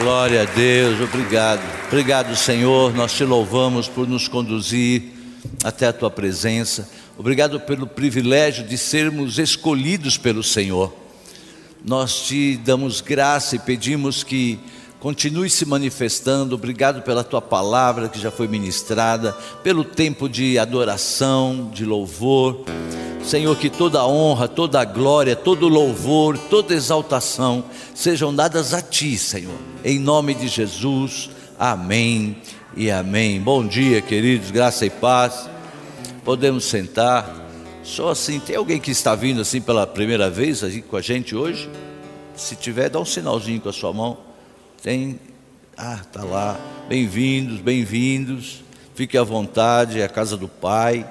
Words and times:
Glória 0.00 0.42
a 0.42 0.44
Deus, 0.46 0.98
obrigado. 0.98 1.60
Obrigado, 1.88 2.34
Senhor. 2.34 2.94
Nós 2.94 3.12
te 3.12 3.22
louvamos 3.22 3.86
por 3.86 4.08
nos 4.08 4.28
conduzir 4.28 5.12
até 5.62 5.88
a 5.88 5.92
tua 5.92 6.10
presença. 6.10 6.88
Obrigado 7.18 7.60
pelo 7.60 7.86
privilégio 7.86 8.66
de 8.66 8.78
sermos 8.78 9.38
escolhidos 9.38 10.16
pelo 10.16 10.42
Senhor. 10.42 10.90
Nós 11.84 12.22
te 12.22 12.56
damos 12.56 13.02
graça 13.02 13.56
e 13.56 13.58
pedimos 13.58 14.24
que 14.24 14.58
continue 15.00 15.48
se 15.48 15.64
manifestando. 15.64 16.54
Obrigado 16.54 17.02
pela 17.02 17.24
tua 17.24 17.40
palavra 17.40 18.08
que 18.08 18.20
já 18.20 18.30
foi 18.30 18.46
ministrada, 18.46 19.32
pelo 19.64 19.82
tempo 19.82 20.28
de 20.28 20.58
adoração, 20.58 21.70
de 21.72 21.84
louvor. 21.84 22.64
Senhor, 23.24 23.56
que 23.56 23.68
toda 23.68 24.06
honra, 24.06 24.46
toda 24.46 24.84
glória, 24.84 25.34
todo 25.34 25.68
louvor, 25.68 26.38
toda 26.38 26.74
exaltação 26.74 27.64
sejam 27.94 28.34
dadas 28.34 28.72
a 28.72 28.80
Ti, 28.80 29.16
Senhor, 29.18 29.58
em 29.84 29.98
nome 29.98 30.34
de 30.34 30.48
Jesus, 30.48 31.30
amém 31.58 32.36
e 32.76 32.90
amém. 32.90 33.40
Bom 33.40 33.66
dia, 33.66 34.00
queridos, 34.00 34.50
graça 34.50 34.86
e 34.86 34.90
paz. 34.90 35.48
Podemos 36.24 36.64
sentar. 36.64 37.38
Só 37.82 38.10
assim, 38.10 38.38
tem 38.38 38.56
alguém 38.56 38.78
que 38.78 38.90
está 38.90 39.14
vindo 39.14 39.40
assim 39.40 39.60
pela 39.60 39.86
primeira 39.86 40.30
vez 40.30 40.62
aqui 40.62 40.80
com 40.80 40.96
a 40.96 41.02
gente 41.02 41.34
hoje? 41.34 41.68
Se 42.34 42.56
tiver, 42.56 42.88
dá 42.88 42.98
um 43.00 43.04
sinalzinho 43.04 43.60
com 43.60 43.68
a 43.68 43.72
sua 43.72 43.92
mão. 43.92 44.29
Tem. 44.82 45.20
Ah, 45.76 46.00
tá 46.10 46.24
lá. 46.24 46.58
Bem-vindos, 46.88 47.60
bem-vindos. 47.60 48.62
Fique 48.94 49.18
à 49.18 49.22
vontade, 49.22 50.00
é 50.00 50.04
a 50.04 50.08
casa 50.08 50.38
do 50.38 50.48
Pai. 50.48 51.06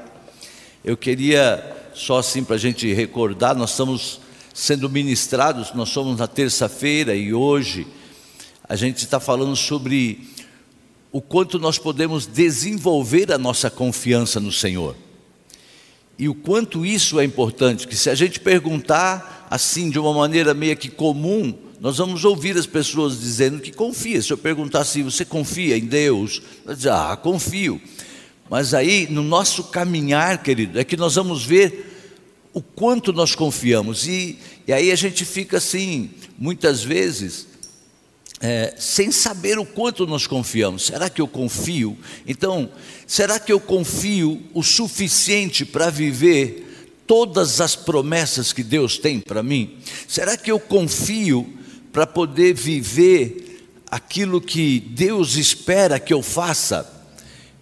Eu 0.84 0.98
queria 0.98 1.92
só 1.94 2.18
assim 2.18 2.44
para 2.44 2.56
a 2.56 2.60
gente 2.60 2.92
recordar, 2.92 3.56
nós 3.56 3.70
estamos 3.70 4.22
sendo 4.56 4.90
ministrados, 4.90 5.72
nós 5.76 5.90
somos 5.90 6.18
na 6.18 6.26
terça-feira 6.26 7.16
e 7.16 7.32
hoje 7.32 7.86
a 8.68 8.76
gente 8.76 9.04
está 9.04 9.20
falando 9.20 9.56
sobre 9.56 10.28
o 11.12 11.22
quanto 11.22 11.60
nós 11.60 11.78
podemos 11.78 12.26
desenvolver 12.26 13.32
a 13.32 13.38
nossa 13.38 13.70
confiança 13.70 14.40
no 14.40 14.52
Senhor. 14.52 14.96
E 16.18 16.28
o 16.28 16.34
quanto 16.34 16.84
isso 16.84 17.20
é 17.20 17.24
importante, 17.24 17.88
que 17.88 17.96
se 17.96 18.10
a 18.10 18.16
gente 18.16 18.40
perguntar 18.40 19.48
assim 19.48 19.92
de 19.92 20.00
uma 20.00 20.12
maneira 20.12 20.56
meio 20.56 20.76
que 20.76 20.90
comum, 20.90 21.69
nós 21.80 21.98
vamos 21.98 22.26
ouvir 22.26 22.58
as 22.58 22.66
pessoas 22.66 23.20
dizendo 23.20 23.62
que 23.62 23.72
confia. 23.72 24.22
Se 24.22 24.32
eu 24.32 24.38
perguntar 24.38 24.82
assim, 24.82 25.02
você 25.02 25.24
confia 25.24 25.78
em 25.78 25.86
Deus? 25.86 26.42
Vai 26.66 26.76
dizer, 26.76 26.92
ah, 26.92 27.16
confio. 27.16 27.82
Mas 28.50 28.74
aí, 28.74 29.08
no 29.10 29.24
nosso 29.24 29.66
caminhar, 29.66 30.44
querido, 30.44 30.78
é 30.78 30.84
que 30.84 30.98
nós 30.98 31.16
vamos 31.16 31.46
ver 31.46 31.90
o 32.54 32.62
quanto 32.62 33.14
nós 33.14 33.34
confiamos. 33.34 34.08
E, 34.08 34.40
e 34.68 34.74
aí 34.74 34.92
a 34.92 34.96
gente 34.96 35.24
fica 35.24 35.58
assim, 35.58 36.10
muitas 36.38 36.84
vezes, 36.84 37.48
é, 38.42 38.74
sem 38.78 39.10
saber 39.10 39.58
o 39.58 39.66
quanto 39.66 40.06
nós 40.06 40.28
confiamos. 40.28 40.88
Será 40.88 41.10
que 41.10 41.22
eu 41.22 41.28
confio? 41.28 41.98
Então, 42.28 42.70
será 43.08 43.40
que 43.40 43.54
eu 43.54 43.60
confio 43.60 44.42
o 44.54 44.64
suficiente 44.64 45.64
para 45.64 45.90
viver 45.90 46.66
todas 47.08 47.62
as 47.62 47.76
promessas 47.76 48.52
que 48.52 48.64
Deus 48.64 48.98
tem 48.98 49.20
para 49.20 49.42
mim? 49.42 49.78
Será 50.08 50.36
que 50.36 50.52
eu 50.52 50.60
confio 50.60 51.59
para 51.92 52.06
poder 52.06 52.54
viver 52.54 53.68
aquilo 53.90 54.40
que 54.40 54.80
Deus 54.80 55.36
espera 55.36 56.00
que 56.00 56.14
eu 56.14 56.22
faça? 56.22 56.88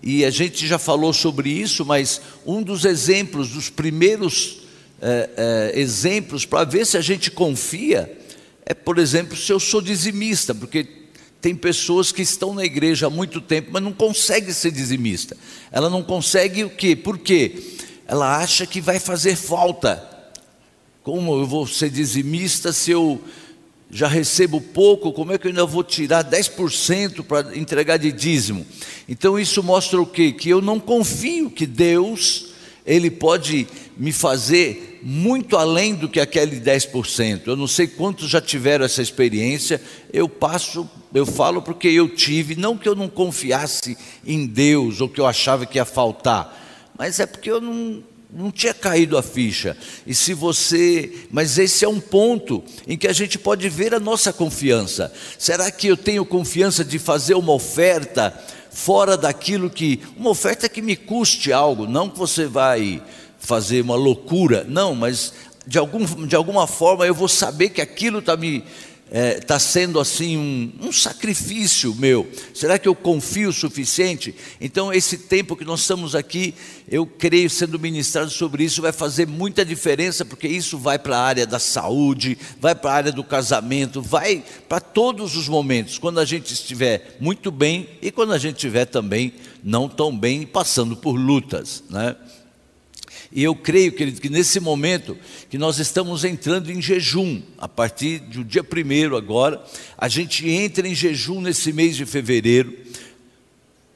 E 0.02 0.24
a 0.24 0.30
gente 0.30 0.68
já 0.68 0.78
falou 0.78 1.12
sobre 1.12 1.50
isso, 1.50 1.86
mas 1.86 2.22
um 2.46 2.62
dos 2.62 2.86
exemplos, 2.86 3.50
dos 3.50 3.70
primeiros 3.70 4.62
é, 5.02 5.30
é, 5.76 5.80
exemplos 5.80 6.46
para 6.46 6.64
ver 6.64 6.86
se 6.86 6.98
a 6.98 7.02
gente 7.02 7.30
confia 7.30 8.18
é, 8.70 8.74
por 8.74 9.00
exemplo, 9.00 9.38
se 9.38 9.50
eu 9.50 9.62
sou 9.62 9.82
dizimista, 9.82 10.54
porque 10.54 10.86
tem 11.40 11.56
pessoas 11.56 12.12
que 12.12 12.22
estão 12.22 12.54
na 12.54 12.66
igreja 12.66 13.08
há 13.08 13.10
muito 13.10 13.40
tempo, 13.40 13.70
mas 13.72 13.82
não 13.82 13.94
conseguem 13.94 14.52
ser 14.52 14.72
dizimista. 14.72 15.38
Ela 15.72 15.90
não 15.90 16.04
consegue 16.04 16.66
o 16.66 16.70
quê? 16.70 16.94
Por 16.94 17.18
quê? 17.18 17.64
Ela 18.06 18.38
acha 18.38 18.66
que 18.68 18.82
vai 18.82 19.00
fazer 19.00 19.38
falta. 19.38 20.06
Como 21.02 21.40
eu 21.40 21.46
vou 21.46 21.66
ser 21.66 21.90
dizimista 21.90 22.74
se 22.74 22.92
eu 22.92 23.22
já 23.90 24.08
recebo 24.08 24.60
pouco, 24.60 25.14
como 25.14 25.32
é 25.32 25.38
que 25.38 25.48
eu 25.48 25.50
ainda 25.50 25.66
vou 25.66 25.84
tirar 25.84 26.24
10% 26.24 27.24
para 27.24 27.58
entregar 27.58 27.98
de 27.98 28.12
dízimo? 28.12 28.66
Então 29.08 29.40
isso 29.40 29.64
mostra 29.64 30.02
o 30.02 30.06
quê? 30.06 30.32
Que 30.32 30.50
eu 30.50 30.62
não 30.62 30.80
confio 30.80 31.50
que 31.50 31.66
Deus, 31.66 32.48
Ele 32.86 33.10
pode 33.10 33.68
me 33.98 34.12
fazer 34.12 35.00
muito 35.02 35.56
além 35.56 35.96
do 35.96 36.10
que 36.10 36.20
aquele 36.20 36.60
10%. 36.60 37.44
Eu 37.46 37.56
não 37.56 37.68
sei 37.68 37.88
quantos 37.88 38.30
já 38.30 38.42
tiveram 38.42 38.86
essa 38.86 39.02
experiência. 39.02 39.82
Eu 40.12 40.28
passo, 40.28 40.90
eu 41.14 41.26
falo 41.26 41.62
porque 41.62 41.88
eu 41.88 42.10
tive, 42.10 42.56
não 42.56 42.78
que 42.78 42.90
eu 42.90 42.96
não 42.96 43.08
confiasse 43.08 43.98
em 44.26 44.46
Deus 44.46 45.00
ou 45.00 45.08
que 45.08 45.22
eu 45.22 45.26
achava 45.26 45.66
que 45.66 45.78
ia 45.78 45.86
faltar, 45.86 46.92
mas 46.98 47.20
é 47.20 47.26
porque 47.26 47.50
eu 47.50 47.62
não 47.62 48.04
não 48.32 48.52
tinha 48.52 48.74
caído 48.74 49.18
a 49.18 49.24
ficha. 49.24 49.78
E 50.06 50.14
se 50.14 50.34
você, 50.34 51.28
mas 51.32 51.58
esse 51.58 51.86
é 51.86 51.88
um 51.88 52.00
ponto 52.00 52.64
em 52.86 52.98
que 52.98 53.08
a 53.08 53.14
gente 53.14 53.40
pode 53.40 53.68
ver 53.70 53.94
a 53.94 54.00
nossa 54.00 54.34
confiança. 54.34 55.12
Será 55.38 55.72
que 55.72 55.88
eu 55.88 55.98
tenho 55.98 56.26
confiança 56.26 56.84
de 56.84 57.00
fazer 57.00 57.36
uma 57.36 57.54
oferta 57.54 58.38
fora 58.70 59.18
daquilo 59.18 59.70
que 59.70 60.02
uma 60.16 60.30
oferta 60.30 60.70
que 60.70 60.82
me 60.82 60.96
custe 60.96 61.52
algo, 61.52 61.88
não 61.88 62.10
que 62.10 62.18
você 62.18 62.46
vai 62.46 63.02
fazer 63.40 63.82
uma 63.82 63.96
loucura, 63.96 64.66
não, 64.68 64.94
mas 64.94 65.34
de, 65.66 65.78
algum, 65.78 66.28
de 66.28 66.36
alguma 66.36 66.68
forma 66.68 67.08
eu 67.08 67.14
vou 67.14 67.28
saber 67.28 67.70
que 67.70 67.82
aquilo 67.82 68.20
está 68.20 68.38
me 68.38 68.64
está 69.08 69.18
é, 69.18 69.40
tá 69.40 69.58
sendo 69.58 70.00
assim 70.00 70.38
um, 70.38 70.88
um, 70.88 70.92
sacrifício 70.92 71.96
meu. 71.96 72.30
Será 72.54 72.78
que 72.78 72.88
eu 72.88 72.94
confio 72.94 73.50
o 73.50 73.54
suficiente? 73.54 74.36
Então, 74.60 74.92
esse 74.92 75.18
tempo 75.18 75.56
que 75.56 75.64
nós 75.64 75.82
estamos 75.82 76.14
aqui, 76.14 76.54
eu 76.90 77.06
creio, 77.06 77.50
sendo 77.50 77.80
ministrado 77.80 78.30
sobre 78.30 78.66
isso, 78.66 78.82
vai 78.82 78.92
fazer 78.92 79.26
muita 79.26 79.64
diferença, 79.64 80.26
porque 80.26 80.48
isso 80.48 80.78
vai 80.78 81.00
para 81.00 81.18
a 81.18 81.22
área 81.22 81.48
da 81.48 81.60
saúde, 81.60 82.38
vai 82.60 82.76
para 82.76 82.92
a 82.92 82.96
área 82.96 83.12
do 83.12 83.24
casamento, 83.24 84.02
vai 84.02 84.44
para 84.68 84.82
todos 84.82 85.38
os 85.38 85.48
momentos, 85.48 85.98
quando 85.98 86.20
a 86.20 86.26
gente 86.26 86.54
estiver 86.54 87.16
muito 87.20 87.50
bem 87.50 87.88
e 88.02 88.12
quando 88.12 88.34
a 88.34 88.38
gente 88.38 88.56
estiver 88.56 88.86
também 88.86 89.34
não 89.64 89.88
tão 89.88 90.18
bem, 90.18 90.46
passando 90.46 90.96
por 90.96 91.14
lutas, 91.14 91.84
né? 91.90 92.16
E 93.32 93.44
eu 93.44 93.54
creio, 93.56 93.92
querido, 93.92 94.22
que 94.22 94.30
nesse 94.30 94.60
momento 94.60 95.18
que 95.50 95.58
nós 95.58 95.80
estamos 95.80 96.24
entrando 96.24 96.72
em 96.72 96.82
jejum, 96.82 97.42
a 97.58 97.68
partir 97.68 98.20
do 98.20 98.44
dia 98.44 98.64
primeiro 98.64 99.18
agora, 99.18 99.62
a 99.98 100.08
gente 100.08 100.48
entra 100.50 100.88
em 100.88 100.96
jejum 100.96 101.42
nesse 101.42 101.74
mês 101.74 101.96
de 101.96 102.06
fevereiro, 102.06 102.74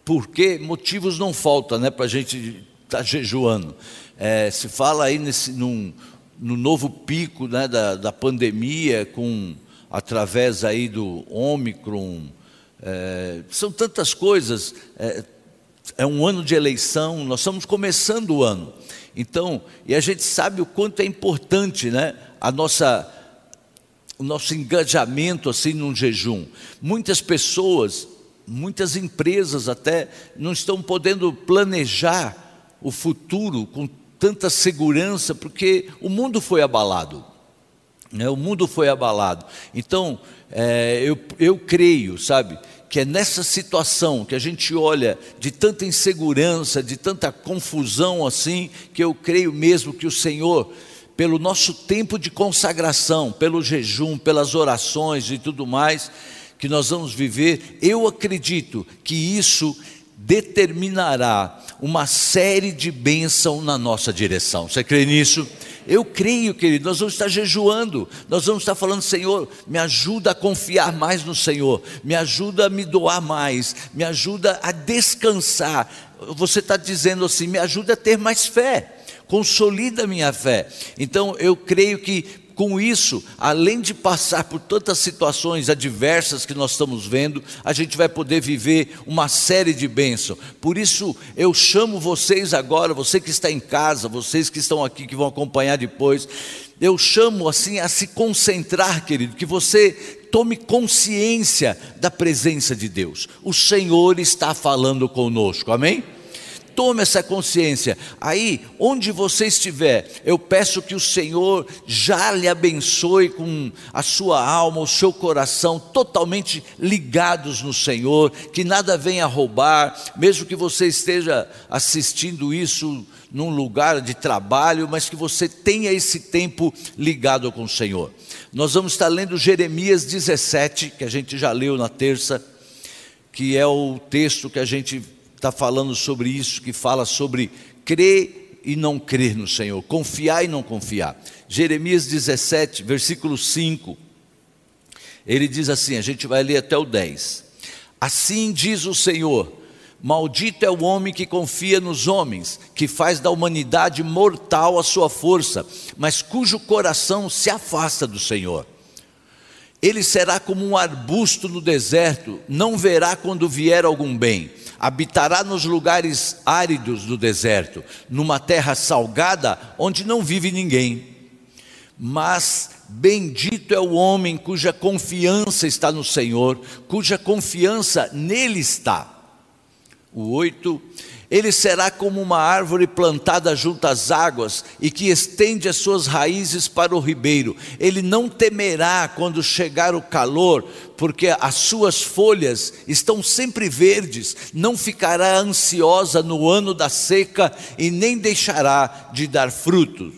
porque 0.04 0.60
motivos 0.60 1.18
não 1.18 1.34
faltam 1.34 1.80
né, 1.80 1.90
para 1.90 2.06
a 2.06 2.10
gente 2.10 2.66
estar 2.84 2.98
tá 2.98 3.04
jejuando. 3.04 3.76
É, 4.18 4.52
se 4.52 4.68
fala 4.68 5.06
aí 5.06 5.18
nesse, 5.18 5.52
num, 5.52 5.94
no 6.40 6.58
novo 6.58 6.90
pico 6.90 7.48
né, 7.48 7.68
da, 7.68 7.96
da 7.96 8.12
pandemia, 8.12 9.06
com 9.06 9.56
através 9.90 10.64
aí 10.64 10.88
do 10.88 11.26
Ômicron, 11.30 12.24
é, 12.82 13.42
são 13.50 13.72
tantas 13.72 14.14
coisas, 14.14 14.74
é, 14.98 15.24
é 15.98 16.06
um 16.06 16.26
ano 16.26 16.44
de 16.44 16.56
eleição, 16.56 17.24
nós 17.26 17.42
estamos 17.42 17.66
começando 17.66 18.32
o 18.32 18.44
ano. 18.44 18.74
Então, 19.16 19.62
e 19.86 19.94
a 19.94 20.00
gente 20.00 20.24
sabe 20.24 20.62
o 20.62 20.66
quanto 20.66 21.02
é 21.02 21.06
importante, 21.06 21.90
né, 21.90 22.16
a 22.40 22.52
nossa 22.52 23.18
o 24.18 24.24
nosso 24.24 24.54
engajamento 24.54 25.50
assim 25.50 25.74
num 25.74 25.96
jejum. 25.96 26.46
Muitas 26.80 27.20
pessoas, 27.22 28.08
muitas 28.46 28.96
empresas 28.96 29.68
até 29.68 30.10
não 30.36 30.52
estão 30.52 30.80
podendo 30.80 31.34
planejar 31.34 32.78
o 32.80 32.92
futuro 32.92 33.66
com 33.66 33.90
tanta 34.20 34.48
segurança 34.48 35.34
porque 35.34 35.90
o 36.00 36.08
mundo 36.08 36.40
foi 36.40 36.62
abalado. 36.62 37.26
Né? 38.12 38.30
O 38.30 38.36
mundo 38.36 38.68
foi 38.68 38.90
abalado. 38.90 39.46
Então, 39.74 40.20
é, 40.52 41.02
eu, 41.04 41.18
eu 41.40 41.58
creio, 41.58 42.20
sabe, 42.20 42.60
que 42.92 43.00
é 43.00 43.06
nessa 43.06 43.42
situação 43.42 44.26
que 44.26 44.36
a 44.36 44.40
gente 44.40 44.76
olha 44.76 45.18
de 45.40 45.50
tanta 45.50 45.86
insegurança, 45.86 46.84
de 46.84 46.98
tanta 46.98 47.32
confusão 47.32 48.28
assim, 48.28 48.70
que 48.94 49.02
eu 49.02 49.16
creio 49.16 49.54
mesmo 49.54 49.94
que 49.94 50.06
o 50.06 50.12
Senhor, 50.12 50.74
pelo 51.16 51.40
nosso 51.40 51.74
tempo 51.74 52.20
de 52.20 52.30
consagração, 52.30 53.32
pelo 53.32 53.64
jejum, 53.64 54.18
pelas 54.18 54.56
orações 54.56 55.32
e 55.32 55.38
tudo 55.38 55.66
mais 55.66 56.12
que 56.60 56.68
nós 56.68 56.90
vamos 56.90 57.14
viver, 57.14 57.78
eu 57.82 58.06
acredito 58.06 58.86
que 59.06 59.16
isso 59.16 59.74
determinará 60.18 61.66
uma 61.82 62.06
série 62.06 62.74
de 62.74 62.92
bênçãos 62.92 63.64
na 63.64 63.78
nossa 63.78 64.12
direção. 64.12 64.68
Você 64.68 64.84
crê 64.84 65.06
nisso? 65.06 65.48
Eu 65.92 66.06
creio, 66.06 66.54
querido, 66.54 66.86
nós 66.86 67.00
vamos 67.00 67.16
estar 67.16 67.28
jejuando, 67.28 68.08
nós 68.30 68.46
vamos 68.46 68.62
estar 68.62 68.76
falando, 68.76 69.02
Senhor, 69.02 69.46
me 69.68 69.78
ajuda 69.78 70.32
a 70.32 70.34
confiar 70.34 70.94
mais 70.94 71.26
no 71.26 71.36
Senhor, 71.36 71.84
me 72.02 72.16
ajuda 72.16 72.68
a 72.68 72.70
me 72.70 72.86
doar 72.86 73.20
mais, 73.20 73.76
me 73.94 74.06
ajuda 74.06 74.58
a 74.64 74.72
descansar. 74.72 75.92
Você 76.38 76.60
está 76.60 76.78
dizendo 76.78 77.26
assim, 77.26 77.46
me 77.46 77.58
ajuda 77.58 77.92
a 77.92 77.98
ter 77.98 78.18
mais 78.18 78.46
fé, 78.46 79.00
consolida 79.28 80.08
minha 80.08 80.32
fé. 80.32 80.70
Então 80.98 81.36
eu 81.38 81.58
creio 81.58 82.00
que 82.00 82.24
com 82.62 82.80
isso, 82.80 83.24
além 83.40 83.82
de 83.82 83.92
passar 83.92 84.44
por 84.44 84.60
tantas 84.60 85.00
situações 85.00 85.68
adversas 85.68 86.46
que 86.46 86.54
nós 86.54 86.74
estamos 86.74 87.08
vendo, 87.08 87.44
a 87.64 87.74
gente 87.74 87.98
vai 87.98 88.08
poder 88.08 88.40
viver 88.40 89.00
uma 89.08 89.28
série 89.28 89.74
de 89.74 89.88
bênçãos. 89.88 90.38
Por 90.62 90.78
isso, 90.78 91.16
eu 91.36 91.56
chamo 91.56 92.00
vocês 92.00 92.54
agora, 92.54 92.94
você 92.94 93.20
que 93.20 93.32
está 93.32 93.50
em 93.50 93.60
casa, 93.60 94.08
vocês 94.08 94.48
que 94.48 94.60
estão 94.60 94.86
aqui, 94.86 95.08
que 95.08 95.16
vão 95.16 95.26
acompanhar 95.26 95.76
depois, 95.76 96.28
eu 96.80 97.00
chamo 97.00 97.50
assim 97.50 97.80
a 97.80 97.90
se 97.90 98.06
concentrar, 98.06 99.08
querido, 99.08 99.36
que 99.36 99.44
você 99.44 99.90
tome 100.32 100.56
consciência 100.56 101.76
da 102.00 102.12
presença 102.12 102.76
de 102.76 102.88
Deus. 102.88 103.28
O 103.42 103.54
Senhor 103.54 104.20
está 104.20 104.54
falando 104.54 105.10
conosco, 105.10 105.72
amém? 105.72 106.04
Tome 106.76 107.02
essa 107.02 107.22
consciência. 107.22 107.98
Aí, 108.20 108.62
onde 108.80 109.12
você 109.12 109.48
estiver, 109.48 110.10
eu 110.24 110.38
peço 110.38 110.82
que 110.82 110.96
o 110.96 111.00
Senhor 111.00 111.68
já 111.86 112.32
lhe 112.32 112.48
abençoe 112.48 113.30
com 113.30 113.72
a 113.94 114.02
sua 114.02 114.44
alma, 114.44 114.80
o 114.82 114.88
seu 114.88 115.12
coração 115.12 115.80
totalmente 115.80 116.64
ligados 116.80 117.62
no 117.62 117.74
Senhor, 117.74 118.32
que 118.32 118.64
nada 118.64 118.98
venha 118.98 119.26
roubar, 119.26 119.96
mesmo 120.16 120.46
que 120.46 120.56
você 120.56 120.88
esteja 120.88 121.48
assistindo 121.70 122.54
isso 122.54 123.06
num 123.32 123.50
lugar 123.50 124.02
de 124.02 124.14
trabalho, 124.14 124.88
mas 124.90 125.10
que 125.10 125.16
você 125.16 125.48
tenha 125.48 125.92
esse 125.92 126.20
tempo 126.20 126.74
ligado 126.98 127.52
com 127.52 127.64
o 127.64 127.70
Senhor. 127.70 128.12
Nós 128.52 128.74
vamos 128.74 128.92
estar 128.92 129.08
lendo 129.08 129.38
Jeremias 129.38 130.04
17, 130.04 130.94
que 130.98 131.04
a 131.04 131.10
gente 131.10 131.38
já 131.38 131.52
leu 131.52 131.78
na 131.78 131.88
terça, 131.88 132.44
que 133.32 133.56
é 133.56 133.66
o 133.66 133.98
texto 134.10 134.50
que 134.50 134.60
a 134.60 134.66
gente 134.66 135.02
está 135.42 135.52
falando 135.52 135.96
sobre 135.96 136.30
isso, 136.30 136.62
que 136.62 136.72
fala 136.72 137.04
sobre 137.04 137.50
crer 137.84 138.60
e 138.64 138.76
não 138.76 139.00
crer 139.00 139.36
no 139.36 139.48
Senhor, 139.48 139.82
confiar 139.82 140.46
e 140.46 140.48
não 140.48 140.62
confiar. 140.62 141.20
Jeremias 141.48 142.06
17, 142.06 142.84
versículo 142.84 143.36
5, 143.36 143.98
ele 145.26 145.48
diz 145.48 145.68
assim: 145.68 145.98
a 145.98 146.02
gente 146.02 146.28
vai 146.28 146.44
ler 146.44 146.58
até 146.58 146.78
o 146.78 146.86
10. 146.86 147.44
Assim 148.00 148.52
diz 148.52 148.86
o 148.86 148.94
Senhor: 148.94 149.52
Maldito 150.00 150.64
é 150.64 150.70
o 150.70 150.84
homem 150.84 151.12
que 151.12 151.26
confia 151.26 151.80
nos 151.80 152.08
homens, 152.08 152.60
que 152.76 152.88
faz 152.88 153.20
da 153.20 153.32
humanidade 153.32 154.04
mortal 154.04 154.78
a 154.78 154.84
sua 154.84 155.10
força, 155.10 155.66
mas 155.98 156.22
cujo 156.22 156.60
coração 156.60 157.32
se 157.32 157.50
afasta 157.50 158.06
do 158.06 158.20
Senhor. 158.20 158.68
Ele 159.82 160.04
será 160.04 160.40
como 160.40 160.64
um 160.64 160.78
arbusto 160.78 161.50
no 161.50 161.60
deserto, 161.60 162.40
não 162.48 162.78
verá 162.78 163.16
quando 163.16 163.50
vier 163.50 163.84
algum 163.84 164.16
bem 164.16 164.52
habitará 164.82 165.44
nos 165.44 165.64
lugares 165.64 166.38
áridos 166.44 167.04
do 167.04 167.16
deserto, 167.16 167.84
numa 168.10 168.40
terra 168.40 168.74
salgada 168.74 169.60
onde 169.78 170.04
não 170.04 170.24
vive 170.24 170.52
ninguém. 170.52 171.06
Mas 171.96 172.72
bendito 172.90 173.76
é 173.76 173.80
o 173.80 173.92
homem 173.92 174.38
cuja 174.38 174.74
confiança 174.74 175.68
está 175.68 175.92
no 175.92 176.04
Senhor, 176.04 176.60
cuja 176.88 177.16
confiança 177.16 178.10
nele 178.12 178.60
está. 178.60 179.08
O 180.12 180.32
8 180.32 180.82
ele 181.32 181.50
será 181.50 181.90
como 181.90 182.22
uma 182.22 182.40
árvore 182.40 182.86
plantada 182.86 183.56
junto 183.56 183.88
às 183.88 184.12
águas 184.12 184.66
e 184.82 184.92
que 184.92 185.10
estende 185.10 185.70
as 185.70 185.78
suas 185.78 186.06
raízes 186.06 186.68
para 186.68 186.94
o 186.94 187.00
ribeiro. 187.00 187.56
Ele 187.80 188.02
não 188.02 188.28
temerá 188.28 189.08
quando 189.08 189.42
chegar 189.42 189.96
o 189.96 190.02
calor, 190.02 190.62
porque 190.98 191.34
as 191.40 191.56
suas 191.56 192.02
folhas 192.02 192.74
estão 192.86 193.24
sempre 193.24 193.70
verdes. 193.70 194.36
Não 194.54 194.78
ficará 194.78 195.38
ansiosa 195.38 196.22
no 196.22 196.50
ano 196.50 196.74
da 196.74 196.90
seca 196.90 197.50
e 197.78 197.90
nem 197.90 198.18
deixará 198.18 199.10
de 199.14 199.26
dar 199.26 199.54
frutos. 199.54 200.14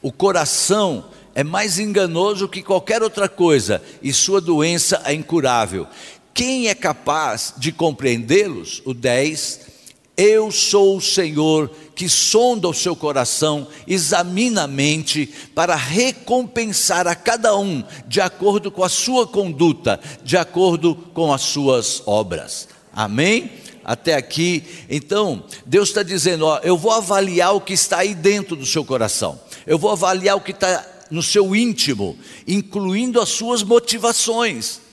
O 0.00 0.12
coração 0.12 1.06
é 1.34 1.42
mais 1.42 1.80
enganoso 1.80 2.48
que 2.48 2.62
qualquer 2.62 3.02
outra 3.02 3.28
coisa 3.28 3.82
e 4.00 4.12
sua 4.12 4.40
doença 4.40 5.02
é 5.04 5.12
incurável. 5.12 5.88
Quem 6.32 6.68
é 6.68 6.74
capaz 6.74 7.54
de 7.56 7.72
compreendê-los? 7.72 8.80
O 8.84 8.94
10 8.94 9.73
eu 10.16 10.50
sou 10.50 10.96
o 10.96 11.00
Senhor 11.00 11.70
que 11.94 12.08
sonda 12.08 12.68
o 12.68 12.74
seu 12.74 12.96
coração, 12.96 13.66
examina 13.86 14.64
a 14.64 14.66
mente, 14.66 15.32
para 15.54 15.76
recompensar 15.76 17.06
a 17.06 17.14
cada 17.14 17.56
um 17.56 17.84
de 18.06 18.20
acordo 18.20 18.70
com 18.70 18.82
a 18.82 18.88
sua 18.88 19.26
conduta, 19.26 20.00
de 20.22 20.36
acordo 20.36 20.94
com 21.14 21.32
as 21.32 21.42
suas 21.42 22.02
obras. 22.06 22.68
Amém? 22.92 23.50
Até 23.84 24.14
aqui, 24.14 24.64
então, 24.88 25.44
Deus 25.66 25.90
está 25.90 26.02
dizendo: 26.02 26.46
ó, 26.46 26.58
eu 26.62 26.76
vou 26.76 26.92
avaliar 26.92 27.54
o 27.54 27.60
que 27.60 27.74
está 27.74 27.98
aí 27.98 28.14
dentro 28.14 28.56
do 28.56 28.64
seu 28.64 28.84
coração, 28.84 29.38
eu 29.66 29.78
vou 29.78 29.90
avaliar 29.90 30.36
o 30.36 30.40
que 30.40 30.52
está 30.52 30.84
no 31.10 31.22
seu 31.22 31.54
íntimo, 31.54 32.16
incluindo 32.48 33.20
as 33.20 33.28
suas 33.28 33.62
motivações 33.62 34.83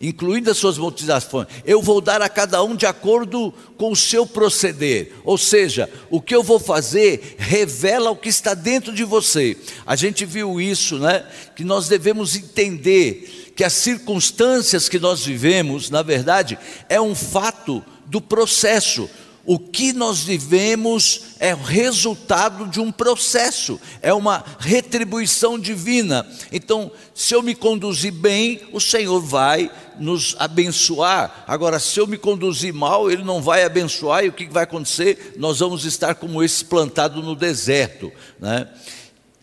incluindo 0.00 0.50
as 0.50 0.56
suas 0.56 0.78
motivações, 0.78 1.46
eu 1.64 1.82
vou 1.82 2.00
dar 2.00 2.22
a 2.22 2.28
cada 2.28 2.62
um 2.62 2.74
de 2.74 2.86
acordo 2.86 3.52
com 3.76 3.92
o 3.92 3.96
seu 3.96 4.26
proceder. 4.26 5.12
Ou 5.24 5.36
seja, 5.36 5.90
o 6.08 6.20
que 6.20 6.34
eu 6.34 6.42
vou 6.42 6.58
fazer 6.58 7.36
revela 7.38 8.10
o 8.10 8.16
que 8.16 8.28
está 8.28 8.54
dentro 8.54 8.92
de 8.92 9.04
você. 9.04 9.56
A 9.86 9.94
gente 9.94 10.24
viu 10.24 10.60
isso, 10.60 10.98
né? 10.98 11.26
Que 11.54 11.64
nós 11.64 11.86
devemos 11.88 12.34
entender 12.34 13.52
que 13.54 13.62
as 13.62 13.74
circunstâncias 13.74 14.88
que 14.88 14.98
nós 14.98 15.24
vivemos, 15.24 15.90
na 15.90 16.02
verdade, 16.02 16.58
é 16.88 17.00
um 17.00 17.14
fato 17.14 17.84
do 18.06 18.20
processo 18.20 19.08
o 19.44 19.58
que 19.58 19.92
nós 19.92 20.20
vivemos 20.20 21.22
é 21.40 21.54
resultado 21.54 22.66
de 22.66 22.78
um 22.78 22.92
processo, 22.92 23.80
é 24.02 24.12
uma 24.12 24.44
retribuição 24.58 25.58
divina. 25.58 26.26
Então, 26.52 26.92
se 27.14 27.34
eu 27.34 27.42
me 27.42 27.54
conduzir 27.54 28.12
bem, 28.12 28.60
o 28.72 28.80
Senhor 28.80 29.20
vai 29.20 29.70
nos 29.98 30.36
abençoar. 30.38 31.44
Agora, 31.46 31.78
se 31.78 31.98
eu 31.98 32.06
me 32.06 32.16
conduzir 32.16 32.72
mal, 32.72 33.10
Ele 33.10 33.24
não 33.24 33.42
vai 33.42 33.64
abençoar, 33.64 34.24
e 34.24 34.28
o 34.28 34.32
que 34.32 34.46
vai 34.46 34.64
acontecer? 34.64 35.34
Nós 35.36 35.58
vamos 35.58 35.84
estar 35.84 36.14
como 36.14 36.42
esse 36.42 36.64
plantado 36.64 37.22
no 37.22 37.34
deserto. 37.34 38.12
Né? 38.38 38.68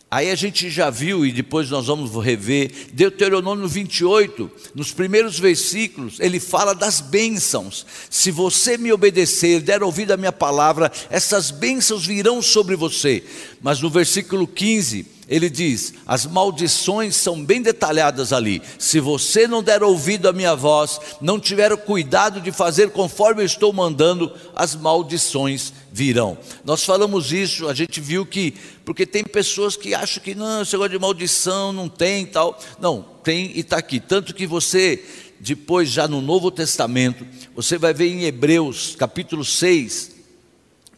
Aí 0.10 0.32
a 0.32 0.36
gente 0.36 0.70
já 0.70 0.90
viu, 0.90 1.26
e 1.26 1.34
depois 1.34 1.70
nós 1.70 1.88
vamos 1.88 2.12
rever, 2.24 2.72
Deuteronômio 2.94 3.68
28, 3.68 4.50
nos 4.74 4.94
primeiros 4.94 5.38
versículos, 5.38 6.18
ele 6.22 6.40
fala 6.40 6.74
das 6.74 7.02
bênçãos. 7.02 7.86
Se 8.10 8.32
você 8.32 8.78
me 8.78 8.94
obedecer, 8.94 9.60
der 9.60 9.84
ouvido 9.84 10.12
à 10.12 10.18
minha 10.18 10.32
palavra, 10.32 10.90
essas 11.10 11.52
bênçãos 11.52 12.06
virão 12.06 12.42
sobre 12.42 12.78
você. 12.78 13.22
Mas 13.62 13.82
no 13.82 13.90
versículo 13.90 14.48
15, 14.48 15.17
ele 15.28 15.50
diz: 15.50 15.94
as 16.06 16.26
maldições 16.26 17.16
são 17.16 17.44
bem 17.44 17.62
detalhadas 17.62 18.32
ali. 18.32 18.62
Se 18.80 19.00
você 19.00 19.48
não 19.48 19.62
der 19.62 19.84
ouvido 19.84 20.30
à 20.30 20.34
minha 20.34 20.56
voz, 20.56 21.00
não 21.20 21.40
tiver 21.40 21.74
o 21.74 21.78
cuidado 21.78 22.40
de 22.40 22.52
fazer 22.52 22.92
conforme 22.92 23.42
eu 23.42 23.46
estou 23.46 23.74
mandando, 23.74 24.32
as 24.56 24.74
maldições 24.76 25.74
virão. 25.92 26.38
Nós 26.64 26.86
falamos 26.86 27.34
isso, 27.34 27.68
a 27.68 27.74
gente 27.74 28.00
viu 28.00 28.26
que, 28.26 28.54
porque 28.86 29.06
tem 29.06 29.24
pessoas 29.24 29.76
que 29.76 29.94
acham 29.94 30.24
que 30.24 30.34
não, 30.34 30.62
esse 30.62 30.72
negócio 30.72 30.92
de 30.92 31.00
maldição 31.00 31.74
não 31.74 31.90
tem 31.90 32.26
tal. 32.26 32.58
Não, 32.80 33.06
tem 33.22 33.52
e 33.54 33.60
está 33.60 33.78
aqui. 33.78 34.00
Tanto 34.00 34.34
que 34.34 34.48
você, 34.48 35.04
depois, 35.42 35.90
já 35.90 36.08
no 36.08 36.22
Novo 36.22 36.50
Testamento, 36.50 37.28
você 37.54 37.78
vai 37.78 37.94
ver 37.94 38.08
em 38.08 38.24
Hebreus 38.24 38.96
capítulo 38.96 39.44
6, 39.44 40.16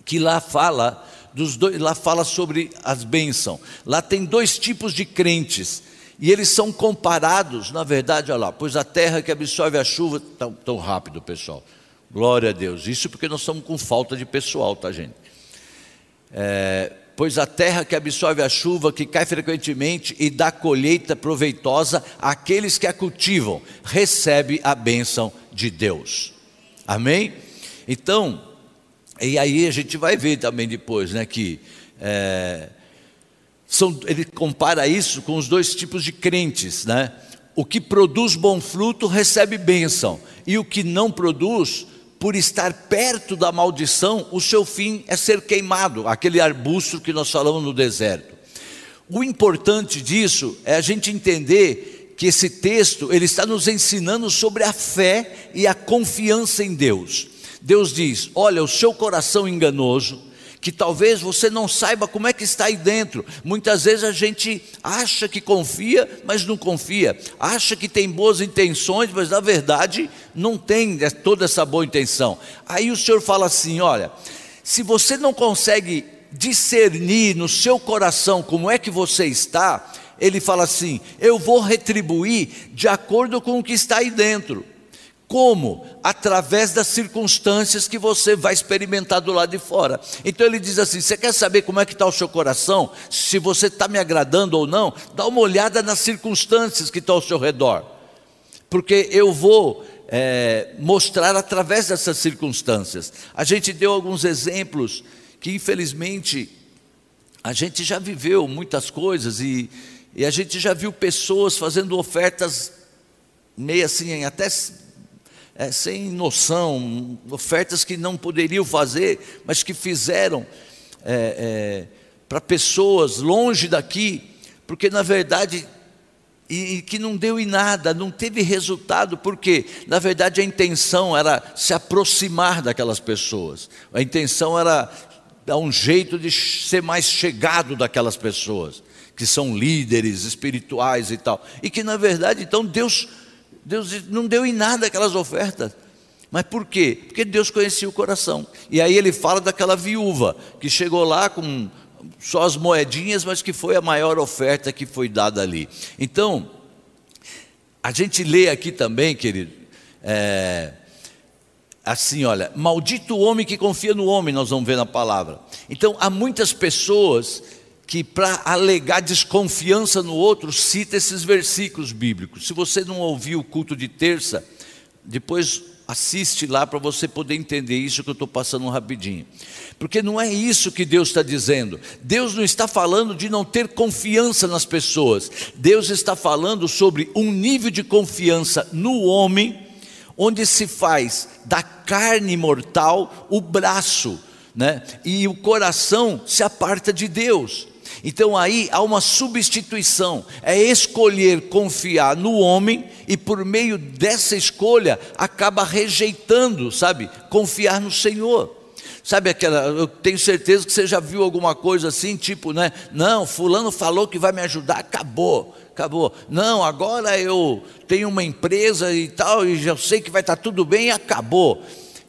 que 0.06 0.20
lá 0.20 0.40
fala 0.40 1.09
dos 1.40 1.56
dois, 1.56 1.80
lá 1.80 1.96
fala 1.96 2.26
sobre 2.26 2.70
as 2.84 3.06
bênçãos. 3.06 3.62
Lá 3.86 4.02
tem 4.02 4.26
dois 4.26 4.60
tipos 4.60 4.94
de 4.94 5.06
crentes. 5.06 5.82
E 6.20 6.30
eles 6.34 6.50
são 6.50 6.70
comparados, 6.70 7.72
na 7.72 7.82
verdade, 7.82 8.30
olha 8.30 8.40
lá, 8.40 8.52
pois 8.52 8.76
a 8.76 8.84
terra 8.84 9.22
que 9.22 9.32
absorve 9.32 9.78
a 9.78 9.84
chuva, 9.86 10.20
tão, 10.20 10.52
tão 10.52 10.76
rápido, 10.76 11.22
pessoal. 11.22 11.64
Glória 12.12 12.50
a 12.50 12.52
Deus. 12.52 12.88
Isso 12.88 13.10
porque 13.10 13.30
nós 13.30 13.40
estamos 13.40 13.64
com 13.64 13.78
falta 13.78 14.18
de 14.18 14.26
pessoal, 14.26 14.76
tá, 14.76 14.92
gente? 14.92 15.14
É, 16.30 16.92
pois 17.16 17.38
a 17.38 17.46
terra 17.46 17.86
que 17.86 17.96
absorve 17.96 18.42
a 18.42 18.50
chuva, 18.50 18.92
que 18.92 19.06
cai 19.06 19.26
frequentemente 19.26 20.14
e 20.20 20.30
dá 20.30 20.52
colheita 20.52 21.16
proveitosa 21.16 22.04
àqueles 22.20 22.78
que 22.78 22.86
a 22.86 22.92
cultivam, 22.92 23.62
recebe 23.86 24.60
a 24.62 24.76
bênção 24.76 25.32
de 25.54 25.70
Deus. 25.70 26.34
Amém? 26.86 27.34
Então, 27.88 28.49
e 29.22 29.38
aí 29.38 29.68
a 29.68 29.72
gente 29.72 29.98
vai 29.98 30.16
ver 30.16 30.38
também 30.38 30.68
depois, 30.68 31.12
né, 31.12 31.26
que 31.26 31.60
é, 32.00 32.70
são, 33.68 34.00
ele 34.06 34.26
compara 34.26 34.88
isso 34.88 35.22
com 35.22 35.38
os 35.38 35.48
dois 35.48 35.76
tipos 35.76 36.04
de 36.04 36.12
crentes, 36.12 36.86
né? 36.86 37.12
O 37.56 37.66
que 37.66 37.80
produz 37.80 38.36
bom 38.36 38.60
fruto 38.62 39.06
recebe 39.06 39.58
bênção, 39.58 40.20
e 40.48 40.58
o 40.58 40.64
que 40.64 40.84
não 40.84 41.12
produz, 41.12 41.86
por 42.18 42.36
estar 42.36 42.74
perto 42.74 43.36
da 43.36 43.52
maldição, 43.52 44.28
o 44.32 44.42
seu 44.42 44.66
fim 44.66 45.04
é 45.08 45.16
ser 45.16 45.42
queimado, 45.42 46.08
aquele 46.08 46.40
arbusto 46.42 47.00
que 47.00 47.14
nós 47.14 47.30
falamos 47.30 47.64
no 47.64 47.74
deserto. 47.74 48.36
O 49.10 49.24
importante 49.24 50.02
disso 50.02 50.58
é 50.64 50.76
a 50.76 50.82
gente 50.82 51.12
entender 51.12 52.14
que 52.18 52.28
esse 52.28 52.50
texto 52.50 53.14
ele 53.14 53.26
está 53.26 53.46
nos 53.46 53.68
ensinando 53.68 54.30
sobre 54.30 54.64
a 54.64 54.74
fé 54.74 55.50
e 55.54 55.66
a 55.66 55.74
confiança 55.74 56.64
em 56.64 56.76
Deus. 56.76 57.28
Deus 57.62 57.94
diz: 57.94 58.30
Olha, 58.36 58.64
o 58.64 58.68
seu 58.68 58.94
coração 58.94 59.48
enganoso, 59.48 60.22
que 60.62 60.72
talvez 60.72 61.22
você 61.22 61.50
não 61.50 61.68
saiba 61.68 62.08
como 62.08 62.28
é 62.28 62.34
que 62.34 62.44
está 62.44 62.66
aí 62.66 62.76
dentro. 62.76 63.26
Muitas 63.44 63.86
vezes 63.86 64.04
a 64.04 64.12
gente 64.12 64.62
acha 64.84 65.28
que 65.28 65.40
confia, 65.40 66.22
mas 66.26 66.46
não 66.46 66.58
confia. 66.58 67.18
Acha 67.40 67.76
que 67.76 67.88
tem 67.88 68.10
boas 68.10 68.42
intenções, 68.42 69.10
mas 69.14 69.30
na 69.30 69.40
verdade 69.40 70.10
não 70.36 70.58
tem 70.58 70.98
toda 71.24 71.46
essa 71.46 71.66
boa 71.66 71.86
intenção. 71.86 72.38
Aí 72.66 72.92
o 72.92 72.98
Senhor 72.98 73.22
fala 73.22 73.46
assim: 73.46 73.80
olha, 73.80 74.12
se 74.64 74.84
você 74.84 75.18
não 75.18 75.34
consegue 75.34 76.06
discernir 76.32 77.36
no 77.36 77.48
seu 77.48 77.80
coração 77.80 78.44
como 78.44 78.70
é 78.70 78.78
que 78.78 78.92
você 78.92 79.26
está, 79.26 79.92
ele 80.20 80.40
fala 80.40 80.64
assim: 80.64 81.00
eu 81.20 81.40
vou 81.40 81.60
retribuir 81.62 82.50
de 82.74 82.88
acordo 82.88 83.42
com 83.42 83.60
o 83.60 83.64
que 83.64 83.74
está 83.74 83.98
aí 83.98 84.12
dentro. 84.12 84.66
Como? 85.30 85.86
Através 86.04 86.74
das 86.74 86.88
circunstâncias 86.88 87.88
que 87.88 88.00
você 88.00 88.36
vai 88.36 88.52
experimentar 88.52 89.22
do 89.22 89.32
lado 89.32 89.52
de 89.52 89.60
fora. 89.60 90.02
Então 90.26 90.46
ele 90.48 90.60
diz 90.60 90.80
assim: 90.80 91.00
você 91.00 91.16
quer 91.16 91.32
saber 91.32 91.62
como 91.62 91.80
é 91.80 91.86
que 91.86 91.94
está 91.94 92.08
o 92.08 92.12
seu 92.12 92.28
coração? 92.28 92.92
Se 93.12 93.38
você 93.38 93.68
está 93.68 93.88
me 93.88 94.00
agradando 94.00 94.58
ou 94.58 94.66
não, 94.66 94.92
dá 95.14 95.28
uma 95.28 95.40
olhada 95.40 95.84
nas 95.84 96.00
circunstâncias 96.00 96.90
que 96.90 96.98
estão 96.98 97.14
ao 97.14 97.22
seu 97.22 97.38
redor. 97.38 97.86
Porque 98.72 99.08
eu 99.12 99.32
vou 99.32 99.86
é, 100.08 100.74
mostrar 100.80 101.36
através 101.36 101.90
dessas 101.90 102.18
circunstâncias. 102.18 103.14
A 103.36 103.44
gente 103.44 103.72
deu 103.72 103.92
alguns 103.92 104.24
exemplos 104.24 105.04
que 105.40 105.52
infelizmente 105.52 106.50
a 107.44 107.54
gente 107.54 107.84
já 107.84 108.00
viveu 108.00 108.48
muitas 108.48 108.90
coisas 108.90 109.40
e, 109.40 109.70
e 110.16 110.26
a 110.26 110.32
gente 110.32 110.60
já 110.60 110.74
viu 110.74 110.92
pessoas 110.92 111.56
fazendo 111.56 111.96
ofertas 112.00 112.74
meio 113.56 113.86
assim, 113.86 114.24
até 114.24 114.48
é, 115.60 115.74
sem 115.74 116.10
noção, 116.10 117.20
ofertas 117.30 117.84
que 117.84 117.98
não 117.98 118.16
poderiam 118.16 118.64
fazer, 118.64 119.42
mas 119.46 119.62
que 119.62 119.74
fizeram 119.74 120.48
é, 121.04 121.36
é, 121.38 121.88
para 122.30 122.40
pessoas 122.40 123.18
longe 123.18 123.68
daqui, 123.68 124.24
porque 124.66 124.90
na 124.90 125.04
verdade 125.04 125.68
e, 126.50 126.76
e, 126.76 126.82
que 126.82 126.98
não 126.98 127.18
deu 127.18 127.38
em 127.38 127.46
nada, 127.46 127.94
não 127.94 128.10
teve 128.10 128.42
resultado, 128.42 129.18
porque 129.18 129.66
na 129.86 130.00
verdade 130.00 130.40
a 130.40 130.46
intenção 130.46 131.16
era 131.16 131.44
se 131.58 131.74
aproximar 131.74 132.62
daquelas 132.62 133.02
pessoas, 133.02 133.70
a 133.94 134.02
intenção 134.02 134.58
era 134.58 134.90
dar 135.46 135.58
um 135.58 135.70
jeito 135.70 136.18
de 136.18 136.32
ser 136.32 136.82
mais 136.82 137.04
chegado 137.04 137.76
daquelas 137.76 138.16
pessoas, 138.16 138.82
que 139.14 139.26
são 139.26 139.58
líderes 139.58 140.24
espirituais 140.24 141.12
e 141.12 141.18
tal, 141.18 141.46
e 141.62 141.70
que 141.70 141.84
na 141.84 141.98
verdade 141.98 142.44
então 142.44 142.64
Deus 142.66 143.10
Deus 143.70 144.08
não 144.08 144.26
deu 144.26 144.48
em 144.48 144.52
nada 144.52 144.88
aquelas 144.88 145.14
ofertas. 145.14 145.74
Mas 146.32 146.42
por 146.42 146.66
quê? 146.66 147.04
Porque 147.06 147.24
Deus 147.24 147.52
conhecia 147.52 147.88
o 147.88 147.92
coração. 147.92 148.48
E 148.68 148.82
aí 148.82 148.98
ele 148.98 149.12
fala 149.12 149.40
daquela 149.40 149.76
viúva 149.76 150.36
que 150.60 150.68
chegou 150.68 151.04
lá 151.04 151.30
com 151.30 151.70
só 152.18 152.42
as 152.42 152.58
moedinhas, 152.58 153.24
mas 153.24 153.44
que 153.44 153.54
foi 153.54 153.76
a 153.76 153.82
maior 153.82 154.18
oferta 154.18 154.72
que 154.72 154.88
foi 154.88 155.08
dada 155.08 155.44
ali. 155.44 155.70
Então, 156.00 156.50
a 157.84 157.92
gente 157.92 158.24
lê 158.24 158.50
aqui 158.50 158.72
também, 158.72 159.16
querido, 159.16 159.52
é, 160.02 160.74
assim, 161.86 162.26
olha, 162.26 162.52
maldito 162.56 163.16
o 163.16 163.20
homem 163.20 163.46
que 163.46 163.56
confia 163.56 163.94
no 163.94 164.06
homem, 164.06 164.34
nós 164.34 164.50
vamos 164.50 164.66
ver 164.66 164.78
na 164.78 164.86
palavra. 164.86 165.40
Então, 165.70 165.96
há 166.00 166.10
muitas 166.10 166.52
pessoas 166.52 167.44
que 167.90 168.04
para 168.04 168.44
alegar 168.46 169.00
desconfiança 169.00 170.04
no 170.04 170.14
outro, 170.14 170.54
cita 170.54 170.96
esses 170.96 171.24
versículos 171.24 171.92
bíblicos. 171.92 172.46
Se 172.46 172.54
você 172.54 172.86
não 172.86 173.00
ouviu 173.00 173.40
o 173.40 173.44
culto 173.44 173.76
de 173.76 173.88
terça, 173.88 174.48
depois 175.04 175.64
assiste 175.88 176.46
lá 176.46 176.68
para 176.68 176.78
você 176.78 177.08
poder 177.08 177.34
entender 177.34 177.80
isso 177.80 178.04
que 178.04 178.10
eu 178.12 178.14
estou 178.14 178.28
passando 178.28 178.70
rapidinho. 178.70 179.26
Porque 179.80 180.04
não 180.04 180.22
é 180.22 180.32
isso 180.32 180.72
que 180.72 180.86
Deus 180.86 181.08
está 181.08 181.24
dizendo. 181.24 181.80
Deus 182.04 182.36
não 182.36 182.44
está 182.44 182.68
falando 182.68 183.16
de 183.16 183.28
não 183.28 183.44
ter 183.44 183.70
confiança 183.70 184.48
nas 184.48 184.66
pessoas. 184.66 185.32
Deus 185.56 185.90
está 185.90 186.16
falando 186.16 186.68
sobre 186.68 187.10
um 187.16 187.32
nível 187.32 187.72
de 187.72 187.84
confiança 187.84 188.70
no 188.72 189.02
homem, 189.02 189.66
onde 190.16 190.46
se 190.46 190.68
faz 190.68 191.28
da 191.44 191.64
carne 191.64 192.38
mortal 192.38 193.28
o 193.32 193.42
braço, 193.42 194.20
né? 194.56 194.84
e 195.04 195.28
o 195.28 195.34
coração 195.34 196.22
se 196.28 196.44
aparta 196.44 196.94
de 196.94 197.08
Deus. 197.08 197.69
Então 198.04 198.38
aí 198.38 198.70
há 198.72 198.82
uma 198.82 199.02
substituição, 199.02 200.26
é 200.42 200.58
escolher 200.58 201.50
confiar 201.50 202.16
no 202.16 202.34
homem 202.34 202.86
e 203.08 203.18
por 203.18 203.44
meio 203.44 203.78
dessa 203.78 204.36
escolha 204.36 205.00
acaba 205.18 205.64
rejeitando, 205.64 206.72
sabe, 206.72 207.10
confiar 207.30 207.82
no 207.82 207.92
Senhor. 207.92 208.56
Sabe 209.04 209.30
aquela, 209.30 209.66
eu 209.66 209.88
tenho 209.88 210.20
certeza 210.20 210.66
que 210.66 210.72
você 210.72 210.86
já 210.86 211.00
viu 211.00 211.24
alguma 211.24 211.56
coisa 211.56 211.88
assim, 211.88 212.16
tipo, 212.16 212.54
né? 212.54 212.72
Não, 212.92 213.26
fulano 213.26 213.72
falou 213.72 214.08
que 214.08 214.20
vai 214.20 214.32
me 214.32 214.42
ajudar, 214.42 214.78
acabou, 214.78 215.56
acabou. 215.72 216.14
Não, 216.30 216.64
agora 216.64 217.20
eu 217.20 217.64
tenho 217.88 218.10
uma 218.10 218.24
empresa 218.24 218.94
e 218.94 219.08
tal, 219.08 219.46
e 219.46 219.58
já 219.58 219.76
sei 219.76 220.02
que 220.02 220.12
vai 220.12 220.22
estar 220.22 220.36
tudo 220.36 220.64
bem 220.64 220.92
acabou. 220.92 221.64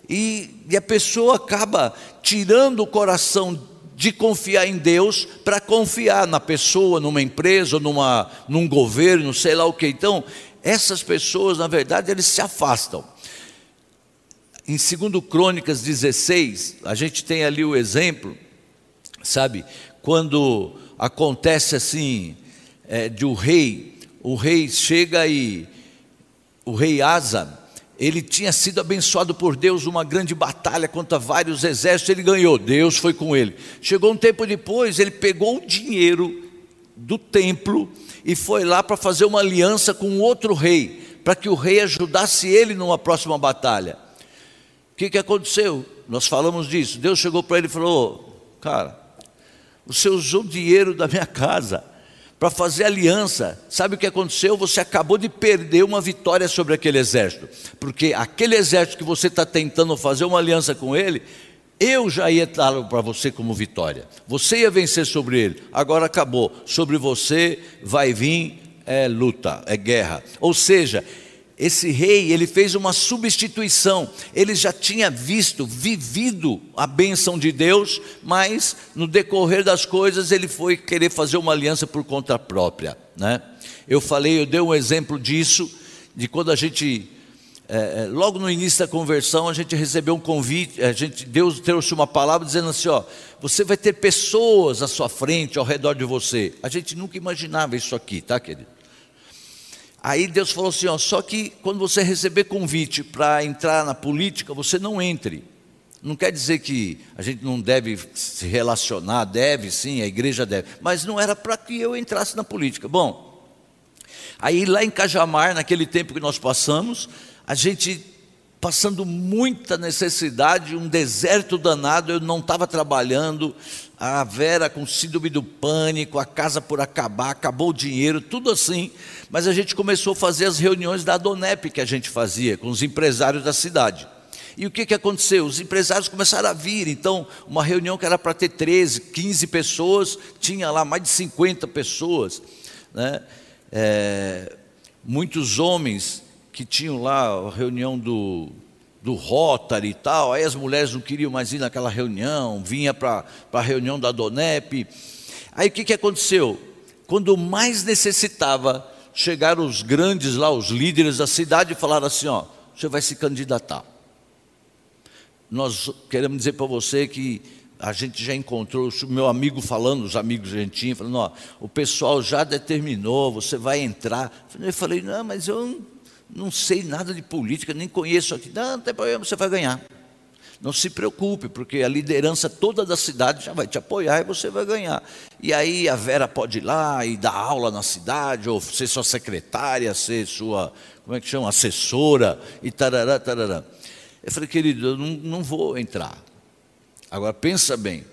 E, 0.09 0.65
e 0.69 0.77
a 0.77 0.83
pessoa 0.83 1.37
acaba 1.37 1.95
tirando 2.23 2.81
o 2.81 2.87
coração 2.87 3.59
de 4.01 4.13
confiar 4.13 4.67
em 4.67 4.79
Deus 4.79 5.27
para 5.45 5.61
confiar 5.61 6.27
na 6.27 6.41
pessoa, 6.41 6.99
numa 6.99 7.21
empresa, 7.21 7.79
numa, 7.79 8.31
num 8.49 8.67
governo, 8.67 9.35
sei 9.35 9.55
lá 9.55 9.67
o 9.67 9.75
que. 9.75 9.87
Então, 9.87 10.25
essas 10.63 11.03
pessoas, 11.03 11.59
na 11.59 11.67
verdade, 11.69 12.11
eles 12.11 12.25
se 12.25 12.41
afastam. 12.41 13.05
Em 14.67 14.79
2 14.79 15.23
Crônicas 15.29 15.83
16, 15.83 16.77
a 16.83 16.95
gente 16.95 17.23
tem 17.27 17.45
ali 17.45 17.63
o 17.63 17.77
exemplo, 17.77 18.35
sabe, 19.23 19.67
quando 20.01 20.73
acontece 20.99 21.77
assim, 21.77 22.39
é, 22.89 23.07
de 23.07 23.27
o 23.27 23.33
um 23.33 23.35
rei, 23.35 23.99
o 24.23 24.35
rei 24.35 24.67
chega 24.71 25.27
e 25.27 25.69
o 26.65 26.75
rei 26.75 27.03
Asa, 27.03 27.60
ele 28.01 28.23
tinha 28.23 28.51
sido 28.51 28.81
abençoado 28.81 29.35
por 29.35 29.55
Deus 29.55 29.85
uma 29.85 30.03
grande 30.03 30.35
batalha 30.35 30.89
contra 30.89 31.19
vários 31.19 31.63
exércitos, 31.65 32.09
ele 32.09 32.23
ganhou, 32.23 32.57
Deus 32.57 32.97
foi 32.97 33.13
com 33.13 33.37
ele. 33.37 33.55
Chegou 33.83 34.11
um 34.11 34.17
tempo 34.17 34.47
depois, 34.47 34.99
ele 34.99 35.11
pegou 35.11 35.59
o 35.59 35.67
dinheiro 35.67 36.49
do 36.97 37.19
templo 37.19 37.93
e 38.25 38.35
foi 38.35 38.65
lá 38.65 38.83
para 38.83 38.97
fazer 38.97 39.27
uma 39.27 39.41
aliança 39.41 39.93
com 39.93 40.19
outro 40.19 40.55
rei, 40.55 41.19
para 41.23 41.37
que 41.37 41.51
o 41.51 41.55
rei 41.55 41.83
ajudasse 41.83 42.49
ele 42.49 42.73
numa 42.73 42.97
próxima 42.97 43.37
batalha. 43.37 43.99
O 44.93 44.97
que, 44.97 45.11
que 45.11 45.19
aconteceu? 45.19 45.85
Nós 46.09 46.27
falamos 46.27 46.69
disso. 46.69 46.99
Deus 46.99 47.19
chegou 47.19 47.43
para 47.43 47.59
ele 47.59 47.67
e 47.67 47.71
falou: 47.71 48.55
Cara, 48.63 48.99
você 49.87 50.09
usou 50.09 50.43
dinheiro 50.43 50.95
da 50.95 51.07
minha 51.07 51.27
casa 51.27 51.85
para 52.41 52.49
fazer 52.49 52.85
aliança. 52.85 53.63
Sabe 53.69 53.95
o 53.95 53.99
que 53.99 54.07
aconteceu? 54.07 54.57
Você 54.57 54.81
acabou 54.81 55.19
de 55.19 55.29
perder 55.29 55.85
uma 55.85 56.01
vitória 56.01 56.49
sobre 56.49 56.73
aquele 56.73 56.99
exército, 56.99 57.47
porque 57.79 58.15
aquele 58.15 58.57
exército 58.57 58.97
que 58.97 59.05
você 59.05 59.27
está 59.27 59.45
tentando 59.45 59.95
fazer 59.95 60.25
uma 60.25 60.39
aliança 60.39 60.75
com 60.75 60.97
ele, 60.97 61.21
eu 61.79 62.09
já 62.09 62.31
ia 62.31 62.47
dar 62.47 62.83
para 62.85 63.03
você 63.03 63.31
como 63.31 63.53
vitória. 63.53 64.09
Você 64.27 64.61
ia 64.61 64.71
vencer 64.71 65.05
sobre 65.05 65.39
ele. 65.39 65.63
Agora 65.71 66.07
acabou. 66.07 66.51
Sobre 66.65 66.97
você 66.97 67.59
vai 67.83 68.15
vir 68.15 68.59
é 68.87 69.07
luta, 69.07 69.63
é 69.67 69.77
guerra. 69.77 70.23
Ou 70.41 70.55
seja, 70.55 71.05
esse 71.61 71.91
rei, 71.91 72.33
ele 72.33 72.47
fez 72.47 72.75
uma 72.75 72.91
substituição. 72.95 74.09
Ele 74.35 74.55
já 74.55 74.73
tinha 74.73 75.11
visto, 75.11 75.67
vivido 75.67 76.59
a 76.75 76.87
bênção 76.87 77.39
de 77.39 77.53
Deus, 77.53 78.01
mas 78.23 78.75
no 78.95 79.07
decorrer 79.07 79.63
das 79.63 79.85
coisas 79.85 80.33
ele 80.33 80.49
foi 80.49 80.79
querer 80.79 81.11
fazer 81.11 81.37
uma 81.37 81.53
aliança 81.53 81.87
por 81.87 82.03
conta 82.03 82.39
própria. 82.39 82.97
Né? 83.15 83.43
Eu 83.87 84.01
falei, 84.01 84.41
eu 84.41 84.47
dei 84.47 84.61
um 84.61 84.75
exemplo 84.75 85.19
disso, 85.21 85.71
de 86.17 86.27
quando 86.27 86.51
a 86.51 86.57
gente, 86.57 87.11
é, 87.69 88.09
logo 88.11 88.39
no 88.39 88.51
início 88.51 88.79
da 88.79 88.89
conversão, 88.89 89.47
a 89.47 89.53
gente 89.53 89.77
recebeu 89.77 90.15
um 90.15 90.21
convite, 90.21 90.83
a 90.83 90.95
gente, 90.95 91.27
Deus 91.27 91.61
trouxe 91.61 91.93
uma 91.93 92.07
palavra 92.07 92.47
dizendo 92.47 92.71
assim: 92.71 92.89
ó, 92.89 93.05
você 93.39 93.65
vai 93.65 93.77
ter 93.77 93.93
pessoas 93.93 94.81
à 94.81 94.89
sua 94.89 95.11
frente, 95.11 95.59
ao 95.59 95.65
redor 95.65 95.93
de 95.93 96.05
você. 96.05 96.55
A 96.63 96.71
gente 96.71 96.97
nunca 96.97 97.19
imaginava 97.19 97.77
isso 97.77 97.95
aqui, 97.95 98.23
tá, 98.23 98.41
querido? 98.41 98.80
Aí 100.03 100.27
Deus 100.27 100.51
falou 100.51 100.71
assim: 100.71 100.87
ó, 100.87 100.97
só 100.97 101.21
que 101.23 101.51
quando 101.63 101.79
você 101.79 102.03
receber 102.03 102.45
convite 102.45 103.03
para 103.05 103.45
entrar 103.45 103.85
na 103.85 103.95
política, 103.95 104.55
você 104.55 104.79
não 104.79 105.01
entre. 105.01 105.45
Não 106.03 106.17
quer 106.17 106.33
dizer 106.33 106.61
que 106.61 106.99
a 107.15 107.21
gente 107.21 107.45
não 107.45 107.61
deve 107.61 107.99
se 108.15 108.47
relacionar, 108.47 109.27
deve 109.27 109.71
sim, 109.71 110.01
a 110.01 110.07
igreja 110.07 110.47
deve, 110.47 110.69
mas 110.81 111.05
não 111.05 111.21
era 111.21 111.37
para 111.37 111.59
que 111.59 111.79
eu 111.79 111.95
entrasse 111.95 112.35
na 112.35 112.43
política. 112.43 112.89
Bom, 112.89 113.45
aí 114.39 114.65
lá 114.65 114.83
em 114.83 114.91
Cajamar, 114.91 115.55
naquele 115.55 115.85
tempo 115.85 116.15
que 116.15 116.21
nós 116.21 116.39
passamos, 116.39 117.07
a 117.47 117.55
gente 117.55 118.03
passando 118.59 119.07
muita 119.07 119.79
necessidade, 119.79 120.77
um 120.77 120.87
deserto 120.87 121.57
danado, 121.57 122.13
eu 122.13 122.21
não 122.21 122.39
estava 122.39 122.67
trabalhando, 122.67 123.55
a 124.01 124.25
Vera 124.25 124.71
com 124.71 124.87
síndrome 124.87 125.29
do 125.29 125.43
pânico, 125.43 126.19
a 126.19 126.25
casa 126.25 126.59
por 126.59 126.81
acabar, 126.81 127.33
acabou 127.33 127.69
o 127.69 127.75
dinheiro, 127.75 128.19
tudo 128.19 128.51
assim. 128.51 128.91
Mas 129.29 129.47
a 129.47 129.53
gente 129.53 129.75
começou 129.75 130.15
a 130.15 130.17
fazer 130.17 130.47
as 130.47 130.59
reuniões 130.59 131.05
da 131.05 131.19
Donep 131.19 131.69
que 131.69 131.83
a 131.83 131.85
gente 131.85 132.09
fazia 132.09 132.57
com 132.57 132.69
os 132.71 132.83
empresários 132.83 133.45
da 133.45 133.53
cidade. 133.53 134.09
E 134.57 134.67
o 134.67 134.71
que, 134.71 134.87
que 134.87 134.95
aconteceu? 134.95 135.45
Os 135.45 135.61
empresários 135.61 136.09
começaram 136.09 136.49
a 136.49 136.55
vir. 136.55 136.89
Então, 136.89 137.27
uma 137.47 137.63
reunião 137.63 137.99
que 137.99 138.07
era 138.07 138.19
para 138.19 138.33
ter 138.33 138.49
13, 138.49 139.03
15 139.03 139.47
pessoas, 139.49 140.19
tinha 140.41 140.71
lá 140.71 140.83
mais 140.83 141.03
de 141.03 141.09
50 141.11 141.69
pessoas. 141.69 142.43
Né? 142.95 143.21
É, 143.71 144.57
muitos 145.05 145.59
homens 145.59 146.23
que 146.51 146.65
tinham 146.65 147.03
lá 147.03 147.27
a 147.27 147.51
reunião 147.51 147.99
do, 147.99 148.49
do 149.03 149.15
Rotary 149.15 149.89
e 149.89 149.95
tal, 149.95 150.33
aí 150.33 150.45
as 150.45 150.55
mulheres 150.55 150.93
não 150.93 151.01
queriam 151.01 151.31
mais 151.31 151.53
ir 151.53 151.59
naquela 151.59 151.89
reunião, 151.89 152.63
vinha 152.63 152.93
para 152.93 153.25
a 153.53 153.61
reunião 153.61 153.99
da 153.99 154.13
Donep. 154.13 154.87
Aí 155.53 155.69
o 155.69 155.71
que, 155.71 155.85
que 155.85 155.93
aconteceu? 155.93 156.61
Quando 157.07 157.37
mais 157.37 157.83
necessitava, 157.83 158.87
chegaram 159.15 159.67
os 159.67 159.83
grandes 159.83 160.37
lá, 160.37 160.51
os 160.51 160.69
líderes 160.69 161.17
da 161.17 161.27
cidade, 161.27 161.73
e 161.73 161.77
falaram 161.77 162.07
assim: 162.07 162.29
ó, 162.29 162.45
você 162.77 162.89
vai 162.89 163.01
se 163.03 163.17
candidatar. 163.17 163.85
Nós 165.51 165.91
queremos 166.09 166.39
dizer 166.39 166.53
para 166.53 166.67
você 166.67 167.09
que 167.09 167.43
a 167.79 167.93
gente 167.93 168.23
já 168.23 168.35
encontrou, 168.35 168.89
o 168.89 169.07
meu 169.07 169.27
amigo 169.27 169.63
falando, 169.63 170.05
os 170.05 170.15
amigos 170.15 170.53
argentinos, 170.53 170.99
falando, 170.99 171.17
ó, 171.17 171.33
o 171.59 171.69
pessoal 171.69 172.23
já 172.23 172.45
determinou, 172.45 173.33
você 173.33 173.57
vai 173.57 173.81
entrar. 173.81 174.47
Eu 174.61 174.73
falei, 174.73 175.01
não, 175.01 175.25
mas 175.25 175.49
eu 175.49 175.67
não, 175.67 175.87
não 176.35 176.51
sei 176.51 176.83
nada 176.83 177.13
de 177.13 177.23
política, 177.23 177.75
nem 177.75 177.89
conheço 177.89 178.35
aqui. 178.35 178.51
Não, 178.55 178.73
não 178.73 178.81
tem 178.81 178.95
problema, 178.95 179.25
você 179.25 179.37
vai 179.37 179.49
ganhar. 179.49 179.81
Não 180.61 180.75
se 180.75 180.91
preocupe, 180.91 181.49
porque 181.49 181.83
a 181.83 181.89
liderança 181.89 182.49
toda 182.49 182.85
da 182.85 182.97
cidade 182.97 183.47
já 183.47 183.55
vai 183.55 183.67
te 183.67 183.79
apoiar 183.79 184.21
e 184.21 184.25
você 184.25 184.51
vai 184.51 184.67
ganhar. 184.67 185.03
E 185.43 185.55
aí 185.55 185.89
a 185.89 185.97
Vera 185.97 186.29
pode 186.29 186.59
ir 186.59 186.65
lá 186.65 187.05
e 187.05 187.17
dar 187.17 187.33
aula 187.33 187.71
na 187.71 187.83
cidade, 187.83 188.49
ou 188.49 188.61
ser 188.61 188.87
sua 188.87 189.03
secretária, 189.03 189.95
ser 189.95 190.27
sua, 190.27 190.71
como 191.03 191.17
é 191.17 191.21
que 191.21 191.27
chama, 191.27 191.49
assessora, 191.49 192.39
e 192.63 192.71
tarará, 192.71 193.19
tarará. 193.19 193.65
Eu 194.23 194.31
falei, 194.31 194.47
querido, 194.47 194.89
eu 194.89 194.97
não, 194.99 195.07
não 195.07 195.43
vou 195.43 195.79
entrar. 195.79 196.23
Agora 197.11 197.33
pensa 197.33 197.75
bem, 197.75 198.05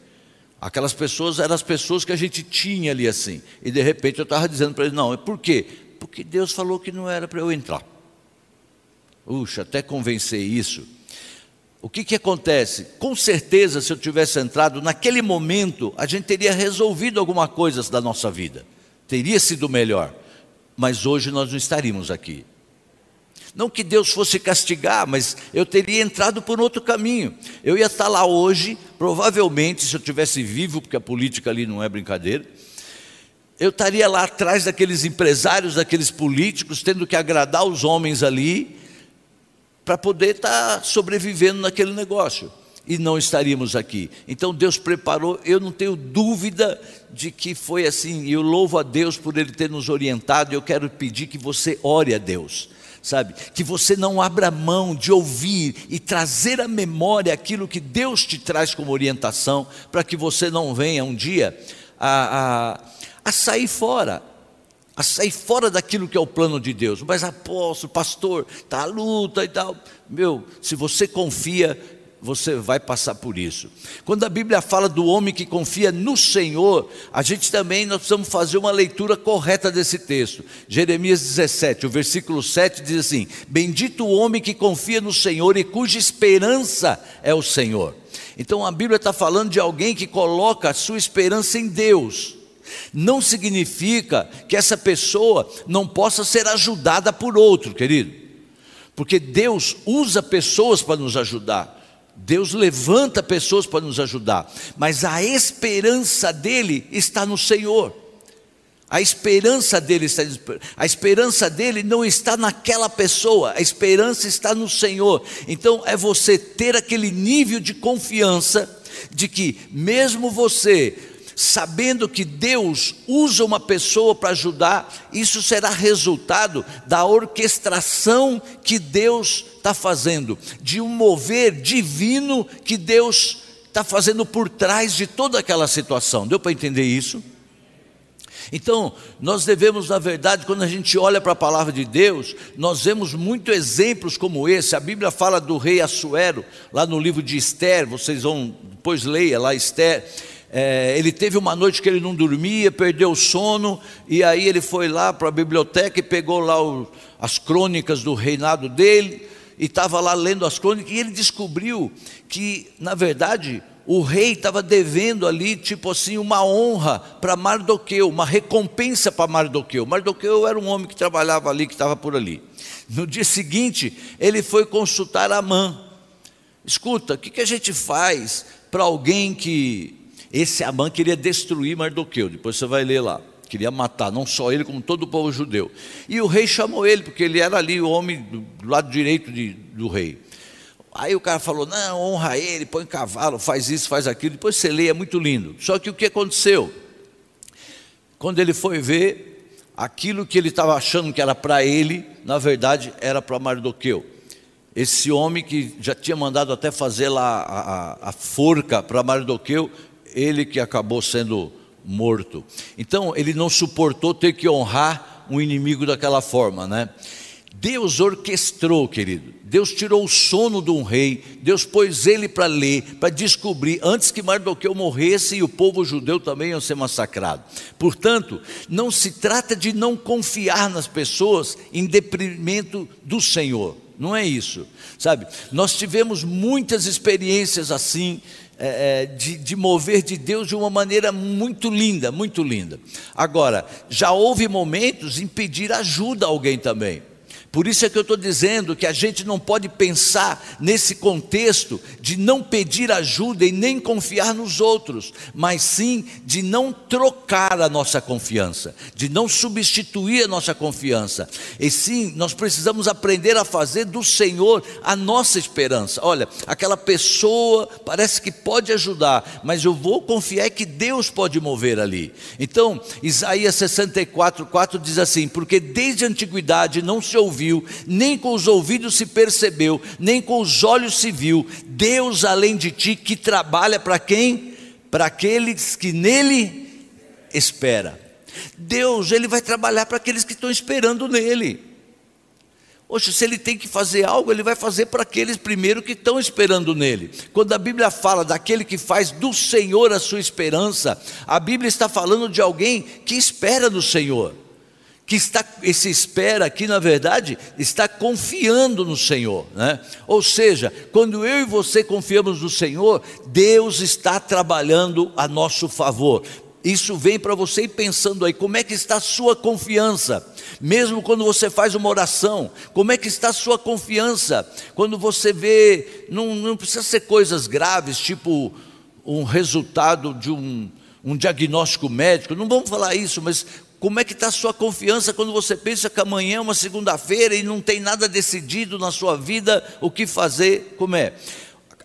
aquelas 0.59 0.93
pessoas 0.93 1.39
eram 1.39 1.53
as 1.53 1.61
pessoas 1.61 2.05
que 2.05 2.13
a 2.13 2.15
gente 2.15 2.43
tinha 2.43 2.91
ali 2.91 3.09
assim. 3.09 3.41
E 3.61 3.69
de 3.69 3.81
repente 3.81 4.19
eu 4.19 4.23
estava 4.23 4.47
dizendo 4.47 4.73
para 4.73 4.85
eles, 4.85 4.95
não, 4.95 5.17
por 5.17 5.37
quê? 5.37 5.65
Porque 5.99 6.23
Deus 6.23 6.53
falou 6.53 6.79
que 6.79 6.93
não 6.93 7.09
era 7.09 7.27
para 7.27 7.41
eu 7.41 7.51
entrar. 7.51 7.83
Puxa, 9.27 9.63
até 9.63 9.81
convencer 9.81 10.39
isso. 10.39 10.87
O 11.81 11.89
que, 11.89 12.05
que 12.05 12.15
acontece? 12.15 12.85
Com 12.97 13.13
certeza, 13.13 13.81
se 13.81 13.91
eu 13.91 13.97
tivesse 13.97 14.39
entrado 14.39 14.81
naquele 14.81 15.21
momento, 15.21 15.93
a 15.97 16.05
gente 16.05 16.23
teria 16.23 16.53
resolvido 16.53 17.19
alguma 17.19 17.45
coisa 17.45 17.83
da 17.91 17.99
nossa 17.99 18.31
vida, 18.31 18.65
teria 19.05 19.37
sido 19.37 19.67
melhor, 19.67 20.15
mas 20.77 21.05
hoje 21.05 21.29
nós 21.29 21.49
não 21.49 21.57
estaríamos 21.57 22.09
aqui. 22.09 22.45
Não 23.53 23.69
que 23.69 23.83
Deus 23.83 24.11
fosse 24.11 24.39
castigar, 24.39 25.05
mas 25.05 25.35
eu 25.53 25.65
teria 25.65 26.01
entrado 26.01 26.41
por 26.41 26.61
outro 26.61 26.81
caminho. 26.81 27.37
Eu 27.65 27.77
ia 27.77 27.87
estar 27.87 28.07
lá 28.07 28.25
hoje, 28.25 28.77
provavelmente, 28.97 29.83
se 29.83 29.93
eu 29.93 29.99
tivesse 29.99 30.41
vivo, 30.41 30.81
porque 30.81 30.95
a 30.95 31.01
política 31.01 31.49
ali 31.49 31.67
não 31.67 31.83
é 31.83 31.89
brincadeira, 31.89 32.45
eu 33.59 33.71
estaria 33.71 34.07
lá 34.07 34.23
atrás 34.23 34.63
daqueles 34.63 35.03
empresários, 35.03 35.75
daqueles 35.75 36.09
políticos, 36.09 36.81
tendo 36.81 37.05
que 37.05 37.15
agradar 37.15 37.65
os 37.65 37.83
homens 37.83 38.23
ali, 38.23 38.77
para 39.87 39.97
poder 39.97 40.35
estar 40.35 40.83
sobrevivendo 40.83 41.61
naquele 41.61 41.93
negócio. 41.93 42.51
E 42.85 42.97
não 42.97 43.17
estaríamos 43.17 43.73
aqui. 43.73 44.11
Então 44.27 44.53
Deus 44.53 44.77
preparou, 44.77 45.39
eu 45.45 45.61
não 45.61 45.71
tenho 45.71 45.95
dúvida 45.95 46.79
de 47.09 47.31
que 47.31 47.55
foi 47.55 47.87
assim, 47.87 48.25
e 48.25 48.33
eu 48.33 48.41
louvo 48.41 48.77
a 48.77 48.83
Deus 48.83 49.17
por 49.17 49.37
Ele 49.37 49.53
ter 49.53 49.69
nos 49.69 49.87
orientado, 49.87 50.53
eu 50.53 50.61
quero 50.61 50.89
pedir 50.89 51.27
que 51.27 51.37
você 51.37 51.79
ore 51.81 52.13
a 52.13 52.17
Deus 52.17 52.69
sabe? 53.01 53.33
Que 53.53 53.63
você 53.63 53.95
não 53.95 54.21
abra 54.21 54.51
mão 54.51 54.93
de 54.93 55.13
ouvir 55.13 55.85
e 55.87 55.97
trazer 55.97 56.59
à 56.59 56.67
memória 56.67 57.31
aquilo 57.31 57.65
que 57.65 57.79
Deus 57.79 58.25
te 58.25 58.37
traz 58.37 58.75
como 58.75 58.91
orientação, 58.91 59.65
para 59.89 60.03
que 60.03 60.17
você 60.17 60.49
não 60.49 60.75
venha 60.75 61.05
um 61.05 61.15
dia 61.15 61.57
a, 61.97 62.81
a, 63.23 63.29
a 63.29 63.31
sair 63.31 63.67
fora, 63.67 64.21
a 64.97 65.03
sair 65.03 65.29
fora 65.29 65.69
daquilo 65.69 66.07
que 66.07 66.17
é 66.17 66.19
o 66.19 66.25
plano 66.25 66.59
de 66.59 66.73
Deus. 66.73 67.03
Mas 67.03 67.23
apóstolo, 67.23 67.93
pastor, 67.93 68.47
está 68.49 68.81
a 68.81 68.85
luta 68.85 69.43
e 69.43 69.47
tal. 69.47 69.77
Meu, 70.09 70.43
se 70.59 70.75
você 70.75 71.07
confia, 71.07 71.79
você 72.19 72.55
vai 72.55 72.79
passar 72.79 73.13
por 73.13 73.37
isso. 73.37 73.69
Quando 74.03 74.23
a 74.23 74.29
Bíblia 74.29 74.59
fala 74.59 74.89
do 74.89 75.05
homem 75.05 75.31
que 75.31 75.45
confia 75.45 75.91
no 75.91 76.17
Senhor, 76.17 76.89
a 77.13 77.21
gente 77.21 77.51
também 77.51 77.85
nós 77.85 77.97
precisamos 77.97 78.27
fazer 78.27 78.57
uma 78.57 78.71
leitura 78.71 79.15
correta 79.15 79.71
desse 79.71 79.99
texto. 79.99 80.43
Jeremias 80.67 81.21
17, 81.21 81.85
o 81.85 81.89
versículo 81.91 82.41
7 82.41 82.81
diz 82.81 83.05
assim: 83.05 83.27
Bendito 83.47 84.03
o 84.03 84.11
homem 84.11 84.41
que 84.41 84.55
confia 84.55 84.99
no 84.99 85.13
Senhor 85.13 85.57
e 85.57 85.63
cuja 85.63 85.99
esperança 85.99 86.99
é 87.21 87.35
o 87.35 87.43
Senhor. 87.43 87.93
Então 88.35 88.65
a 88.65 88.71
Bíblia 88.71 88.97
está 88.97 89.13
falando 89.13 89.51
de 89.51 89.59
alguém 89.59 89.93
que 89.93 90.07
coloca 90.07 90.71
a 90.71 90.73
sua 90.73 90.97
esperança 90.97 91.59
em 91.59 91.67
Deus. 91.67 92.36
Não 92.93 93.21
significa 93.21 94.29
que 94.47 94.55
essa 94.55 94.77
pessoa 94.77 95.49
não 95.67 95.87
possa 95.87 96.23
ser 96.23 96.47
ajudada 96.47 97.11
por 97.13 97.37
outro, 97.37 97.73
querido. 97.73 98.13
Porque 98.95 99.19
Deus 99.19 99.75
usa 99.85 100.23
pessoas 100.23 100.81
para 100.81 100.95
nos 100.95 101.15
ajudar. 101.15 101.77
Deus 102.17 102.51
levanta 102.51 103.21
pessoas 103.21 103.67
para 103.67 103.85
nos 103.85 103.99
ajudar, 103.99 104.51
mas 104.75 105.05
a 105.05 105.23
esperança 105.23 106.33
dele 106.33 106.87
está 106.91 107.27
no 107.27 107.37
Senhor. 107.37 107.95
A 108.89 109.01
esperança 109.01 109.81
dele 109.81 110.05
está 110.05 110.23
a 110.77 110.85
esperança 110.85 111.49
dele 111.49 111.83
não 111.83 112.05
está 112.05 112.37
naquela 112.37 112.89
pessoa, 112.89 113.53
a 113.55 113.61
esperança 113.61 114.27
está 114.27 114.55
no 114.55 114.67
Senhor. 114.67 115.23
Então 115.47 115.83
é 115.85 115.95
você 115.95 116.37
ter 116.37 116.75
aquele 116.75 117.11
nível 117.11 117.59
de 117.59 117.73
confiança 117.73 118.81
de 119.13 119.27
que 119.27 119.59
mesmo 119.69 120.31
você 120.31 120.97
sabendo 121.39 122.09
que 122.09 122.25
Deus 122.25 122.95
usa 123.07 123.45
uma 123.45 123.59
pessoa 123.59 124.15
para 124.15 124.29
ajudar, 124.31 125.07
isso 125.13 125.43
será 125.43 125.69
resultado 125.69 126.65
da 126.87 127.05
orquestração 127.05 128.41
que 128.63 128.79
Deus 128.79 129.45
está 129.55 129.71
fazendo, 129.71 130.35
de 130.59 130.81
um 130.81 130.87
mover 130.87 131.51
divino 131.61 132.43
que 132.43 132.75
Deus 132.75 133.43
está 133.67 133.83
fazendo 133.83 134.25
por 134.25 134.49
trás 134.49 134.95
de 134.95 135.05
toda 135.05 135.37
aquela 135.37 135.67
situação. 135.67 136.25
Deu 136.25 136.39
para 136.39 136.51
entender 136.51 136.85
isso? 136.85 137.23
Então, 138.51 138.95
nós 139.19 139.45
devemos, 139.45 139.89
na 139.89 139.99
verdade, 139.99 140.43
quando 140.43 140.63
a 140.63 140.67
gente 140.67 140.97
olha 140.97 141.21
para 141.21 141.33
a 141.33 141.35
palavra 141.35 141.71
de 141.71 141.85
Deus, 141.85 142.35
nós 142.57 142.83
vemos 142.83 143.13
muitos 143.13 143.55
exemplos 143.55 144.17
como 144.17 144.49
esse. 144.49 144.75
A 144.75 144.79
Bíblia 144.79 145.11
fala 145.11 145.39
do 145.39 145.57
rei 145.57 145.81
Assuero, 145.81 146.43
lá 146.73 146.87
no 146.87 146.99
livro 146.99 147.21
de 147.21 147.37
Esther, 147.37 147.85
vocês 147.85 148.23
vão, 148.23 148.55
depois 148.63 149.03
leia 149.03 149.39
lá 149.39 149.53
Esther 149.53 150.03
é, 150.49 150.97
ele 150.97 151.11
teve 151.11 151.37
uma 151.37 151.55
noite 151.55 151.81
que 151.81 151.89
ele 151.89 151.99
não 151.99 152.15
dormia, 152.15 152.71
perdeu 152.71 153.11
o 153.11 153.15
sono, 153.15 153.79
e 154.07 154.23
aí 154.23 154.47
ele 154.47 154.61
foi 154.61 154.87
lá 154.87 155.11
para 155.11 155.27
a 155.27 155.31
biblioteca 155.31 155.99
e 155.99 156.03
pegou 156.03 156.39
lá 156.39 156.61
o, 156.61 156.89
as 157.19 157.37
crônicas 157.37 158.01
do 158.01 158.13
reinado 158.13 158.69
dele, 158.69 159.27
e 159.57 159.65
estava 159.65 159.99
lá 159.99 160.13
lendo 160.13 160.45
as 160.45 160.57
crônicas, 160.57 160.91
e 160.91 160.99
ele 160.99 161.11
descobriu 161.11 161.91
que, 162.29 162.69
na 162.79 162.95
verdade, 162.95 163.61
o 163.85 164.01
rei 164.01 164.33
estava 164.33 164.61
devendo 164.61 165.27
ali, 165.27 165.55
tipo 165.55 165.91
assim, 165.91 166.17
uma 166.17 166.43
honra 166.43 166.99
para 166.99 167.35
Mardoqueu, 167.35 168.07
uma 168.09 168.25
recompensa 168.25 169.11
para 169.11 169.31
Mardoqueu. 169.31 169.85
Mardoqueu 169.85 170.45
era 170.47 170.59
um 170.59 170.67
homem 170.67 170.87
que 170.87 170.95
trabalhava 170.95 171.49
ali, 171.49 171.65
que 171.65 171.73
estava 171.73 171.95
por 171.95 172.15
ali. 172.15 172.41
No 172.89 173.07
dia 173.07 173.23
seguinte, 173.23 173.97
ele 174.19 174.43
foi 174.43 174.65
consultar 174.65 175.31
Amã. 175.31 175.85
Escuta, 176.65 177.13
o 177.13 177.17
que, 177.17 177.29
que 177.29 177.39
a 177.39 177.45
gente 177.45 177.71
faz 177.71 178.45
para 178.69 178.83
alguém 178.83 179.33
que 179.33 179.96
esse 180.31 180.63
Amã 180.63 180.89
queria 180.89 181.15
destruir 181.15 181.75
Mardoqueu, 181.77 182.29
depois 182.29 182.55
você 182.57 182.65
vai 182.65 182.83
ler 182.83 183.01
lá. 183.01 183.21
Queria 183.47 183.71
matar, 183.71 184.11
não 184.11 184.25
só 184.25 184.51
ele, 184.51 184.65
como 184.65 184.81
todo 184.81 185.03
o 185.03 185.07
povo 185.07 185.31
judeu. 185.31 185.71
E 186.09 186.19
o 186.19 186.27
rei 186.27 186.45
chamou 186.45 186.85
ele, 186.85 187.03
porque 187.03 187.23
ele 187.23 187.39
era 187.39 187.57
ali 187.57 187.79
o 187.79 187.89
homem 187.89 188.21
do 188.21 188.45
lado 188.67 188.91
direito 188.91 189.31
de, 189.31 189.53
do 189.53 189.87
rei. 189.87 190.21
Aí 190.93 191.15
o 191.15 191.19
cara 191.19 191.39
falou: 191.39 191.65
Não, 191.65 191.99
honra 191.99 192.37
ele, 192.37 192.65
põe 192.65 192.85
cavalo, 192.85 193.39
faz 193.39 193.69
isso, 193.69 193.87
faz 193.87 194.05
aquilo. 194.05 194.31
Depois 194.31 194.55
você 194.57 194.69
lê, 194.69 194.87
é 194.87 194.93
muito 194.93 195.17
lindo. 195.17 195.55
Só 195.59 195.79
que 195.79 195.89
o 195.89 195.93
que 195.93 196.07
aconteceu? 196.07 196.73
Quando 198.19 198.39
ele 198.39 198.53
foi 198.53 198.79
ver, 198.79 199.55
aquilo 199.77 200.25
que 200.25 200.37
ele 200.37 200.49
estava 200.49 200.73
achando 200.73 201.13
que 201.13 201.21
era 201.21 201.35
para 201.35 201.63
ele, 201.63 202.03
na 202.25 202.39
verdade 202.39 202.91
era 202.99 203.21
para 203.21 203.37
Mardoqueu. 203.37 204.03
Esse 204.75 205.11
homem 205.11 205.43
que 205.43 205.75
já 205.79 205.95
tinha 205.95 206.15
mandado 206.15 206.51
até 206.51 206.69
fazer 206.71 207.09
lá 207.09 207.41
a, 207.41 207.59
a, 207.59 208.09
a 208.09 208.11
forca 208.11 208.81
para 208.83 209.01
Mardoqueu, 209.03 209.71
ele 210.17 210.45
que 210.45 210.59
acabou 210.59 211.01
sendo 211.01 211.51
morto. 211.85 212.43
Então, 212.77 213.13
ele 213.15 213.33
não 213.33 213.49
suportou 213.49 214.13
ter 214.13 214.33
que 214.33 214.49
honrar 214.49 215.25
um 215.29 215.39
inimigo 215.39 215.85
daquela 215.85 216.21
forma, 216.21 216.67
né? 216.67 216.89
Deus 217.59 217.99
orquestrou, 217.99 218.87
querido. 218.87 219.33
Deus 219.43 219.71
tirou 219.71 220.03
o 220.03 220.07
sono 220.07 220.61
de 220.61 220.69
um 220.69 220.83
rei, 220.83 221.23
Deus 221.41 221.65
pôs 221.65 222.05
ele 222.05 222.27
para 222.27 222.45
ler, 222.45 222.83
para 222.99 223.09
descobrir, 223.09 223.79
antes 223.81 224.11
que 224.11 224.21
Mardoqueu 224.21 224.75
morresse 224.75 225.37
e 225.37 225.43
o 225.43 225.49
povo 225.49 225.83
judeu 225.83 226.19
também 226.19 226.51
ia 226.51 226.61
ser 226.61 226.75
massacrado. 226.75 227.43
Portanto, 227.79 228.41
não 228.69 228.91
se 228.91 229.11
trata 229.11 229.55
de 229.55 229.73
não 229.73 229.95
confiar 229.95 230.69
nas 230.69 230.85
pessoas 230.85 231.57
em 231.73 231.85
deprimento 231.85 232.87
do 233.03 233.19
Senhor. 233.19 233.75
Não 233.97 234.15
é 234.15 234.23
isso, 234.23 234.67
sabe? 234.99 235.25
Nós 235.51 235.75
tivemos 235.75 236.23
muitas 236.23 236.85
experiências 236.85 237.71
assim, 237.71 238.21
é, 238.59 239.05
de, 239.05 239.37
de 239.37 239.55
mover 239.55 240.01
de 240.01 240.17
Deus 240.17 240.47
de 240.47 240.55
uma 240.55 240.69
maneira 240.69 241.11
muito 241.11 241.69
linda, 241.69 242.11
muito 242.11 242.43
linda. 242.43 242.79
Agora, 243.15 243.65
já 243.89 244.11
houve 244.11 244.47
momentos 244.47 245.19
em 245.19 245.27
pedir 245.27 245.71
ajuda 245.71 246.25
a 246.25 246.29
alguém 246.29 246.57
também. 246.57 247.01
Por 247.57 247.65
isso 247.65 247.87
é 247.87 247.89
que 247.89 247.97
eu 247.97 248.03
estou 248.03 248.15
dizendo 248.15 248.75
que 248.75 248.85
a 248.85 248.93
gente 248.93 249.25
não 249.25 249.39
pode 249.39 249.67
pensar 249.67 250.57
nesse 250.59 250.93
contexto 250.93 251.81
de 251.99 252.15
não 252.15 252.43
pedir 252.43 252.91
ajuda 252.91 253.43
e 253.43 253.51
nem 253.51 253.79
confiar 253.79 254.31
nos 254.31 254.61
outros, 254.61 255.11
mas 255.33 255.63
sim 255.63 256.05
de 256.23 256.43
não 256.43 256.71
trocar 256.71 257.59
a 257.59 257.67
nossa 257.67 257.99
confiança, 257.99 258.75
de 258.93 259.09
não 259.09 259.27
substituir 259.27 260.25
a 260.25 260.27
nossa 260.27 260.53
confiança. 260.53 261.27
E 261.59 261.71
sim, 261.71 262.13
nós 262.15 262.31
precisamos 262.31 262.87
aprender 262.87 263.35
a 263.35 263.43
fazer 263.43 263.85
do 263.85 264.03
Senhor 264.03 264.63
a 264.83 264.95
nossa 264.95 265.39
esperança. 265.39 265.99
Olha, 266.03 266.27
aquela 266.45 266.77
pessoa 266.77 267.65
parece 267.83 268.21
que 268.21 268.31
pode 268.31 268.71
ajudar, 268.71 269.41
mas 269.43 269.65
eu 269.65 269.73
vou 269.73 270.03
confiar 270.03 270.51
que 270.51 270.63
Deus 270.63 271.09
pode 271.09 271.41
mover 271.41 271.79
ali. 271.79 272.13
Então, 272.39 272.79
Isaías 273.01 273.55
64, 273.55 274.45
4 274.45 274.77
diz 274.77 274.99
assim: 274.99 275.27
Porque 275.27 275.59
desde 275.59 276.05
a 276.05 276.07
antiguidade 276.07 276.83
não 276.83 277.01
se 277.01 277.17
ouviu 277.17 277.46
nem 277.85 278.17
com 278.17 278.33
os 278.33 278.47
ouvidos 278.47 278.95
se 278.95 279.05
percebeu, 279.05 279.81
nem 279.99 280.21
com 280.21 280.41
os 280.41 280.63
olhos 280.63 280.99
se 280.99 281.11
viu, 281.11 281.45
Deus 281.65 282.25
além 282.25 282.55
de 282.55 282.71
ti 282.71 282.95
que 282.95 283.15
trabalha 283.15 283.79
para 283.79 283.99
quem? 283.99 284.53
Para 284.89 285.05
aqueles 285.05 285.75
que 285.75 285.91
nele 285.91 286.87
espera. 287.33 287.99
Deus, 288.57 289.11
ele 289.11 289.27
vai 289.27 289.41
trabalhar 289.41 289.85
para 289.85 289.97
aqueles 289.97 290.23
que 290.23 290.33
estão 290.33 290.49
esperando 290.49 291.07
nele. 291.07 291.67
Poxa, 292.87 293.11
se 293.11 293.25
ele 293.25 293.37
tem 293.37 293.57
que 293.57 293.67
fazer 293.67 294.05
algo, 294.05 294.31
ele 294.31 294.41
vai 294.41 294.55
fazer 294.55 294.85
para 294.85 295.03
aqueles 295.03 295.35
primeiro 295.35 295.81
que 295.81 295.91
estão 295.91 296.17
esperando 296.17 296.73
nele. 296.73 297.11
Quando 297.33 297.51
a 297.51 297.57
Bíblia 297.57 297.91
fala 297.91 298.23
daquele 298.23 298.63
que 298.63 298.77
faz 298.77 299.11
do 299.11 299.33
Senhor 299.33 299.91
a 299.91 299.99
sua 299.99 300.21
esperança, 300.21 300.99
a 301.25 301.37
Bíblia 301.37 301.67
está 301.67 301.89
falando 301.89 302.29
de 302.29 302.39
alguém 302.39 302.81
que 302.81 303.15
espera 303.15 303.69
no 303.69 303.81
Senhor 303.81 304.33
que 305.07 305.15
está, 305.15 305.43
esse 305.63 305.89
espera 305.89 306.45
aqui, 306.45 306.67
na 306.67 306.79
verdade, 306.79 307.37
está 307.57 307.87
confiando 307.87 308.83
no 308.83 308.97
Senhor. 308.97 309.47
Né? 309.55 309.79
Ou 310.05 310.21
seja, 310.21 310.71
quando 310.91 311.25
eu 311.25 311.39
e 311.39 311.45
você 311.45 311.81
confiamos 311.81 312.41
no 312.41 312.49
Senhor, 312.49 313.01
Deus 313.27 313.79
está 313.79 314.19
trabalhando 314.19 315.13
a 315.15 315.25
nosso 315.25 315.69
favor. 315.69 316.23
Isso 316.61 316.97
vem 316.97 317.17
para 317.17 317.33
você 317.33 317.63
ir 317.63 317.69
pensando 317.69 318.25
aí, 318.25 318.33
como 318.33 318.57
é 318.57 318.63
que 318.65 318.73
está 318.73 318.97
a 318.97 318.99
sua 318.99 319.33
confiança? 319.33 320.27
Mesmo 320.59 321.01
quando 321.01 321.23
você 321.23 321.49
faz 321.49 321.73
uma 321.73 321.87
oração, 321.87 322.51
como 322.73 322.91
é 322.91 322.97
que 322.97 323.07
está 323.07 323.29
a 323.29 323.33
sua 323.33 323.57
confiança? 323.57 324.45
Quando 324.75 324.97
você 324.97 325.31
vê, 325.31 326.05
não, 326.09 326.35
não 326.35 326.57
precisa 326.57 326.83
ser 326.83 327.01
coisas 327.01 327.47
graves, 327.47 327.97
tipo 327.97 328.53
um 329.05 329.23
resultado 329.23 330.13
de 330.13 330.29
um, 330.29 330.69
um 331.01 331.15
diagnóstico 331.15 331.87
médico, 331.87 332.35
não 332.35 332.49
vamos 332.49 332.69
falar 332.69 332.93
isso, 332.93 333.21
mas 333.21 333.45
como 333.79 333.99
é 333.99 334.03
que 334.03 334.13
está 334.13 334.27
a 334.27 334.31
sua 334.31 334.53
confiança 334.53 335.13
quando 335.13 335.31
você 335.31 335.55
pensa 335.55 335.89
que 335.89 335.99
amanhã 335.99 336.37
é 336.37 336.41
uma 336.41 336.55
segunda-feira 336.55 337.35
e 337.35 337.43
não 337.43 337.61
tem 337.61 337.79
nada 337.79 338.07
decidido 338.07 338.79
na 338.79 338.91
sua 338.91 339.15
vida 339.15 339.63
o 339.79 339.91
que 339.91 340.07
fazer? 340.07 340.75
Como 340.77 340.95
é? 340.95 341.13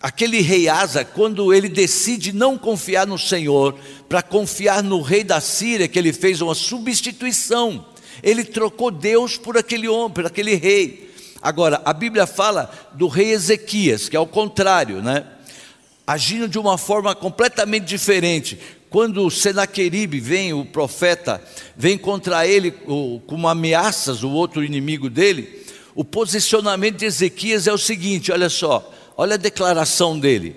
Aquele 0.01 0.41
rei 0.41 0.67
Asa, 0.67 1.05
quando 1.05 1.53
ele 1.53 1.69
decide 1.69 2.33
não 2.33 2.57
confiar 2.57 3.05
no 3.05 3.17
Senhor, 3.17 3.77
para 4.09 4.23
confiar 4.23 4.81
no 4.81 5.01
rei 5.01 5.23
da 5.23 5.39
Síria, 5.39 5.87
que 5.87 5.97
ele 5.97 6.11
fez 6.11 6.41
uma 6.41 6.55
substituição, 6.55 7.85
ele 8.23 8.43
trocou 8.43 8.89
Deus 8.89 9.37
por 9.37 9.55
aquele 9.55 9.87
homem, 9.87 10.13
por 10.13 10.25
aquele 10.25 10.55
rei. 10.55 11.13
Agora, 11.41 11.79
a 11.85 11.93
Bíblia 11.93 12.25
fala 12.25 12.71
do 12.93 13.07
rei 13.07 13.31
Ezequias, 13.31 14.09
que 14.09 14.17
é 14.17 14.19
o 14.19 14.25
contrário, 14.27 15.01
né? 15.01 15.25
Agindo 16.07 16.49
de 16.49 16.57
uma 16.57 16.77
forma 16.77 17.13
completamente 17.13 17.85
diferente. 17.85 18.59
Quando 18.93 19.27
Senaqueribe 19.31 20.19
vem, 20.19 20.53
o 20.53 20.63
profeta, 20.63 21.43
vem 21.75 21.97
contra 21.97 22.45
ele 22.45 22.69
com 23.25 23.47
ameaças, 23.47 24.21
o 24.21 24.29
outro 24.29 24.63
inimigo 24.63 25.09
dele, 25.09 25.65
o 25.95 26.05
posicionamento 26.05 26.97
de 26.97 27.05
Ezequias 27.05 27.65
é 27.65 27.73
o 27.73 27.77
seguinte: 27.79 28.31
olha 28.31 28.49
só, 28.49 28.93
olha 29.17 29.33
a 29.33 29.37
declaração 29.37 30.19
dele. 30.19 30.55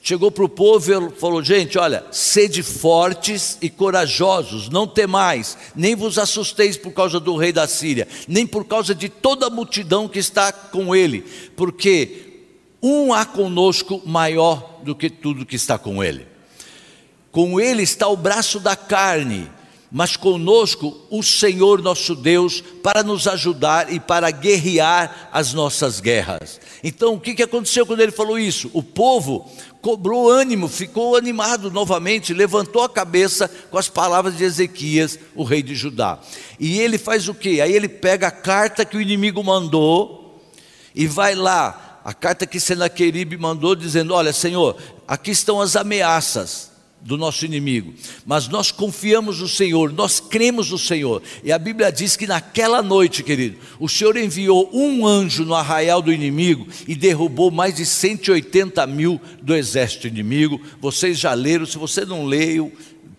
Chegou 0.00 0.30
para 0.30 0.44
o 0.44 0.48
povo 0.48 0.92
e 0.92 1.18
falou: 1.18 1.42
gente, 1.42 1.76
olha, 1.76 2.04
sede 2.12 2.62
fortes 2.62 3.58
e 3.60 3.68
corajosos, 3.68 4.68
não 4.68 4.86
temais, 4.86 5.58
nem 5.74 5.96
vos 5.96 6.20
assusteis 6.20 6.76
por 6.76 6.92
causa 6.92 7.18
do 7.18 7.34
rei 7.34 7.50
da 7.50 7.66
Síria, 7.66 8.06
nem 8.28 8.46
por 8.46 8.64
causa 8.64 8.94
de 8.94 9.08
toda 9.08 9.48
a 9.48 9.50
multidão 9.50 10.06
que 10.06 10.20
está 10.20 10.52
com 10.52 10.94
ele, 10.94 11.24
porque 11.56 12.44
um 12.80 13.12
há 13.12 13.24
conosco 13.26 14.00
maior 14.06 14.82
do 14.84 14.94
que 14.94 15.10
tudo 15.10 15.44
que 15.44 15.56
está 15.56 15.76
com 15.76 16.04
ele. 16.04 16.35
Com 17.36 17.60
ele 17.60 17.82
está 17.82 18.08
o 18.08 18.16
braço 18.16 18.58
da 18.58 18.74
carne, 18.74 19.46
mas 19.92 20.16
conosco 20.16 20.96
o 21.10 21.22
Senhor 21.22 21.82
nosso 21.82 22.14
Deus 22.14 22.62
para 22.82 23.02
nos 23.02 23.28
ajudar 23.28 23.92
e 23.92 24.00
para 24.00 24.30
guerrear 24.30 25.28
as 25.30 25.52
nossas 25.52 26.00
guerras. 26.00 26.58
Então, 26.82 27.12
o 27.12 27.20
que 27.20 27.42
aconteceu 27.42 27.84
quando 27.84 28.00
ele 28.00 28.10
falou 28.10 28.38
isso? 28.38 28.70
O 28.72 28.82
povo 28.82 29.46
cobrou 29.82 30.30
ânimo, 30.30 30.66
ficou 30.66 31.14
animado 31.14 31.70
novamente, 31.70 32.32
levantou 32.32 32.82
a 32.82 32.88
cabeça 32.88 33.50
com 33.70 33.76
as 33.76 33.90
palavras 33.90 34.38
de 34.38 34.42
Ezequias, 34.42 35.18
o 35.34 35.44
rei 35.44 35.62
de 35.62 35.74
Judá. 35.74 36.18
E 36.58 36.80
ele 36.80 36.96
faz 36.96 37.28
o 37.28 37.34
que? 37.34 37.60
Aí 37.60 37.74
ele 37.74 37.86
pega 37.86 38.28
a 38.28 38.30
carta 38.30 38.82
que 38.82 38.96
o 38.96 39.00
inimigo 39.02 39.44
mandou 39.44 40.40
e 40.94 41.06
vai 41.06 41.34
lá, 41.34 42.00
a 42.02 42.14
carta 42.14 42.46
que 42.46 42.58
Senaqueribe 42.58 43.36
mandou, 43.36 43.76
dizendo: 43.76 44.14
Olha, 44.14 44.32
Senhor, 44.32 44.74
aqui 45.06 45.32
estão 45.32 45.60
as 45.60 45.76
ameaças 45.76 46.74
do 47.06 47.16
nosso 47.16 47.44
inimigo, 47.44 47.94
mas 48.26 48.48
nós 48.48 48.70
confiamos 48.72 49.40
no 49.40 49.48
Senhor, 49.48 49.92
nós 49.92 50.18
cremos 50.18 50.70
no 50.70 50.78
Senhor, 50.78 51.22
e 51.44 51.52
a 51.52 51.58
Bíblia 51.58 51.90
diz 51.92 52.16
que 52.16 52.26
naquela 52.26 52.82
noite, 52.82 53.22
querido, 53.22 53.56
o 53.78 53.88
Senhor 53.88 54.16
enviou 54.16 54.68
um 54.72 55.06
anjo 55.06 55.44
no 55.44 55.54
arraial 55.54 56.02
do 56.02 56.12
inimigo 56.12 56.66
e 56.86 56.94
derrubou 56.94 57.50
mais 57.50 57.76
de 57.76 57.86
180 57.86 58.84
mil 58.88 59.20
do 59.40 59.54
exército 59.54 60.08
inimigo. 60.08 60.60
Vocês 60.80 61.18
já 61.18 61.32
leram, 61.32 61.64
se 61.64 61.78
você 61.78 62.04
não 62.04 62.24
leu, 62.24 62.72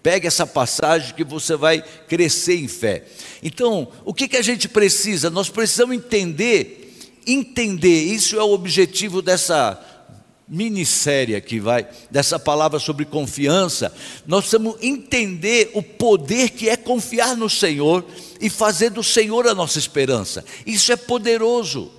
pegue 0.04 0.28
essa 0.28 0.45
passagem 0.45 1.15
que 1.15 1.23
você 1.23 1.56
vai 1.56 1.82
crescer 2.08 2.56
em 2.56 2.67
fé. 2.67 3.06
Então, 3.41 3.88
o 4.04 4.13
que, 4.13 4.28
que 4.28 4.38
a 4.38 4.41
gente 4.41 4.67
precisa? 4.67 5.30
Nós 5.30 5.50
precisamos 5.50 5.95
entender, 5.95 6.93
entender, 7.26 8.04
isso 8.04 8.38
é 8.38 8.43
o 8.43 8.52
objetivo 8.52 9.21
dessa 9.21 9.96
minissérie 10.47 11.36
aqui, 11.36 11.60
vai, 11.60 11.88
dessa 12.10 12.39
palavra 12.39 12.79
sobre 12.79 13.05
confiança, 13.05 13.93
nós 14.25 14.41
precisamos 14.41 14.77
entender 14.81 15.71
o 15.73 15.83
poder 15.83 16.51
que 16.51 16.69
é 16.69 16.77
confiar 16.77 17.36
no 17.36 17.49
Senhor 17.49 18.05
e 18.39 18.49
fazer 18.49 18.89
do 18.91 19.03
Senhor 19.03 19.47
a 19.47 19.53
nossa 19.53 19.77
esperança. 19.77 20.45
Isso 20.65 20.91
é 20.91 20.95
poderoso. 20.95 21.91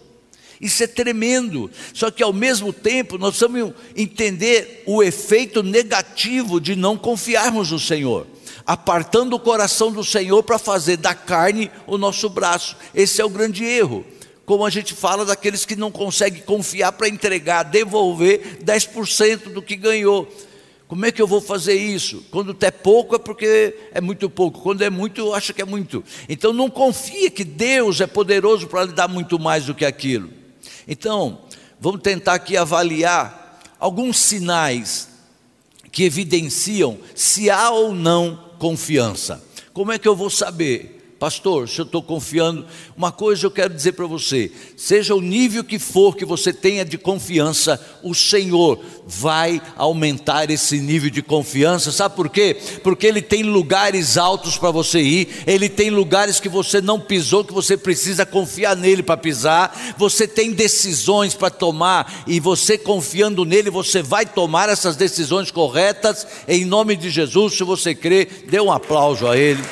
Isso 0.60 0.82
é 0.82 0.86
tremendo. 0.86 1.70
Só 1.92 2.10
que 2.10 2.22
ao 2.22 2.32
mesmo 2.32 2.72
tempo 2.72 3.18
nós 3.18 3.36
precisamos 3.36 3.74
entender 3.94 4.82
o 4.86 5.02
efeito 5.02 5.62
negativo 5.62 6.60
de 6.60 6.74
não 6.74 6.96
confiarmos 6.96 7.70
no 7.70 7.78
Senhor, 7.78 8.26
apartando 8.66 9.36
o 9.36 9.40
coração 9.40 9.92
do 9.92 10.02
Senhor 10.02 10.42
para 10.42 10.58
fazer 10.58 10.96
da 10.96 11.14
carne 11.14 11.70
o 11.86 11.98
nosso 11.98 12.28
braço. 12.28 12.76
Esse 12.94 13.20
é 13.20 13.24
o 13.24 13.30
grande 13.30 13.62
erro 13.64 14.04
como 14.48 14.64
a 14.64 14.70
gente 14.70 14.94
fala 14.94 15.26
daqueles 15.26 15.66
que 15.66 15.76
não 15.76 15.92
conseguem 15.92 16.40
confiar 16.40 16.92
para 16.92 17.06
entregar, 17.06 17.64
devolver 17.64 18.56
10% 18.64 19.52
do 19.52 19.60
que 19.60 19.76
ganhou. 19.76 20.26
Como 20.86 21.04
é 21.04 21.12
que 21.12 21.20
eu 21.20 21.26
vou 21.26 21.42
fazer 21.42 21.74
isso? 21.74 22.24
Quando 22.30 22.56
é 22.62 22.70
pouco 22.70 23.14
é 23.14 23.18
porque 23.18 23.76
é 23.92 24.00
muito 24.00 24.30
pouco, 24.30 24.62
quando 24.62 24.80
é 24.80 24.88
muito, 24.88 25.34
acha 25.34 25.52
que 25.52 25.60
é 25.60 25.66
muito. 25.66 26.02
Então 26.30 26.54
não 26.54 26.70
confia 26.70 27.30
que 27.30 27.44
Deus 27.44 28.00
é 28.00 28.06
poderoso 28.06 28.68
para 28.68 28.86
lhe 28.86 28.92
dar 28.94 29.06
muito 29.06 29.38
mais 29.38 29.66
do 29.66 29.74
que 29.74 29.84
aquilo. 29.84 30.30
Então, 30.88 31.42
vamos 31.78 32.00
tentar 32.00 32.32
aqui 32.32 32.56
avaliar 32.56 33.60
alguns 33.78 34.16
sinais 34.16 35.10
que 35.92 36.04
evidenciam 36.04 36.96
se 37.14 37.50
há 37.50 37.68
ou 37.68 37.94
não 37.94 38.54
confiança. 38.58 39.44
Como 39.74 39.92
é 39.92 39.98
que 39.98 40.08
eu 40.08 40.16
vou 40.16 40.30
saber? 40.30 40.97
Pastor, 41.18 41.68
se 41.68 41.80
eu 41.80 41.84
estou 41.84 42.00
confiando, 42.00 42.64
uma 42.96 43.10
coisa 43.10 43.44
eu 43.44 43.50
quero 43.50 43.74
dizer 43.74 43.92
para 43.92 44.06
você: 44.06 44.52
seja 44.76 45.16
o 45.16 45.20
nível 45.20 45.64
que 45.64 45.76
for 45.76 46.14
que 46.14 46.24
você 46.24 46.52
tenha 46.52 46.84
de 46.84 46.96
confiança, 46.96 47.80
o 48.04 48.14
Senhor 48.14 48.78
vai 49.04 49.60
aumentar 49.76 50.48
esse 50.48 50.78
nível 50.78 51.10
de 51.10 51.20
confiança. 51.20 51.90
Sabe 51.90 52.14
por 52.14 52.28
quê? 52.28 52.56
Porque 52.84 53.04
Ele 53.04 53.20
tem 53.20 53.42
lugares 53.42 54.16
altos 54.16 54.56
para 54.56 54.70
você 54.70 55.00
ir, 55.00 55.42
Ele 55.44 55.68
tem 55.68 55.90
lugares 55.90 56.38
que 56.38 56.48
você 56.48 56.80
não 56.80 57.00
pisou, 57.00 57.44
que 57.44 57.52
você 57.52 57.76
precisa 57.76 58.24
confiar 58.24 58.76
nele 58.76 59.02
para 59.02 59.16
pisar. 59.16 59.96
Você 59.98 60.28
tem 60.28 60.52
decisões 60.52 61.34
para 61.34 61.50
tomar 61.50 62.22
e 62.28 62.38
você 62.38 62.78
confiando 62.78 63.44
nele, 63.44 63.70
você 63.70 64.02
vai 64.02 64.24
tomar 64.24 64.68
essas 64.68 64.94
decisões 64.94 65.50
corretas 65.50 66.24
em 66.46 66.64
nome 66.64 66.94
de 66.94 67.10
Jesus. 67.10 67.54
Se 67.54 67.64
você 67.64 67.92
crê, 67.92 68.28
dê 68.48 68.60
um 68.60 68.70
aplauso 68.70 69.26
a 69.26 69.36
Ele. 69.36 69.64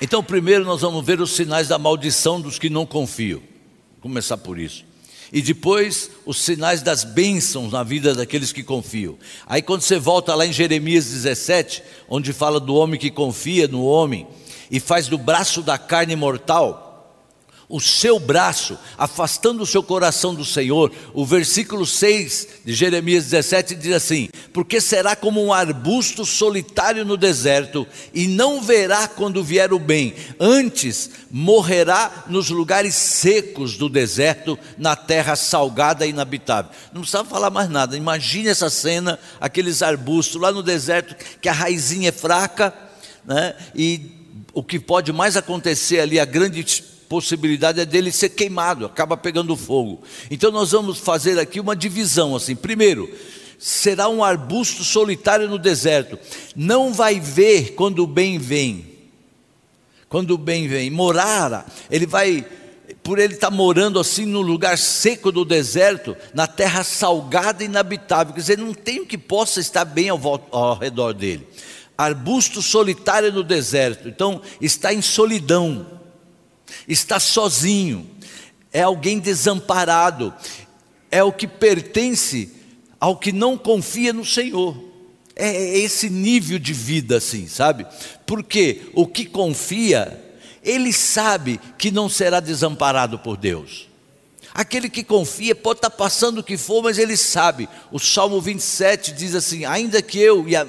Então, 0.00 0.22
primeiro 0.22 0.64
nós 0.64 0.82
vamos 0.82 1.04
ver 1.04 1.20
os 1.20 1.32
sinais 1.32 1.68
da 1.68 1.78
maldição 1.78 2.40
dos 2.40 2.58
que 2.58 2.68
não 2.68 2.84
confiam. 2.84 3.38
Vou 3.38 4.02
começar 4.02 4.36
por 4.36 4.58
isso. 4.58 4.84
E 5.32 5.42
depois 5.42 6.10
os 6.24 6.40
sinais 6.40 6.82
das 6.82 7.02
bênçãos 7.02 7.72
na 7.72 7.82
vida 7.82 8.14
daqueles 8.14 8.52
que 8.52 8.62
confiam. 8.62 9.16
Aí 9.46 9.60
quando 9.60 9.80
você 9.80 9.98
volta 9.98 10.34
lá 10.34 10.46
em 10.46 10.52
Jeremias 10.52 11.06
17, 11.06 11.82
onde 12.08 12.32
fala 12.32 12.60
do 12.60 12.74
homem 12.74 13.00
que 13.00 13.10
confia 13.10 13.66
no 13.66 13.84
homem 13.84 14.26
e 14.70 14.78
faz 14.78 15.08
do 15.08 15.18
braço 15.18 15.62
da 15.62 15.78
carne 15.78 16.14
mortal, 16.14 16.85
o 17.68 17.80
seu 17.80 18.18
braço, 18.20 18.78
afastando 18.96 19.62
o 19.62 19.66
seu 19.66 19.82
coração 19.82 20.34
do 20.34 20.44
Senhor. 20.44 20.92
O 21.12 21.24
versículo 21.24 21.84
6 21.84 22.48
de 22.64 22.72
Jeremias 22.72 23.24
17 23.24 23.74
diz 23.74 23.92
assim: 23.92 24.28
Porque 24.52 24.80
será 24.80 25.16
como 25.16 25.44
um 25.44 25.52
arbusto 25.52 26.24
solitário 26.24 27.04
no 27.04 27.16
deserto, 27.16 27.86
e 28.14 28.28
não 28.28 28.62
verá 28.62 29.08
quando 29.08 29.42
vier 29.42 29.72
o 29.72 29.78
bem, 29.78 30.14
antes 30.38 31.10
morrerá 31.30 32.24
nos 32.28 32.50
lugares 32.50 32.94
secos 32.94 33.76
do 33.76 33.88
deserto, 33.88 34.58
na 34.78 34.94
terra 34.94 35.34
salgada 35.34 36.06
e 36.06 36.10
inabitável. 36.10 36.70
Não 36.92 37.00
precisa 37.00 37.24
falar 37.24 37.50
mais 37.50 37.68
nada, 37.68 37.96
imagine 37.96 38.48
essa 38.48 38.70
cena, 38.70 39.18
aqueles 39.40 39.82
arbustos 39.82 40.40
lá 40.40 40.52
no 40.52 40.62
deserto, 40.62 41.16
que 41.40 41.48
a 41.48 41.52
raizinha 41.52 42.10
é 42.10 42.12
fraca, 42.12 42.72
né? 43.24 43.56
e 43.74 44.12
o 44.52 44.62
que 44.62 44.78
pode 44.78 45.12
mais 45.12 45.36
acontecer 45.36 46.00
ali, 46.00 46.18
a 46.18 46.24
grande 46.24 46.62
possibilidade 47.08 47.80
é 47.80 47.84
dele 47.84 48.12
ser 48.12 48.30
queimado, 48.30 48.86
acaba 48.86 49.16
pegando 49.16 49.56
fogo. 49.56 50.02
Então 50.30 50.50
nós 50.50 50.72
vamos 50.72 50.98
fazer 50.98 51.38
aqui 51.38 51.60
uma 51.60 51.76
divisão 51.76 52.36
assim. 52.36 52.54
Primeiro, 52.54 53.10
será 53.58 54.08
um 54.08 54.22
arbusto 54.22 54.84
solitário 54.84 55.48
no 55.48 55.58
deserto. 55.58 56.18
Não 56.54 56.92
vai 56.92 57.18
ver 57.20 57.74
quando 57.74 58.00
o 58.00 58.06
bem 58.06 58.38
vem. 58.38 58.94
Quando 60.08 60.32
o 60.32 60.38
bem 60.38 60.68
vem, 60.68 60.90
morar, 60.90 61.66
ele 61.90 62.06
vai 62.06 62.46
por 63.02 63.18
ele 63.18 63.34
estar 63.34 63.50
tá 63.50 63.56
morando 63.56 63.98
assim 63.98 64.24
no 64.24 64.40
lugar 64.40 64.78
seco 64.78 65.32
do 65.32 65.44
deserto, 65.44 66.16
na 66.34 66.46
terra 66.46 66.84
salgada 66.84 67.62
e 67.62 67.66
inabitável, 67.66 68.32
quer 68.34 68.40
dizer, 68.40 68.58
não 68.58 68.74
tem 68.74 69.00
o 69.00 69.06
que 69.06 69.18
possa 69.18 69.60
estar 69.60 69.84
bem 69.84 70.08
ao, 70.08 70.20
ao 70.50 70.78
redor 70.78 71.12
dele. 71.12 71.46
Arbusto 71.96 72.60
solitário 72.60 73.32
no 73.32 73.42
deserto, 73.42 74.08
então 74.08 74.40
está 74.60 74.92
em 74.92 75.00
solidão 75.02 75.95
está 76.86 77.18
sozinho, 77.18 78.08
é 78.72 78.82
alguém 78.82 79.18
desamparado, 79.18 80.34
é 81.10 81.22
o 81.22 81.32
que 81.32 81.46
pertence 81.46 82.50
ao 83.00 83.16
que 83.16 83.32
não 83.32 83.56
confia 83.56 84.12
no 84.12 84.24
Senhor. 84.24 84.76
É, 85.34 85.48
é 85.48 85.78
esse 85.78 86.08
nível 86.08 86.58
de 86.58 86.72
vida 86.72 87.18
assim, 87.18 87.46
sabe? 87.46 87.86
Porque 88.24 88.82
o 88.94 89.06
que 89.06 89.26
confia, 89.26 90.22
ele 90.62 90.92
sabe 90.92 91.60
que 91.76 91.90
não 91.90 92.08
será 92.08 92.40
desamparado 92.40 93.18
por 93.18 93.36
Deus. 93.36 93.88
Aquele 94.56 94.88
que 94.88 95.04
confia 95.04 95.54
pode 95.54 95.78
estar 95.78 95.90
passando 95.90 96.38
o 96.38 96.42
que 96.42 96.56
for, 96.56 96.82
mas 96.82 96.96
ele 96.96 97.14
sabe. 97.14 97.68
O 97.92 97.98
Salmo 97.98 98.40
27 98.40 99.12
diz 99.12 99.34
assim: 99.34 99.66
Ainda 99.66 100.00
que 100.00 100.18
eu 100.18 100.48
e 100.48 100.56
a, 100.56 100.66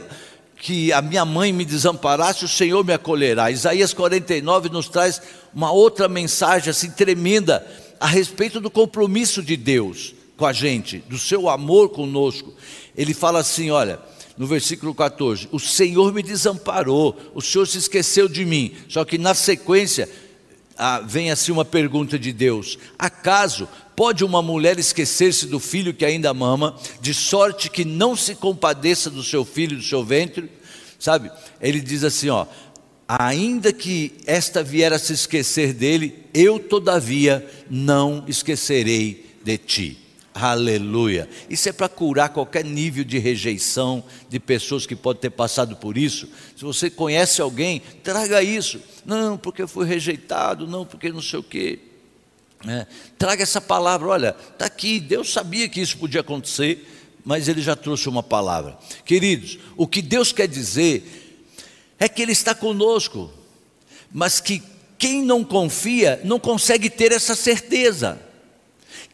que 0.60 0.92
a 0.92 1.02
minha 1.02 1.24
mãe 1.24 1.54
me 1.54 1.64
desamparasse, 1.64 2.46
o 2.46 2.48
Senhor 2.48 2.84
me 2.84 2.94
acolherá. 2.94 3.52
Isaías 3.52 3.94
49 3.94 4.70
nos 4.70 4.88
traz 4.90 5.22
uma 5.54 5.72
outra 5.72 6.08
mensagem 6.08 6.70
assim 6.70 6.90
tremenda 6.90 7.66
a 8.00 8.08
respeito 8.08 8.60
do 8.60 8.70
compromisso 8.70 9.42
de 9.42 9.56
Deus 9.56 10.14
com 10.36 10.46
a 10.46 10.54
gente, 10.54 11.00
do 11.10 11.18
seu 11.18 11.50
amor 11.50 11.90
conosco. 11.90 12.54
Ele 12.96 13.14
fala 13.14 13.40
assim: 13.40 13.70
olha, 13.72 14.00
no 14.38 14.46
versículo 14.46 14.94
14: 14.94 15.48
O 15.52 15.60
Senhor 15.60 16.14
me 16.14 16.24
desamparou, 16.24 17.16
o 17.34 17.42
Senhor 17.42 17.68
se 17.68 17.78
esqueceu 17.78 18.28
de 18.28 18.46
mim. 18.46 18.74
Só 18.88 19.04
que 19.04 19.18
na 19.18 19.34
sequência 19.34 20.10
ah, 20.78 21.00
vem 21.00 21.32
assim 21.32 21.52
uma 21.52 21.66
pergunta 21.66 22.18
de 22.18 22.32
Deus: 22.32 22.78
Acaso 22.98 23.68
pode 23.98 24.24
uma 24.24 24.44
mulher 24.44 24.78
esquecer-se 24.78 25.48
do 25.48 25.60
filho 25.60 25.92
que 25.92 26.06
ainda 26.06 26.32
mama, 26.32 26.78
de 27.02 27.16
sorte 27.16 27.68
que 27.68 27.84
não 27.84 28.16
se 28.16 28.36
compadeça 28.36 29.10
do 29.10 29.24
seu 29.24 29.44
filho, 29.44 29.76
do 29.76 29.82
seu 29.82 30.04
ventre? 30.04 30.52
Sabe? 31.00 31.32
Ele 31.60 31.82
diz 31.82 32.04
assim: 32.04 32.30
ó, 32.30 32.46
ainda 33.08 33.74
que 33.74 34.14
esta 34.28 34.62
vier 34.62 34.94
a 34.94 35.00
se 35.00 35.14
esquecer 35.14 35.74
dele, 35.74 36.24
eu 36.32 36.60
todavia 36.60 37.46
não 37.68 38.24
esquecerei 38.28 39.26
de 39.44 39.58
ti. 39.58 39.98
Aleluia. 40.32 41.28
Isso 41.50 41.68
é 41.68 41.72
para 41.72 41.90
curar 41.90 42.30
qualquer 42.30 42.64
nível 42.64 43.04
de 43.04 43.18
rejeição 43.18 44.04
de 44.30 44.40
pessoas 44.40 44.86
que 44.86 44.96
podem 44.96 45.22
ter 45.22 45.32
passado 45.32 45.76
por 45.76 45.98
isso. 45.98 46.30
Se 46.56 46.64
você 46.64 46.92
conhece 46.92 47.42
alguém, 47.42 47.82
traga 48.04 48.44
isso. 48.44 48.80
Não, 49.04 49.36
porque 49.36 49.64
eu 49.64 49.68
fui 49.68 49.88
rejeitado, 49.88 50.68
não, 50.68 50.86
porque 50.86 51.12
não 51.12 51.24
sei 51.24 51.40
o 51.40 51.44
quê. 51.44 51.80
É, 52.66 52.88
traga 53.18 53.44
essa 53.44 53.62
palavra, 53.62 54.08
olha, 54.08 54.36
está 54.52 54.66
aqui, 54.66 55.00
Deus 55.00 55.32
sabia 55.32 55.70
que 55.70 55.80
isso 55.80 55.98
podia 55.98 56.22
acontecer, 56.22 56.88
mas 57.24 57.48
Ele 57.48 57.62
já 57.62 57.76
trouxe 57.76 58.10
uma 58.10 58.24
palavra. 58.24 58.78
Queridos, 59.06 59.60
o 59.76 59.86
que 59.86 60.02
Deus 60.02 60.32
quer 60.32 60.48
dizer 60.48 61.44
é 62.00 62.10
que 62.10 62.22
Ele 62.22 62.32
está 62.32 62.56
conosco, 62.56 63.32
mas 64.12 64.40
que 64.40 64.64
quem 64.98 65.24
não 65.24 65.44
confia 65.44 66.20
não 66.24 66.40
consegue 66.40 66.90
ter 66.90 67.12
essa 67.12 67.36
certeza. 67.36 68.20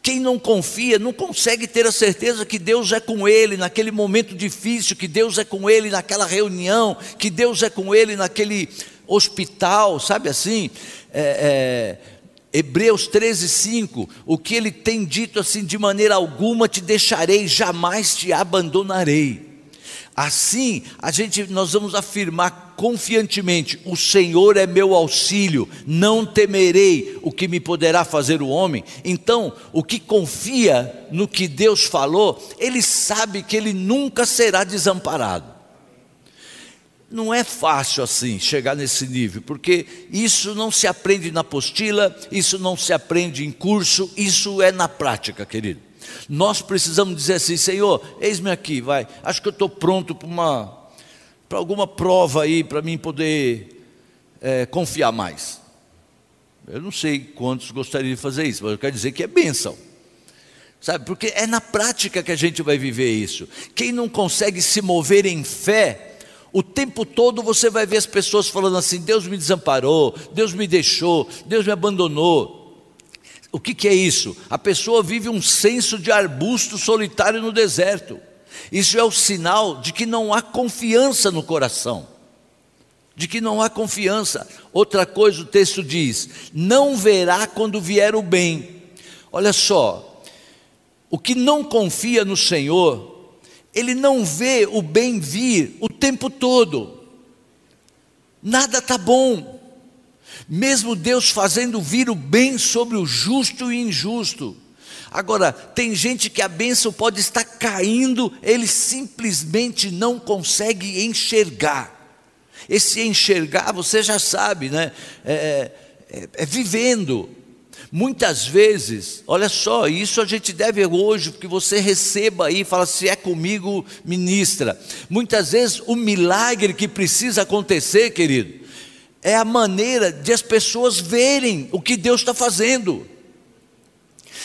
Quem 0.01 0.19
não 0.19 0.37
confia 0.37 0.99
não 0.99 1.13
consegue 1.13 1.65
ter 1.65 1.85
a 1.85 1.91
certeza 1.91 2.45
que 2.45 2.59
Deus 2.59 2.91
é 2.91 2.99
com 2.99 3.27
ele 3.27 3.55
naquele 3.55 3.89
momento 3.89 4.35
difícil, 4.35 4.95
que 4.95 5.07
Deus 5.07 5.37
é 5.37 5.45
com 5.45 5.69
ele 5.69 5.89
naquela 5.89 6.25
reunião, 6.25 6.97
que 7.17 7.29
Deus 7.29 7.63
é 7.63 7.69
com 7.69 7.95
ele 7.95 8.15
naquele 8.15 8.69
hospital, 9.07 9.99
sabe 9.99 10.27
assim? 10.29 10.69
É, 11.13 11.21
é, 11.21 12.12
Hebreus 12.53 13.07
13, 13.07 13.49
5, 13.49 14.09
o 14.25 14.37
que 14.37 14.53
ele 14.53 14.71
tem 14.71 15.03
dito 15.03 15.39
assim, 15.39 15.65
de 15.65 15.77
maneira 15.77 16.15
alguma 16.15 16.67
te 16.67 16.81
deixarei, 16.81 17.47
jamais 17.47 18.15
te 18.15 18.31
abandonarei. 18.31 19.53
Assim, 20.15 20.83
a 20.99 21.09
gente 21.09 21.47
nós 21.47 21.73
vamos 21.73 21.95
afirmar 21.95 22.75
confiantemente: 22.77 23.79
o 23.83 23.97
Senhor 23.97 24.57
é 24.57 24.67
meu 24.67 24.93
auxílio, 24.93 25.67
não 25.87 26.23
temerei 26.23 27.17
o 27.23 27.31
que 27.31 27.47
me 27.47 27.59
poderá 27.59 28.05
fazer 28.05 28.39
o 28.39 28.47
homem. 28.47 28.83
Então, 29.03 29.51
o 29.71 29.83
que 29.83 29.99
confia 29.99 31.07
no 31.11 31.27
que 31.27 31.47
Deus 31.47 31.85
falou, 31.85 32.39
ele 32.59 32.83
sabe 32.83 33.41
que 33.41 33.57
ele 33.57 33.73
nunca 33.73 34.25
será 34.25 34.63
desamparado. 34.63 35.52
Não 37.13 37.31
é 37.31 37.43
fácil 37.43 38.03
assim 38.03 38.39
chegar 38.39 38.75
nesse 38.75 39.05
nível, 39.05 39.39
porque 39.43 39.85
isso 40.11 40.55
não 40.55 40.71
se 40.71 40.87
aprende 40.87 41.29
na 41.29 41.41
apostila, 41.41 42.17
isso 42.31 42.57
não 42.57 42.75
se 42.75 42.91
aprende 42.91 43.45
em 43.45 43.51
curso, 43.51 44.11
isso 44.17 44.63
é 44.63 44.71
na 44.71 44.87
prática, 44.89 45.45
querido. 45.45 45.79
Nós 46.27 46.63
precisamos 46.63 47.15
dizer 47.15 47.33
assim, 47.35 47.55
Senhor, 47.55 48.03
eis-me 48.19 48.49
aqui, 48.49 48.81
vai. 48.81 49.07
Acho 49.21 49.43
que 49.43 49.47
eu 49.47 49.51
estou 49.51 49.69
pronto 49.69 50.15
para 50.15 50.27
uma, 50.27 50.75
para 51.47 51.59
alguma 51.59 51.85
prova 51.85 52.41
aí, 52.41 52.63
para 52.63 52.81
mim 52.81 52.97
poder 52.97 53.85
é, 54.41 54.65
confiar 54.65 55.11
mais. 55.11 55.61
Eu 56.67 56.81
não 56.81 56.91
sei 56.91 57.19
quantos 57.19 57.69
gostariam 57.69 58.15
de 58.15 58.19
fazer 58.19 58.47
isso, 58.47 58.63
mas 58.63 58.71
eu 58.71 58.79
quero 58.79 58.91
dizer 58.91 59.11
que 59.11 59.21
é 59.21 59.27
bênção. 59.27 59.77
Sabe, 60.81 61.05
porque 61.05 61.27
é 61.35 61.45
na 61.45 61.61
prática 61.61 62.23
que 62.23 62.31
a 62.31 62.35
gente 62.35 62.63
vai 62.63 62.79
viver 62.79 63.11
isso. 63.11 63.47
Quem 63.75 63.91
não 63.91 64.09
consegue 64.09 64.63
se 64.63 64.81
mover 64.81 65.27
em 65.27 65.43
fé, 65.43 66.12
o 66.53 66.61
tempo 66.61 67.03
todo 67.03 67.41
você 67.41 67.67
vai 67.67 67.87
ver 67.87 67.97
as 67.97 68.05
pessoas 68.05 68.47
falando 68.47 68.77
assim: 68.77 69.01
Deus 69.01 69.25
me 69.25 69.35
desamparou, 69.35 70.15
Deus 70.31 70.53
me 70.53 70.67
deixou, 70.67 71.27
Deus 71.47 71.65
me 71.65 71.71
abandonou. 71.71 72.61
O 73.51 73.59
que, 73.59 73.73
que 73.73 73.87
é 73.87 73.93
isso? 73.93 74.37
A 74.49 74.57
pessoa 74.57 75.03
vive 75.03 75.29
um 75.29 75.41
senso 75.41 75.97
de 75.97 76.11
arbusto 76.11 76.77
solitário 76.77 77.41
no 77.41 77.51
deserto. 77.51 78.19
Isso 78.71 78.97
é 78.97 79.03
o 79.03 79.11
sinal 79.11 79.81
de 79.81 79.91
que 79.91 80.05
não 80.05 80.33
há 80.33 80.41
confiança 80.41 81.31
no 81.31 81.43
coração. 81.43 82.07
De 83.15 83.27
que 83.27 83.41
não 83.41 83.61
há 83.61 83.69
confiança. 83.69 84.47
Outra 84.71 85.05
coisa 85.05 85.41
o 85.41 85.45
texto 85.45 85.83
diz: 85.83 86.29
não 86.53 86.95
verá 86.95 87.47
quando 87.47 87.81
vier 87.81 88.15
o 88.15 88.21
bem. 88.21 88.83
Olha 89.31 89.53
só, 89.53 90.21
o 91.09 91.17
que 91.17 91.33
não 91.33 91.63
confia 91.63 92.23
no 92.23 92.37
Senhor, 92.37 93.12
ele 93.73 93.93
não 93.93 94.23
vê 94.25 94.67
o 94.69 94.81
bem 94.81 95.19
vir 95.19 95.77
o 95.79 95.89
tempo 95.89 96.29
todo. 96.29 96.99
Nada 98.41 98.79
está 98.79 98.97
bom 98.97 99.53
mesmo 100.47 100.95
Deus 100.95 101.29
fazendo 101.29 101.81
vir 101.81 102.09
o 102.09 102.15
bem 102.15 102.57
sobre 102.57 102.97
o 102.97 103.05
justo 103.05 103.71
e 103.71 103.81
injusto. 103.81 104.55
Agora, 105.11 105.51
tem 105.51 105.93
gente 105.93 106.29
que 106.29 106.41
a 106.41 106.47
bênção 106.47 106.91
pode 106.91 107.19
estar 107.19 107.43
caindo, 107.43 108.33
ele 108.41 108.67
simplesmente 108.67 109.91
não 109.91 110.19
consegue 110.19 111.05
enxergar. 111.05 111.91
Esse 112.67 113.01
enxergar, 113.01 113.71
você 113.71 114.01
já 114.01 114.17
sabe, 114.17 114.69
né? 114.69 114.91
É, 115.23 115.71
é, 116.09 116.29
é 116.33 116.45
vivendo. 116.45 117.29
Muitas 117.95 118.47
vezes, 118.47 119.23
olha 119.27 119.47
só, 119.47 119.87
isso 119.87 120.19
a 120.19 120.25
gente 120.25 120.51
deve 120.51 120.83
hoje, 120.83 121.31
que 121.31 121.45
você 121.45 121.79
receba 121.79 122.47
aí, 122.47 122.63
fala 122.63 122.87
se 122.87 123.07
é 123.07 123.15
comigo, 123.15 123.85
ministra. 124.03 124.81
Muitas 125.07 125.51
vezes 125.51 125.79
o 125.85 125.95
milagre 125.95 126.73
que 126.73 126.87
precisa 126.87 127.43
acontecer, 127.43 128.09
querido, 128.09 128.65
é 129.21 129.35
a 129.35 129.45
maneira 129.45 130.11
de 130.11 130.33
as 130.33 130.41
pessoas 130.41 130.99
verem 130.99 131.69
o 131.71 131.79
que 131.79 131.95
Deus 131.95 132.21
está 132.21 132.33
fazendo. 132.33 133.05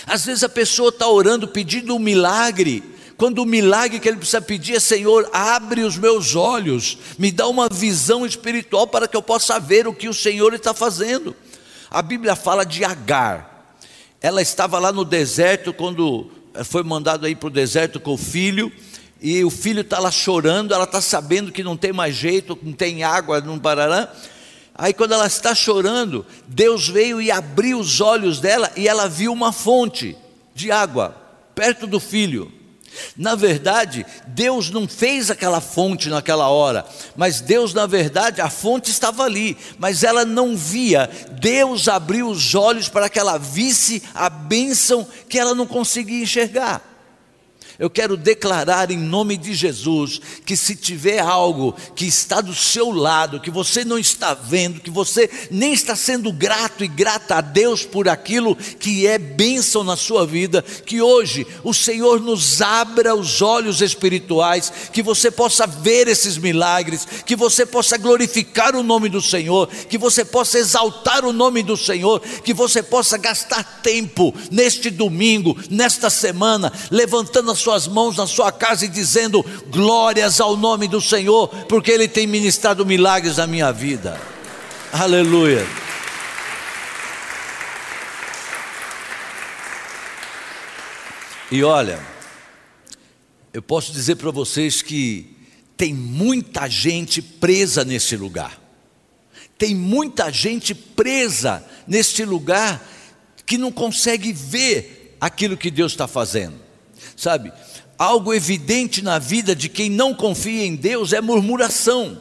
Às 0.07 0.27
vezes 0.27 0.45
a 0.45 0.49
pessoa 0.51 0.91
está 0.91 1.09
orando 1.09 1.49
pedindo 1.49 1.97
um 1.97 1.99
milagre, 1.99 2.83
quando 3.17 3.39
o 3.39 3.47
milagre 3.47 3.99
que 3.99 4.07
ele 4.07 4.19
precisa 4.19 4.43
pedir 4.43 4.75
é: 4.75 4.81
Senhor, 4.81 5.27
abre 5.33 5.85
os 5.85 5.97
meus 5.97 6.37
olhos, 6.37 6.99
me 7.19 7.33
dá 7.33 7.49
uma 7.49 7.67
visão 7.67 8.27
espiritual 8.27 8.87
para 8.87 9.09
que 9.09 9.17
eu 9.17 9.23
possa 9.23 9.59
ver 9.59 9.89
o 9.89 9.95
que 9.95 10.07
o 10.07 10.13
Senhor 10.13 10.53
está 10.53 10.75
fazendo. 10.75 11.35
A 11.91 12.03
Bíblia 12.03 12.37
fala 12.37 12.65
de 12.65 12.85
Agar, 12.85 13.75
ela 14.21 14.43
estava 14.43 14.79
lá 14.79 14.93
no 14.93 15.05
deserto 15.05 15.73
quando 15.73 16.31
foi 16.65 16.83
mandado 16.83 17.25
aí 17.25 17.35
para 17.35 17.47
o 17.47 17.51
deserto 17.51 17.99
com 17.99 18.13
o 18.13 18.19
filho, 18.19 18.71
e 19.21 19.43
o 19.43 19.51
filho 19.51 19.81
está 19.81 19.99
lá 19.99 20.11
chorando, 20.11 20.75
ela 20.75 20.85
está 20.85 21.01
sabendo 21.01 21.51
que 21.51 21.65
não 21.65 21.77
tem 21.77 21.93
mais 21.93 22.15
jeito, 22.15 22.59
não 22.63 22.73
tem 22.73 23.03
água, 23.03 23.41
não 23.41 23.59
parará. 23.59 24.13
Aí, 24.75 24.93
quando 24.93 25.13
ela 25.13 25.27
está 25.27 25.55
chorando, 25.57 26.25
Deus 26.47 26.89
veio 26.89 27.21
e 27.21 27.31
abriu 27.31 27.81
os 27.81 28.01
olhos 28.01 28.39
dela 28.39 28.71
e 28.77 28.87
ela 28.87 29.09
viu 29.09 29.33
uma 29.33 29.51
fonte 29.51 30.17
de 30.55 30.71
água 30.71 31.17
perto 31.53 31.85
do 31.85 31.99
filho. 31.99 32.53
Na 33.17 33.35
verdade, 33.35 34.07
Deus 34.27 34.71
não 34.71 34.89
fez 34.89 35.31
aquela 35.31 35.61
fonte 35.61 36.09
naquela 36.09 36.49
hora, 36.49 36.87
mas 37.17 37.41
Deus, 37.41 37.75
na 37.75 37.87
verdade, 37.87 38.41
a 38.41 38.51
fonte 38.51 38.91
estava 38.91 39.25
ali, 39.25 39.57
mas 39.79 40.03
ela 40.03 40.25
não 40.25 40.57
via. 40.57 41.11
Deus 41.33 41.89
abriu 41.89 42.29
os 42.29 42.55
olhos 42.55 42.89
para 42.89 43.09
que 43.09 43.19
ela 43.19 43.39
visse 43.39 44.03
a 44.15 44.29
bênção 44.31 45.07
que 45.29 45.39
ela 45.39 45.55
não 45.55 45.67
conseguia 45.67 46.23
enxergar. 46.23 46.88
Eu 47.79 47.89
quero 47.89 48.17
declarar 48.17 48.91
em 48.91 48.97
nome 48.97 49.37
de 49.37 49.55
Jesus 49.55 50.21
que 50.45 50.57
se 50.57 50.75
tiver 50.75 51.21
algo 51.21 51.77
que 51.95 52.07
está 52.07 52.41
do 52.41 52.53
seu 52.53 52.91
lado, 52.91 53.39
que 53.39 53.53
você 53.53 53.85
não 53.85 53.97
está 53.97 54.35
vendo, 54.35 54.81
que 54.81 54.91
você 54.91 55.31
nem 55.49 55.73
está 55.73 55.95
sendo 55.95 56.33
grato 56.33 56.83
e 56.83 56.89
grata 56.89 57.37
a 57.37 57.41
Deus 57.41 57.85
por 57.85 58.09
aquilo 58.09 58.57
que 58.57 59.07
é 59.07 59.17
bênção 59.17 59.85
na 59.85 59.97
sua 59.97 60.27
vida, 60.27 60.61
que 60.61 61.01
hoje 61.01 61.47
o 61.63 61.73
Senhor 61.73 62.21
nos 62.21 62.61
abra 62.61 63.15
os 63.15 63.41
olhos 63.43 63.81
espirituais, 63.81 64.73
que 64.93 65.01
você 65.01 65.31
possa 65.31 65.65
ver 65.65 66.09
esses 66.09 66.37
milagres, 66.37 67.07
que 67.25 67.37
você 67.37 67.65
possa 67.65 67.97
glorificar 67.97 68.75
o 68.75 68.83
nome 68.83 69.09
do 69.09 69.23
Senhor, 69.23 69.69
que 69.69 69.97
você 69.97 70.25
possa 70.25 70.59
exaltar 70.59 71.25
o 71.25 71.33
nome 71.33 71.63
do 71.63 71.77
Senhor, 71.77 72.19
que 72.43 72.53
você 72.53 72.83
possa 72.83 73.17
gastar 73.17 73.63
tempo 73.85 74.35
neste 74.51 74.91
domingo, 74.91 75.57
nesta 75.71 76.11
semana, 76.11 76.73
levantando 76.91 77.53
a 77.53 77.55
sua 77.55 77.68
suas 77.69 77.87
mãos 77.87 78.17
na 78.17 78.27
sua 78.27 78.51
casa 78.51 78.87
e 78.87 78.89
dizendo 78.89 79.45
glórias 79.69 80.41
ao 80.41 80.57
nome 80.57 80.89
do 80.89 81.03
Senhor, 81.03 81.49
porque 81.67 81.91
Ele 81.91 82.09
tem 82.09 82.27
ministrado 82.27 82.87
milagres 82.87 83.37
na 83.37 83.47
minha 83.47 83.71
vida. 83.71 84.19
Aleluia. 84.91 85.67
E 91.53 91.63
olha, 91.63 92.01
eu 93.53 93.61
posso 93.61 93.93
dizer 93.93 94.17
para 94.17 94.31
vocês 94.31 94.81
que 94.81 95.37
tem 95.77 95.93
muita 95.93 96.71
gente 96.71 97.21
presa 97.21 97.85
nesse 97.85 98.17
lugar. 98.17 98.59
Tem 99.59 99.75
muita 99.75 100.33
gente 100.33 100.75
presa 100.75 101.63
neste 101.87 102.25
lugar 102.25 102.83
que 103.45 103.59
não 103.59 103.71
consegue 103.71 104.33
ver 104.33 105.17
aquilo 105.21 105.57
que 105.57 105.71
Deus 105.71 105.93
está 105.93 106.09
fazendo. 106.09 106.68
Sabe, 107.17 107.53
algo 107.99 108.33
evidente 108.33 109.03
na 109.03 109.19
vida 109.19 109.55
de 109.55 109.69
quem 109.69 109.91
não 109.91 110.15
confia 110.15 110.65
em 110.65 110.77
Deus 110.77 111.13
é 111.13 111.21
murmuração. 111.21 112.21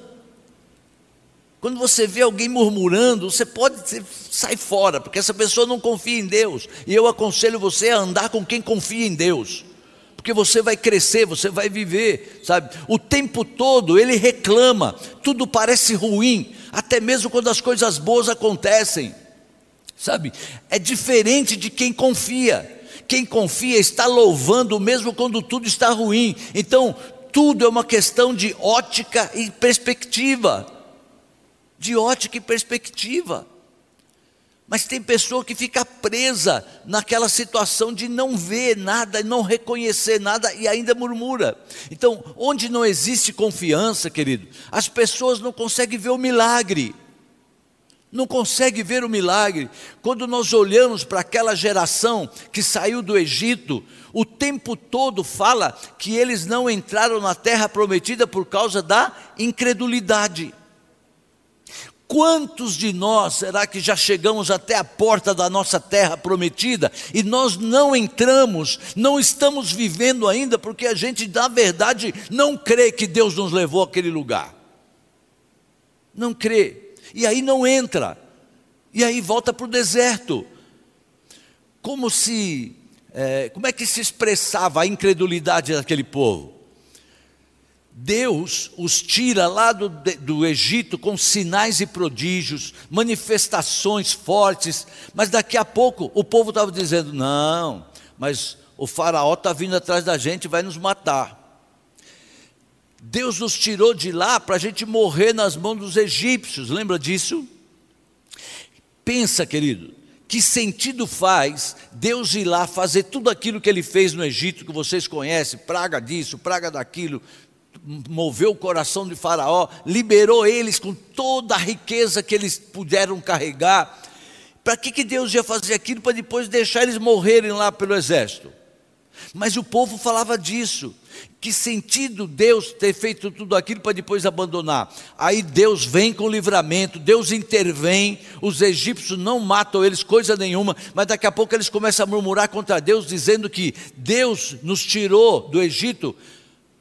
Quando 1.60 1.80
você 1.80 2.06
vê 2.06 2.22
alguém 2.22 2.48
murmurando, 2.48 3.30
você 3.30 3.46
pode 3.46 3.78
sair 4.32 4.58
fora, 4.58 5.02
porque 5.02 5.18
essa 5.18 5.34
pessoa 5.34 5.66
não 5.66 5.80
confia 5.80 6.20
em 6.20 6.28
Deus. 6.28 6.68
E 6.86 6.94
eu 6.94 7.08
aconselho 7.08 7.60
você 7.60 7.90
a 7.90 7.98
andar 7.98 8.30
com 8.30 8.46
quem 8.46 8.62
confia 8.62 9.08
em 9.08 9.16
Deus. 9.16 9.66
Porque 10.16 10.34
você 10.34 10.62
vai 10.62 10.78
crescer, 10.78 11.26
você 11.26 11.50
vai 11.50 11.68
viver, 11.68 12.42
sabe? 12.44 12.70
O 12.88 13.00
tempo 13.00 13.44
todo 13.44 13.98
ele 13.98 14.18
reclama, 14.18 14.94
tudo 15.24 15.48
parece 15.48 15.94
ruim, 15.96 16.54
até 16.72 17.00
mesmo 17.00 17.30
quando 17.30 17.50
as 17.50 17.60
coisas 17.60 17.98
boas 17.98 18.30
acontecem. 18.30 19.16
Sabe? 19.96 20.32
É 20.70 20.78
diferente 20.78 21.56
de 21.56 21.72
quem 21.72 21.92
confia. 21.92 22.77
Quem 23.08 23.26
confia 23.26 23.78
está 23.78 24.06
louvando 24.06 24.80
mesmo 24.80 25.14
quando 25.14 25.42
tudo 25.42 25.68
está 25.68 25.90
ruim. 25.90 26.36
Então, 26.54 26.96
tudo 27.32 27.66
é 27.66 27.70
uma 27.70 27.84
questão 27.84 28.34
de 28.34 28.56
ótica 28.60 29.32
e 29.34 29.50
perspectiva. 29.50 30.66
De 31.80 31.96
ótica 31.96 32.38
e 32.38 32.42
perspectiva. 32.42 33.48
Mas 34.68 34.84
tem 34.84 35.02
pessoa 35.02 35.46
que 35.46 35.56
fica 35.56 35.86
presa 35.86 36.66
naquela 36.86 37.30
situação 37.30 37.94
de 37.94 38.10
não 38.10 38.36
ver 38.36 38.76
nada, 38.76 39.24
não 39.24 39.42
reconhecer 39.42 40.20
nada 40.20 40.54
e 40.54 40.68
ainda 40.68 40.94
murmura. 40.94 41.58
Então, 41.90 42.22
onde 42.36 42.68
não 42.68 42.84
existe 42.84 43.32
confiança, 43.32 44.10
querido, 44.10 44.48
as 44.70 44.90
pessoas 44.90 45.40
não 45.40 45.54
conseguem 45.54 45.98
ver 45.98 46.10
o 46.10 46.18
milagre 46.18 46.94
não 48.18 48.26
consegue 48.26 48.82
ver 48.82 49.04
o 49.04 49.10
milagre. 49.10 49.70
Quando 50.02 50.26
nós 50.26 50.52
olhamos 50.52 51.04
para 51.04 51.20
aquela 51.20 51.56
geração 51.56 52.28
que 52.52 52.64
saiu 52.64 53.04
do 53.04 53.16
Egito, 53.16 53.84
o 54.12 54.26
tempo 54.26 54.76
todo 54.76 55.24
fala 55.24 55.78
que 56.00 56.16
eles 56.16 56.48
não 56.48 56.68
entraram 56.68 57.22
na 57.22 57.36
terra 57.36 57.70
prometida 57.70 58.26
por 58.26 58.48
causa 58.48 58.82
da 58.82 59.16
incredulidade. 59.38 60.52
Quantos 62.08 62.76
de 62.76 62.92
nós 62.92 63.36
será 63.36 63.68
que 63.68 63.80
já 63.80 63.96
chegamos 63.96 64.50
até 64.50 64.76
a 64.76 64.84
porta 64.84 65.36
da 65.36 65.48
nossa 65.50 65.80
terra 65.80 66.18
prometida 66.18 66.92
e 67.14 67.22
nós 67.22 67.56
não 67.56 67.96
entramos, 67.96 68.80
não 68.96 69.20
estamos 69.20 69.72
vivendo 69.72 70.28
ainda 70.28 70.58
porque 70.58 70.88
a 70.88 70.96
gente, 70.96 71.28
na 71.28 71.50
verdade, 71.50 72.16
não 72.32 72.58
crê 72.58 72.92
que 72.92 73.06
Deus 73.06 73.36
nos 73.36 73.52
levou 73.52 73.84
àquele 73.84 74.10
lugar? 74.10 74.56
Não 76.16 76.34
crê 76.34 76.87
e 77.14 77.26
aí 77.26 77.42
não 77.42 77.66
entra, 77.66 78.18
e 78.94 79.04
aí 79.04 79.22
volta 79.22 79.54
para 79.54 79.66
o 79.66 79.70
deserto. 79.70 80.46
Como 81.82 82.10
se, 82.10 82.76
é, 83.14 83.50
como 83.50 83.68
é 83.68 83.72
que 83.72 83.86
se 83.86 84.02
expressava 84.02 84.82
a 84.82 84.86
incredulidade 84.86 85.74
daquele 85.74 86.04
povo? 86.04 86.58
Deus 88.00 88.70
os 88.78 89.02
tira 89.02 89.48
lá 89.48 89.72
do, 89.72 89.90
do 89.90 90.46
Egito 90.46 91.00
com 91.00 91.18
sinais 91.18 91.82
e 91.82 91.88
prodígios, 91.88 92.72
manifestações 92.92 94.14
fortes, 94.14 94.86
mas 95.16 95.30
daqui 95.30 95.58
a 95.58 95.66
pouco 95.66 96.12
o 96.14 96.24
povo 96.24 96.50
estava 96.50 96.72
dizendo: 96.72 97.12
não, 97.12 97.88
mas 98.16 98.56
o 98.78 98.86
Faraó 98.86 99.34
está 99.34 99.52
vindo 99.52 99.76
atrás 99.76 100.04
da 100.04 100.16
gente, 100.16 100.48
vai 100.48 100.62
nos 100.62 100.78
matar. 100.78 101.47
Deus 103.02 103.40
nos 103.40 103.58
tirou 103.58 103.94
de 103.94 104.12
lá 104.12 104.40
para 104.40 104.56
a 104.56 104.60
gente 104.60 104.86
morrer 104.86 105.34
nas 105.34 105.56
mãos 105.56 105.78
dos 105.78 105.98
egípcios, 105.98 106.70
lembra 106.70 106.98
disso? 106.98 107.48
Pensa, 109.06 109.46
querido, 109.46 109.94
que 110.28 110.42
sentido 110.42 111.08
faz 111.08 111.76
Deus 111.94 112.36
ir 112.36 112.44
lá 112.44 112.68
fazer 112.68 113.04
tudo 113.04 113.30
aquilo 113.30 113.62
que 113.62 113.70
ele 113.70 113.82
fez 113.82 114.14
no 114.14 114.26
Egito, 114.26 114.66
que 114.66 114.72
vocês 114.72 115.08
conhecem, 115.08 115.60
praga 115.60 116.00
disso, 116.00 116.38
praga 116.38 116.70
daquilo, 116.70 117.22
moveu 118.10 118.52
o 118.52 118.56
coração 118.56 119.08
de 119.08 119.16
Faraó, 119.16 119.70
liberou 119.86 120.46
eles 120.46 120.80
com 120.80 120.94
toda 120.94 121.56
a 121.56 121.60
riqueza 121.60 122.22
que 122.22 122.36
eles 122.36 122.58
puderam 122.58 123.22
carregar. 123.22 124.02
Para 124.64 124.76
que, 124.76 124.92
que 124.92 125.06
Deus 125.06 125.34
ia 125.34 125.44
fazer 125.44 125.74
aquilo 125.74 126.02
para 126.02 126.12
depois 126.12 126.50
deixar 126.50 126.84
eles 126.84 126.98
morrerem 126.98 127.52
lá 127.52 127.72
pelo 127.72 127.96
exército? 127.96 128.52
Mas 129.34 129.56
o 129.56 129.64
povo 129.64 129.98
falava 129.98 130.38
disso. 130.38 130.94
Que 131.40 131.54
sentido 131.54 132.26
Deus 132.26 132.72
ter 132.72 132.94
feito 132.94 133.30
tudo 133.30 133.56
aquilo 133.56 133.80
para 133.80 133.92
depois 133.92 134.26
abandonar? 134.26 134.92
Aí 135.18 135.44
Deus 135.44 135.86
vem 135.86 136.12
com 136.12 136.28
livramento, 136.28 136.98
Deus 136.98 137.32
intervém, 137.32 138.20
os 138.42 138.60
egípcios 138.62 139.20
não 139.20 139.40
matam 139.40 139.86
eles 139.86 140.02
coisa 140.02 140.36
nenhuma, 140.36 140.76
mas 140.96 141.06
daqui 141.06 141.28
a 141.28 141.32
pouco 141.32 141.54
eles 141.54 141.70
começam 141.70 142.06
a 142.06 142.08
murmurar 142.08 142.50
contra 142.50 142.82
Deus, 142.82 143.06
dizendo 143.06 143.50
que 143.50 143.76
Deus 143.96 144.56
nos 144.64 144.84
tirou 144.84 145.48
do 145.48 145.62
Egito 145.62 146.16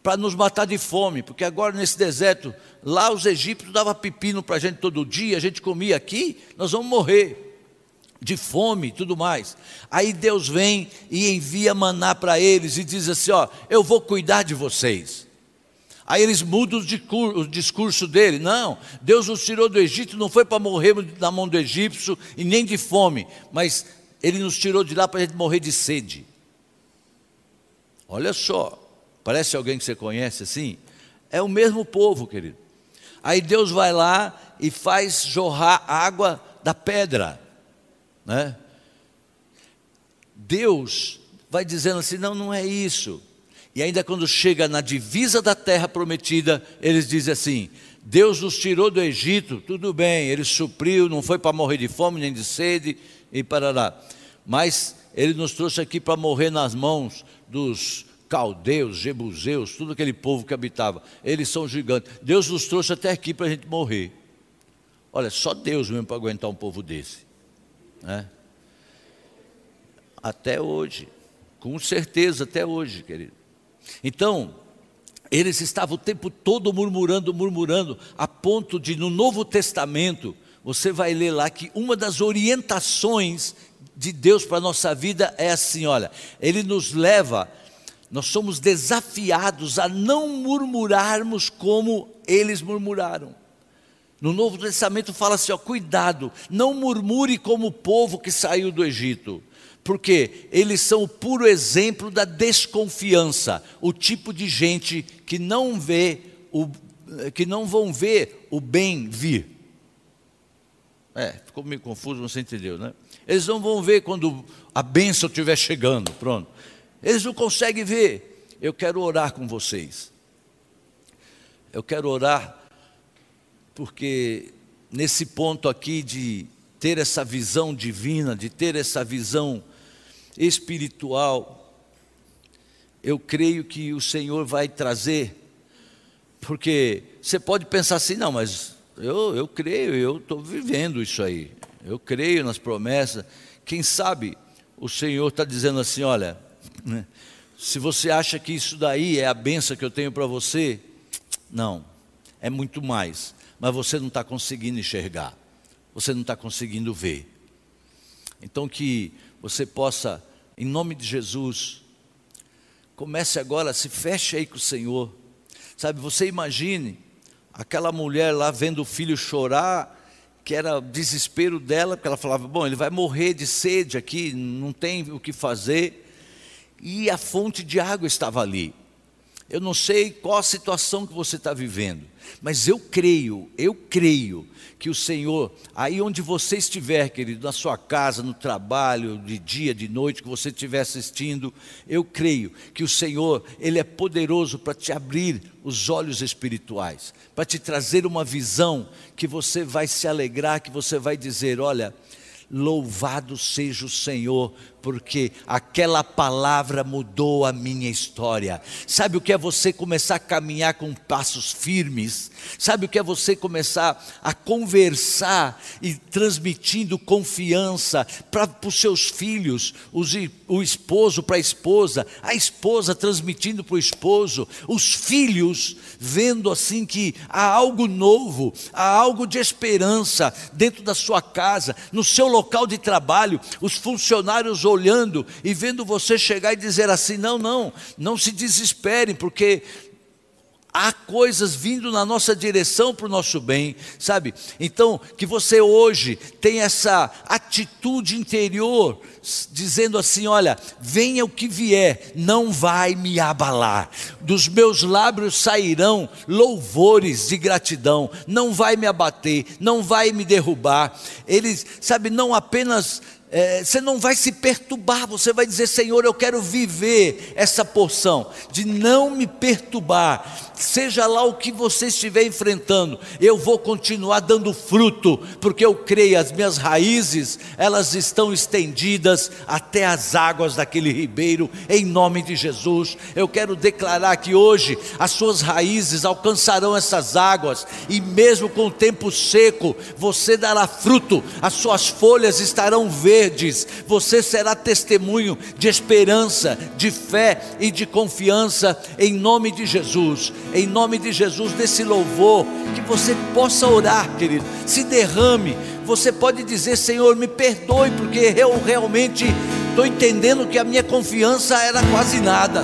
para 0.03 0.17
nos 0.17 0.35
matar 0.35 0.67
de 0.67 0.79
fome, 0.79 1.23
porque 1.23 1.45
agora 1.45 1.77
nesse 1.77 1.99
deserto, 1.99 2.55
lá 2.83 3.13
os 3.13 3.27
egípcios 3.27 3.73
davam 3.73 3.95
pepino 3.95 4.43
para 4.43 4.57
a 4.57 4.59
gente 4.59 4.77
todo 4.79 5.05
dia, 5.05 5.37
a 5.37 5.41
gente 5.41 5.61
comia 5.61 5.97
aqui, 5.97 6.39
nós 6.57 6.73
vamos 6.73 6.87
morrer 6.87 7.46
de 8.21 8.37
fome 8.37 8.89
e 8.89 8.93
tudo 8.93 9.17
mais. 9.17 9.57
Aí 9.91 10.13
Deus 10.13 10.49
vem 10.49 10.89
e 11.11 11.31
envia 11.31 11.75
maná 11.75 12.15
para 12.15 12.41
eles 12.41 12.77
e 12.79 12.85
diz 12.85 13.09
assim: 13.09 13.31
Ó, 13.31 13.49
eu 13.69 13.83
vou 13.83 14.01
cuidar 14.01 14.43
de 14.43 14.55
vocês. 14.55 15.27
Aí 16.07 16.23
eles 16.23 16.41
mudam 16.41 16.79
o 16.79 17.47
discurso 17.47 18.07
dele: 18.07 18.39
Não, 18.39 18.79
Deus 19.03 19.27
nos 19.27 19.45
tirou 19.45 19.69
do 19.69 19.79
Egito, 19.79 20.17
não 20.17 20.29
foi 20.29 20.45
para 20.45 20.59
morrer 20.59 20.95
na 21.19 21.31
mão 21.31 21.49
do 21.49 21.59
egípcio 21.59 22.17
e 22.37 22.45
nem 22.45 22.65
de 22.65 22.79
fome, 22.79 23.27
mas 23.53 23.87
Ele 24.23 24.39
nos 24.39 24.57
tirou 24.57 24.85
de 24.85 24.95
lá 24.95 25.09
para 25.09 25.21
a 25.21 25.23
gente 25.25 25.35
morrer 25.35 25.59
de 25.59 25.73
sede. 25.73 26.25
Olha 28.09 28.33
só, 28.33 28.79
parece 29.25 29.57
alguém 29.57 29.79
que 29.79 29.85
você 29.85 29.97
conhece 29.97 30.45
assim? 30.45 30.79
É 31.29 31.43
o 31.43 31.49
mesmo 31.49 31.85
povo, 31.85 32.27
querido. 32.27 32.57
Aí 33.21 33.41
Deus 33.41 33.73
vai 33.73 33.93
lá 33.93 34.41
e 34.61 34.71
faz 34.71 35.25
jorrar 35.25 35.83
água 35.89 36.41
da 36.63 36.73
pedra, 36.73 37.41
né? 38.27 38.57
Deus 40.35 41.21
vai 41.49 41.65
dizendo 41.65 42.01
assim: 42.01 42.19
não, 42.19 42.35
não 42.35 42.53
é 42.53 42.67
isso. 42.67 43.23
E 43.75 43.83
ainda 43.83 44.03
quando 44.03 44.27
chega 44.27 44.67
na 44.69 44.81
divisa 44.81 45.41
da 45.41 45.55
terra 45.55 45.87
prometida, 45.87 46.63
eles 46.83 47.09
dizem 47.09 47.33
assim: 47.33 47.71
Deus 48.03 48.41
nos 48.41 48.59
tirou 48.59 48.91
do 48.91 49.01
Egito, 49.01 49.61
tudo 49.61 49.93
bem, 49.93 50.29
ele 50.29 50.45
supriu, 50.45 51.09
não 51.09 51.23
foi 51.23 51.39
para 51.39 51.53
morrer 51.53 51.77
de 51.77 51.89
fome 51.89 52.21
nem 52.21 52.33
de 52.33 52.45
sede 52.45 52.97
e 53.33 53.43
parará. 53.43 53.99
Mas 54.45 54.97
ele 55.15 55.35
nos 55.35 55.53
trouxe 55.53 55.81
aqui 55.81 56.01
para 56.01 56.17
morrer 56.17 56.51
nas 56.51 56.75
mãos 56.75 57.25
dos 57.49 58.07
caldeus, 58.29 58.97
jebuseus, 58.97 59.77
tudo 59.77 59.93
aquele 59.93 60.13
povo 60.13 60.45
que 60.45 60.55
habitava. 60.55 61.03
Eles 61.25 61.49
são 61.49 61.67
gigantes. 61.67 62.13
Deus 62.23 62.49
nos 62.49 62.67
trouxe 62.67 62.93
até 62.93 63.11
aqui 63.11 63.35
para 63.35 63.47
a 63.47 63.51
gente 63.51 63.67
morrer. 63.67 64.13
Olha, 65.13 65.31
só 65.31 65.53
Deus 65.55 65.91
mesmo 65.91 66.07
para 66.07 66.17
aguentar 66.17 66.49
um 66.49 66.55
povo 66.55 66.83
desse. 66.83 67.26
Né? 68.03 68.29
Até 70.23 70.61
hoje. 70.61 71.09
Com 71.61 71.79
certeza, 71.79 72.45
até 72.45 72.65
hoje, 72.65 73.03
querido. 73.03 73.33
Então, 74.03 74.55
eles 75.31 75.61
estavam 75.61 75.97
o 75.97 75.99
tempo 75.99 76.31
todo 76.31 76.73
murmurando, 76.73 77.35
murmurando, 77.35 77.99
a 78.17 78.29
ponto 78.29 78.79
de 78.79 78.97
no 78.97 79.11
Novo 79.11 79.45
Testamento, 79.45 80.37
você 80.65 80.93
vai 80.93 81.15
ler 81.15 81.31
lá 81.31 81.49
que 81.49 81.71
uma 81.75 81.97
das 81.97 82.21
orientações 82.21 83.55
de 83.97 84.13
Deus 84.13 84.45
para 84.45 84.59
a 84.59 84.61
nossa 84.61 84.95
vida 84.95 85.35
é 85.39 85.51
assim: 85.51 85.87
olha, 85.87 86.11
Ele 86.41 86.63
nos 86.63 86.93
leva, 86.93 87.49
nós 88.11 88.27
somos 88.27 88.61
desafiados 88.61 89.79
a 89.79 89.89
não 89.89 90.29
murmurarmos 90.29 91.49
como 91.49 92.09
eles 92.27 92.63
murmuraram. 92.63 93.35
No 94.21 94.33
Novo 94.33 94.59
Testamento 94.59 95.13
fala 95.13 95.35
assim: 95.35 95.53
ó, 95.53 95.59
cuidado, 95.59 96.33
não 96.51 96.75
murmure 96.75 97.39
como 97.39 97.69
o 97.69 97.73
povo 97.73 98.19
que 98.19 98.31
saiu 98.31 98.71
do 98.71 98.85
Egito 98.85 99.43
porque 99.87 100.49
eles 100.51 100.81
são 100.81 101.05
o 101.05 101.09
puro 101.09 101.47
exemplo 101.47 102.11
da 102.11 102.25
desconfiança, 102.25 103.63
o 103.81 103.93
tipo 103.93 104.35
de 104.35 104.49
gente 104.49 105.01
que 105.01 105.39
não 105.39 105.79
vê 105.79 106.19
o 106.51 106.69
que 107.33 107.47
não 107.47 107.65
vão 107.65 107.93
ver 107.93 108.49
o 108.51 108.61
bem 108.61 109.09
vir. 109.09 109.47
É, 111.15 111.33
ficou 111.47 111.63
meio 111.63 111.81
confuso, 111.81 112.21
você 112.21 112.41
entendeu, 112.41 112.77
né? 112.77 112.93
Eles 113.29 113.47
não 113.47 113.61
vão 113.61 113.81
ver 113.81 114.03
quando 114.03 114.45
a 114.75 114.83
bênção 114.83 115.29
estiver 115.29 115.57
chegando, 115.57 116.13
pronto. 116.13 116.51
Eles 117.03 117.25
não 117.25 117.33
conseguem 117.33 117.85
ver. 117.85 118.47
Eu 118.61 118.75
quero 118.75 119.01
orar 119.01 119.33
com 119.33 119.47
vocês. 119.47 120.13
Eu 121.73 121.83
quero 121.83 122.09
orar 122.09 122.66
porque 123.77 124.55
nesse 124.91 125.27
ponto 125.27 125.69
aqui 125.69 126.03
de 126.03 126.47
ter 126.81 126.97
essa 126.97 127.23
visão 127.23 127.75
divina, 127.75 128.35
de 128.35 128.49
ter 128.49 128.75
essa 128.75 129.05
visão 129.05 129.63
espiritual, 130.37 131.75
eu 133.03 133.19
creio 133.19 133.63
que 133.63 133.93
o 133.93 134.01
Senhor 134.01 134.47
vai 134.47 134.67
trazer, 134.67 135.37
porque 136.41 137.03
você 137.21 137.39
pode 137.39 137.67
pensar 137.67 137.97
assim, 137.97 138.17
não, 138.17 138.33
mas 138.33 138.75
eu, 138.97 139.37
eu 139.37 139.47
creio, 139.47 139.95
eu 139.95 140.17
estou 140.17 140.41
vivendo 140.41 141.03
isso 141.03 141.23
aí, 141.23 141.53
eu 141.85 141.99
creio 141.99 142.43
nas 142.43 142.57
promessas. 142.57 143.27
Quem 143.63 143.83
sabe 143.83 144.39
o 144.79 144.89
Senhor 144.89 145.29
está 145.29 145.45
dizendo 145.45 145.81
assim: 145.81 146.03
olha, 146.03 146.39
né, 146.83 147.07
se 147.59 147.79
você 147.79 148.11
acha 148.11 148.39
que 148.39 148.55
isso 148.55 148.79
daí 148.79 149.19
é 149.19 149.27
a 149.27 149.35
benção 149.35 149.77
que 149.77 149.85
eu 149.85 149.91
tenho 149.91 150.11
para 150.11 150.27
você, 150.27 150.81
não, 151.51 151.85
é 152.41 152.49
muito 152.49 152.81
mais, 152.81 153.35
mas 153.59 153.75
você 153.75 153.99
não 153.99 154.09
está 154.09 154.23
conseguindo 154.23 154.79
enxergar, 154.79 155.37
você 155.95 156.13
não 156.13 156.23
está 156.23 156.37
conseguindo 156.37 156.93
ver. 156.93 157.33
Então, 158.41 158.69
que 158.69 159.13
você 159.41 159.65
possa, 159.65 160.23
em 160.57 160.67
nome 160.67 160.95
de 160.95 161.07
Jesus, 161.07 161.83
comece 162.95 163.39
agora, 163.39 163.73
se 163.73 163.89
feche 163.89 164.37
aí 164.37 164.47
com 164.47 164.57
o 164.57 164.61
Senhor. 164.61 165.15
Sabe, 165.77 166.01
você 166.01 166.27
imagine 166.27 166.99
aquela 167.53 167.93
mulher 167.93 168.33
lá 168.33 168.51
vendo 168.51 168.83
o 168.83 168.85
filho 168.85 169.17
chorar, 169.17 169.95
que 170.45 170.55
era 170.55 170.79
o 170.79 170.81
desespero 170.81 171.59
dela, 171.59 171.97
porque 171.97 172.09
ela 172.09 172.17
falava: 172.17 172.47
Bom, 172.47 172.67
ele 172.67 172.77
vai 172.77 172.91
morrer 172.91 173.35
de 173.35 173.47
sede 173.47 173.97
aqui, 173.99 174.33
não 174.33 174.73
tem 174.73 175.11
o 175.11 175.19
que 175.19 175.33
fazer. 175.33 176.05
E 176.81 177.09
a 177.09 177.17
fonte 177.17 177.65
de 177.65 177.81
água 177.81 178.07
estava 178.07 178.41
ali. 178.43 178.75
Eu 179.49 179.61
não 179.61 179.73
sei 179.73 180.11
qual 180.11 180.39
a 180.39 180.43
situação 180.43 181.07
que 181.07 181.15
você 181.15 181.37
está 181.37 181.55
vivendo, 181.55 182.03
mas 182.43 182.67
eu 182.67 182.81
creio, 182.81 183.49
eu 183.57 183.73
creio 183.73 184.45
que 184.77 184.91
o 184.91 184.95
Senhor, 184.95 185.55
aí 185.73 186.03
onde 186.03 186.21
você 186.21 186.57
estiver, 186.57 187.09
querido, 187.11 187.47
na 187.47 187.53
sua 187.53 187.79
casa, 187.79 188.25
no 188.25 188.35
trabalho, 188.35 189.19
de 189.19 189.39
dia, 189.39 189.73
de 189.73 189.89
noite, 189.89 190.21
que 190.21 190.29
você 190.29 190.49
estiver 190.49 190.81
assistindo, 190.81 191.55
eu 191.89 192.05
creio 192.05 192.51
que 192.75 192.83
o 192.83 192.89
Senhor, 192.89 193.45
Ele 193.61 193.79
é 193.79 193.85
poderoso 193.85 194.59
para 194.59 194.75
te 194.75 194.91
abrir 194.91 195.41
os 195.63 195.89
olhos 195.89 196.23
espirituais, 196.23 197.15
para 197.33 197.45
te 197.45 197.61
trazer 197.61 198.05
uma 198.05 198.25
visão 198.25 198.89
que 199.15 199.29
você 199.29 199.63
vai 199.63 199.87
se 199.87 200.09
alegrar, 200.09 200.61
que 200.61 200.73
você 200.73 200.99
vai 200.99 201.17
dizer: 201.17 201.61
olha, 201.61 201.95
louvado 202.51 203.37
seja 203.37 203.87
o 203.87 203.91
Senhor 203.91 204.53
porque 204.87 205.33
aquela 205.49 206.05
palavra 206.05 206.85
mudou 206.85 207.45
a 207.45 207.53
minha 207.53 207.91
história. 207.91 208.63
Sabe 208.87 209.17
o 209.17 209.21
que 209.21 209.33
é 209.33 209.37
você 209.37 209.73
começar 209.73 210.15
a 210.15 210.21
caminhar 210.21 210.75
com 210.75 210.95
passos 210.95 211.51
firmes? 211.51 212.31
Sabe 212.57 212.87
o 212.87 212.89
que 212.89 212.97
é 212.97 213.03
você 213.03 213.35
começar 213.35 214.01
a 214.23 214.33
conversar 214.33 215.61
e 215.83 215.95
transmitindo 215.95 217.01
confiança 217.01 218.07
para 218.31 218.49
os 218.65 218.81
seus 218.81 219.11
filhos, 219.11 219.75
os, 219.93 220.15
o 220.47 220.63
esposo 220.63 221.21
para 221.21 221.35
a 221.35 221.41
esposa, 221.41 222.07
a 222.23 222.33
esposa 222.33 222.95
transmitindo 222.95 223.65
para 223.65 223.75
o 223.75 223.81
esposo, 223.81 224.47
os 224.69 224.95
filhos 224.95 225.77
vendo 225.99 226.49
assim 226.49 226.87
que 226.87 227.13
há 227.29 227.45
algo 227.45 227.89
novo, 227.89 228.55
há 228.73 228.87
algo 228.87 229.27
de 229.27 229.39
esperança 229.39 230.33
dentro 230.53 230.85
da 230.85 230.95
sua 230.95 231.21
casa, 231.21 231.75
no 231.91 232.05
seu 232.05 232.29
local 232.29 232.69
de 232.69 232.79
trabalho, 232.79 233.41
os 233.61 233.75
funcionários 233.75 234.65
olhando 234.65 234.76
e 235.43 235.55
vendo 235.55 235.85
você 235.85 236.19
chegar 236.19 236.53
e 236.53 236.57
dizer 236.57 236.91
assim: 236.91 237.17
não, 237.17 237.39
não, 237.39 237.73
não 237.97 238.17
se 238.17 238.31
desesperem, 238.31 239.15
porque 239.15 239.63
há 240.77 240.93
coisas 240.93 241.55
vindo 241.55 241.91
na 241.91 242.05
nossa 242.05 242.37
direção 242.37 242.95
para 242.95 243.07
o 243.07 243.09
nosso 243.09 243.41
bem, 243.41 243.75
sabe? 243.99 244.35
Então, 244.61 245.01
que 245.17 245.25
você 245.25 245.59
hoje 245.59 246.17
tenha 246.39 246.65
essa 246.65 247.11
atitude 247.27 248.15
interior, 248.15 249.01
dizendo 249.51 249.97
assim: 249.97 250.27
olha, 250.27 250.59
venha 250.79 251.25
o 251.25 251.31
que 251.31 251.49
vier, 251.49 252.13
não 252.15 252.53
vai 252.53 252.95
me 252.95 253.19
abalar, 253.19 253.89
dos 254.21 254.49
meus 254.49 254.83
lábios 254.83 255.37
sairão 255.37 256.07
louvores 256.29 257.29
de 257.29 257.39
gratidão, 257.39 258.11
não 258.27 258.53
vai 258.53 258.77
me 258.77 258.87
abater, 258.87 259.47
não 259.59 259.83
vai 259.83 260.13
me 260.13 260.27
derrubar. 260.27 260.95
Eles, 261.27 261.65
sabe, 261.81 262.11
não 262.11 262.35
apenas 262.35 263.01
é, 263.29 263.65
você 263.65 263.81
não 263.81 263.99
vai 263.99 264.15
se 264.15 264.31
perturbar, 264.31 265.07
você 265.07 265.33
vai 265.33 265.47
dizer: 265.47 265.67
Senhor, 265.67 266.05
eu 266.05 266.15
quero 266.15 266.41
viver 266.41 267.33
essa 267.35 267.65
porção 267.65 268.31
de 268.53 268.65
não 268.65 269.11
me 269.11 269.27
perturbar, 269.27 270.53
seja 270.55 271.07
lá 271.07 271.25
o 271.25 271.35
que 271.35 271.51
você 271.51 271.87
estiver 271.87 272.25
enfrentando, 272.25 273.01
eu 273.21 273.37
vou 273.37 273.59
continuar 273.59 274.21
dando 274.21 274.55
fruto, 274.55 275.19
porque 275.41 275.65
eu 275.65 275.75
creio, 275.75 276.19
as 276.19 276.31
minhas 276.31 276.57
raízes, 276.57 277.39
elas 277.59 277.95
estão 277.95 278.33
estendidas 278.33 279.31
até 279.47 279.85
as 279.85 280.15
águas 280.15 280.55
daquele 280.55 280.93
ribeiro, 280.93 281.51
em 281.69 281.85
nome 281.85 282.23
de 282.23 282.37
Jesus. 282.37 282.97
Eu 283.15 283.27
quero 283.27 283.57
declarar 283.57 284.17
que 284.17 284.37
hoje 284.37 284.79
as 285.01 285.11
suas 285.11 285.41
raízes 285.41 286.05
alcançarão 286.05 286.77
essas 286.77 287.17
águas, 287.17 287.67
e 287.89 288.01
mesmo 288.01 288.49
com 288.49 288.69
o 288.69 288.71
tempo 288.71 289.11
seco, 289.11 289.75
você 289.97 290.37
dará 290.37 290.69
fruto, 290.69 291.25
as 291.43 291.55
suas 291.55 291.89
folhas 291.89 292.39
estarão 292.39 292.89
verdes 292.89 293.16
verdes, 293.17 293.67
você 293.87 294.23
será 294.23 294.55
testemunho 294.55 295.39
de 295.57 295.69
esperança, 295.69 296.59
de 296.77 296.91
fé 296.91 297.41
e 297.59 297.71
de 297.71 297.87
confiança, 297.87 298.79
em 298.99 299.15
nome 299.15 299.51
de 299.51 299.65
Jesus, 299.65 300.33
em 300.53 300.67
nome 300.67 300.99
de 300.99 301.13
Jesus, 301.13 301.53
desse 301.53 301.83
louvor, 301.83 302.45
que 302.75 302.81
você 302.83 303.17
possa 303.33 303.67
orar, 303.67 304.17
querido, 304.19 304.45
se 304.67 304.85
derrame. 304.85 305.57
Você 305.87 306.13
pode 306.13 306.43
dizer, 306.43 306.77
Senhor, 306.77 307.17
me 307.17 307.27
perdoe, 307.27 307.91
porque 307.93 308.35
eu 308.37 308.61
realmente 308.63 309.25
estou 309.71 309.87
entendendo 309.87 310.47
que 310.47 310.59
a 310.59 310.65
minha 310.65 310.83
confiança 310.83 311.57
era 311.63 311.83
quase 311.85 312.21
nada. 312.21 312.63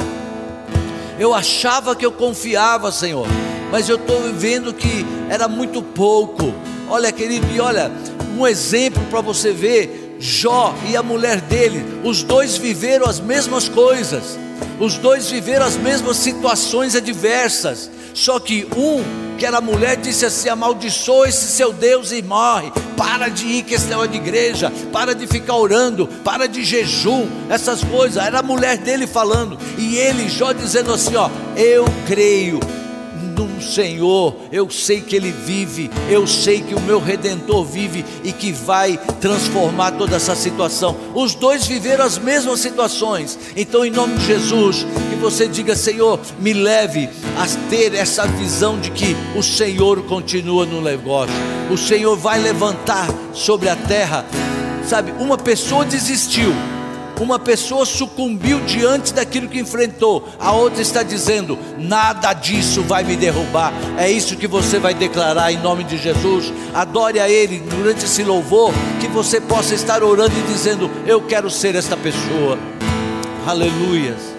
Eu 1.19 1.33
achava 1.33 1.97
que 1.97 2.05
eu 2.05 2.13
confiava, 2.13 2.93
Senhor, 2.93 3.27
mas 3.71 3.89
eu 3.89 3.97
estou 3.97 4.21
vendo 4.35 4.75
que 4.75 5.07
era 5.31 5.49
muito 5.49 5.83
pouco. 5.83 6.53
Olha, 6.91 7.11
querido, 7.13 7.47
e 7.55 7.61
olha, 7.61 7.91
um 8.37 8.47
exemplo 8.47 9.03
para 9.11 9.21
você 9.21 9.53
ver 9.53 10.02
Jó 10.23 10.73
e 10.89 10.97
a 10.97 11.03
mulher 11.03 11.41
dele, 11.41 11.85
os 12.05 12.23
dois 12.23 12.57
viveram 12.57 13.07
as 13.07 13.19
mesmas 13.19 13.69
coisas. 13.69 14.39
Os 14.79 14.97
dois 14.97 15.29
viveram 15.29 15.67
as 15.67 15.77
mesmas 15.77 16.17
situações 16.17 16.95
adversas, 16.95 17.91
só 18.15 18.39
que 18.39 18.65
um, 18.77 19.37
que 19.37 19.45
era 19.45 19.61
mulher, 19.61 19.97
disse 19.97 20.25
assim: 20.25 20.49
amaldiçoa 20.49 21.29
esse 21.29 21.47
seu 21.47 21.73
Deus 21.73 22.13
e 22.13 22.23
morre. 22.23 22.71
Para 22.97 23.29
de 23.29 23.45
ir 23.47 23.63
que 23.65 23.75
esse 23.75 23.87
negócio 23.87 24.13
de 24.13 24.19
igreja, 24.19 24.73
para 24.93 25.13
de 25.13 25.27
ficar 25.27 25.57
orando, 25.57 26.07
para 26.23 26.47
de 26.47 26.65
jejum, 26.65 27.27
essas 27.51 27.83
coisas. 27.83 28.25
Era 28.25 28.39
a 28.39 28.43
mulher 28.45 28.79
dele 28.79 29.09
falando, 29.09 29.59
e 29.77 29.97
ele, 29.97 30.29
Jó, 30.29 30.53
dizendo 30.53 30.93
assim: 30.93 31.17
Ó, 31.17 31.29
eu 31.57 31.85
creio 32.07 32.61
num 33.47 33.61
Senhor, 33.61 34.35
eu 34.51 34.69
sei 34.71 35.01
que 35.01 35.17
Ele 35.17 35.31
vive, 35.31 35.91
eu 36.09 36.27
sei 36.27 36.61
que 36.61 36.75
o 36.75 36.81
meu 36.81 37.01
Redentor 37.01 37.65
vive 37.65 38.05
e 38.25 38.33
que 38.33 38.53
vai 38.53 38.99
transformar 39.21 39.93
toda 39.93 40.17
essa 40.17 40.35
situação. 40.35 40.97
Os 41.15 41.35
dois 41.35 41.67
viveram 41.67 42.05
as 42.05 42.19
mesmas 42.19 42.61
situações, 42.61 43.39
então, 43.57 43.85
em 43.85 43.91
nome 43.91 44.17
de 44.19 44.27
Jesus, 44.27 44.87
que 45.11 45.17
você 45.17 45.49
diga: 45.49 45.75
Senhor, 45.77 46.21
me 46.39 46.53
leve 46.53 47.09
a 47.39 47.69
ter 47.69 47.95
essa 47.95 48.27
visão 48.27 48.79
de 48.79 48.91
que 48.91 49.17
o 49.37 49.43
Senhor 49.43 50.03
continua 50.05 50.67
no 50.67 50.81
negócio, 50.81 51.35
o 51.71 51.77
Senhor 51.77 52.17
vai 52.17 52.41
levantar 52.41 53.09
sobre 53.33 53.69
a 53.69 53.77
terra. 53.77 54.25
Sabe, 54.85 55.13
uma 55.13 55.39
pessoa 55.39 55.85
desistiu, 55.85 56.53
uma 57.23 57.39
pessoa 57.39 57.87
sucumbiu 57.87 58.61
diante 58.61 59.13
daquilo 59.15 59.49
que 59.49 59.61
enfrentou, 59.61 60.29
a 60.39 60.53
outra 60.53 60.83
está 60.83 61.03
dizendo: 61.03 61.59
nada 61.79 62.33
disso 62.33 62.83
vai 62.83 63.05
me 63.05 63.17
derrubar. 63.17 63.73
É 63.97 64.11
isso 64.11 64.37
que 64.37 64.47
você 64.47 64.79
vai 64.79 64.95
declarar 64.95 65.53
em 65.53 65.59
nome 65.59 65.85
de 65.85 65.97
Jesus. 65.97 66.53
Adore 66.75 67.21
a 67.21 67.29
Ele 67.29 67.61
durante 67.61 68.05
esse 68.05 68.23
louvor, 68.23 68.73
que 69.01 69.09
você 69.09 69.41
possa 69.41 69.75
estar 69.75 70.03
orando 70.03 70.33
e 70.39 70.53
dizendo: 70.53 70.91
Eu 71.07 71.23
quero 71.23 71.51
ser 71.51 71.75
esta 71.75 71.97
pessoa. 71.97 72.59
Aleluias. 73.47 74.32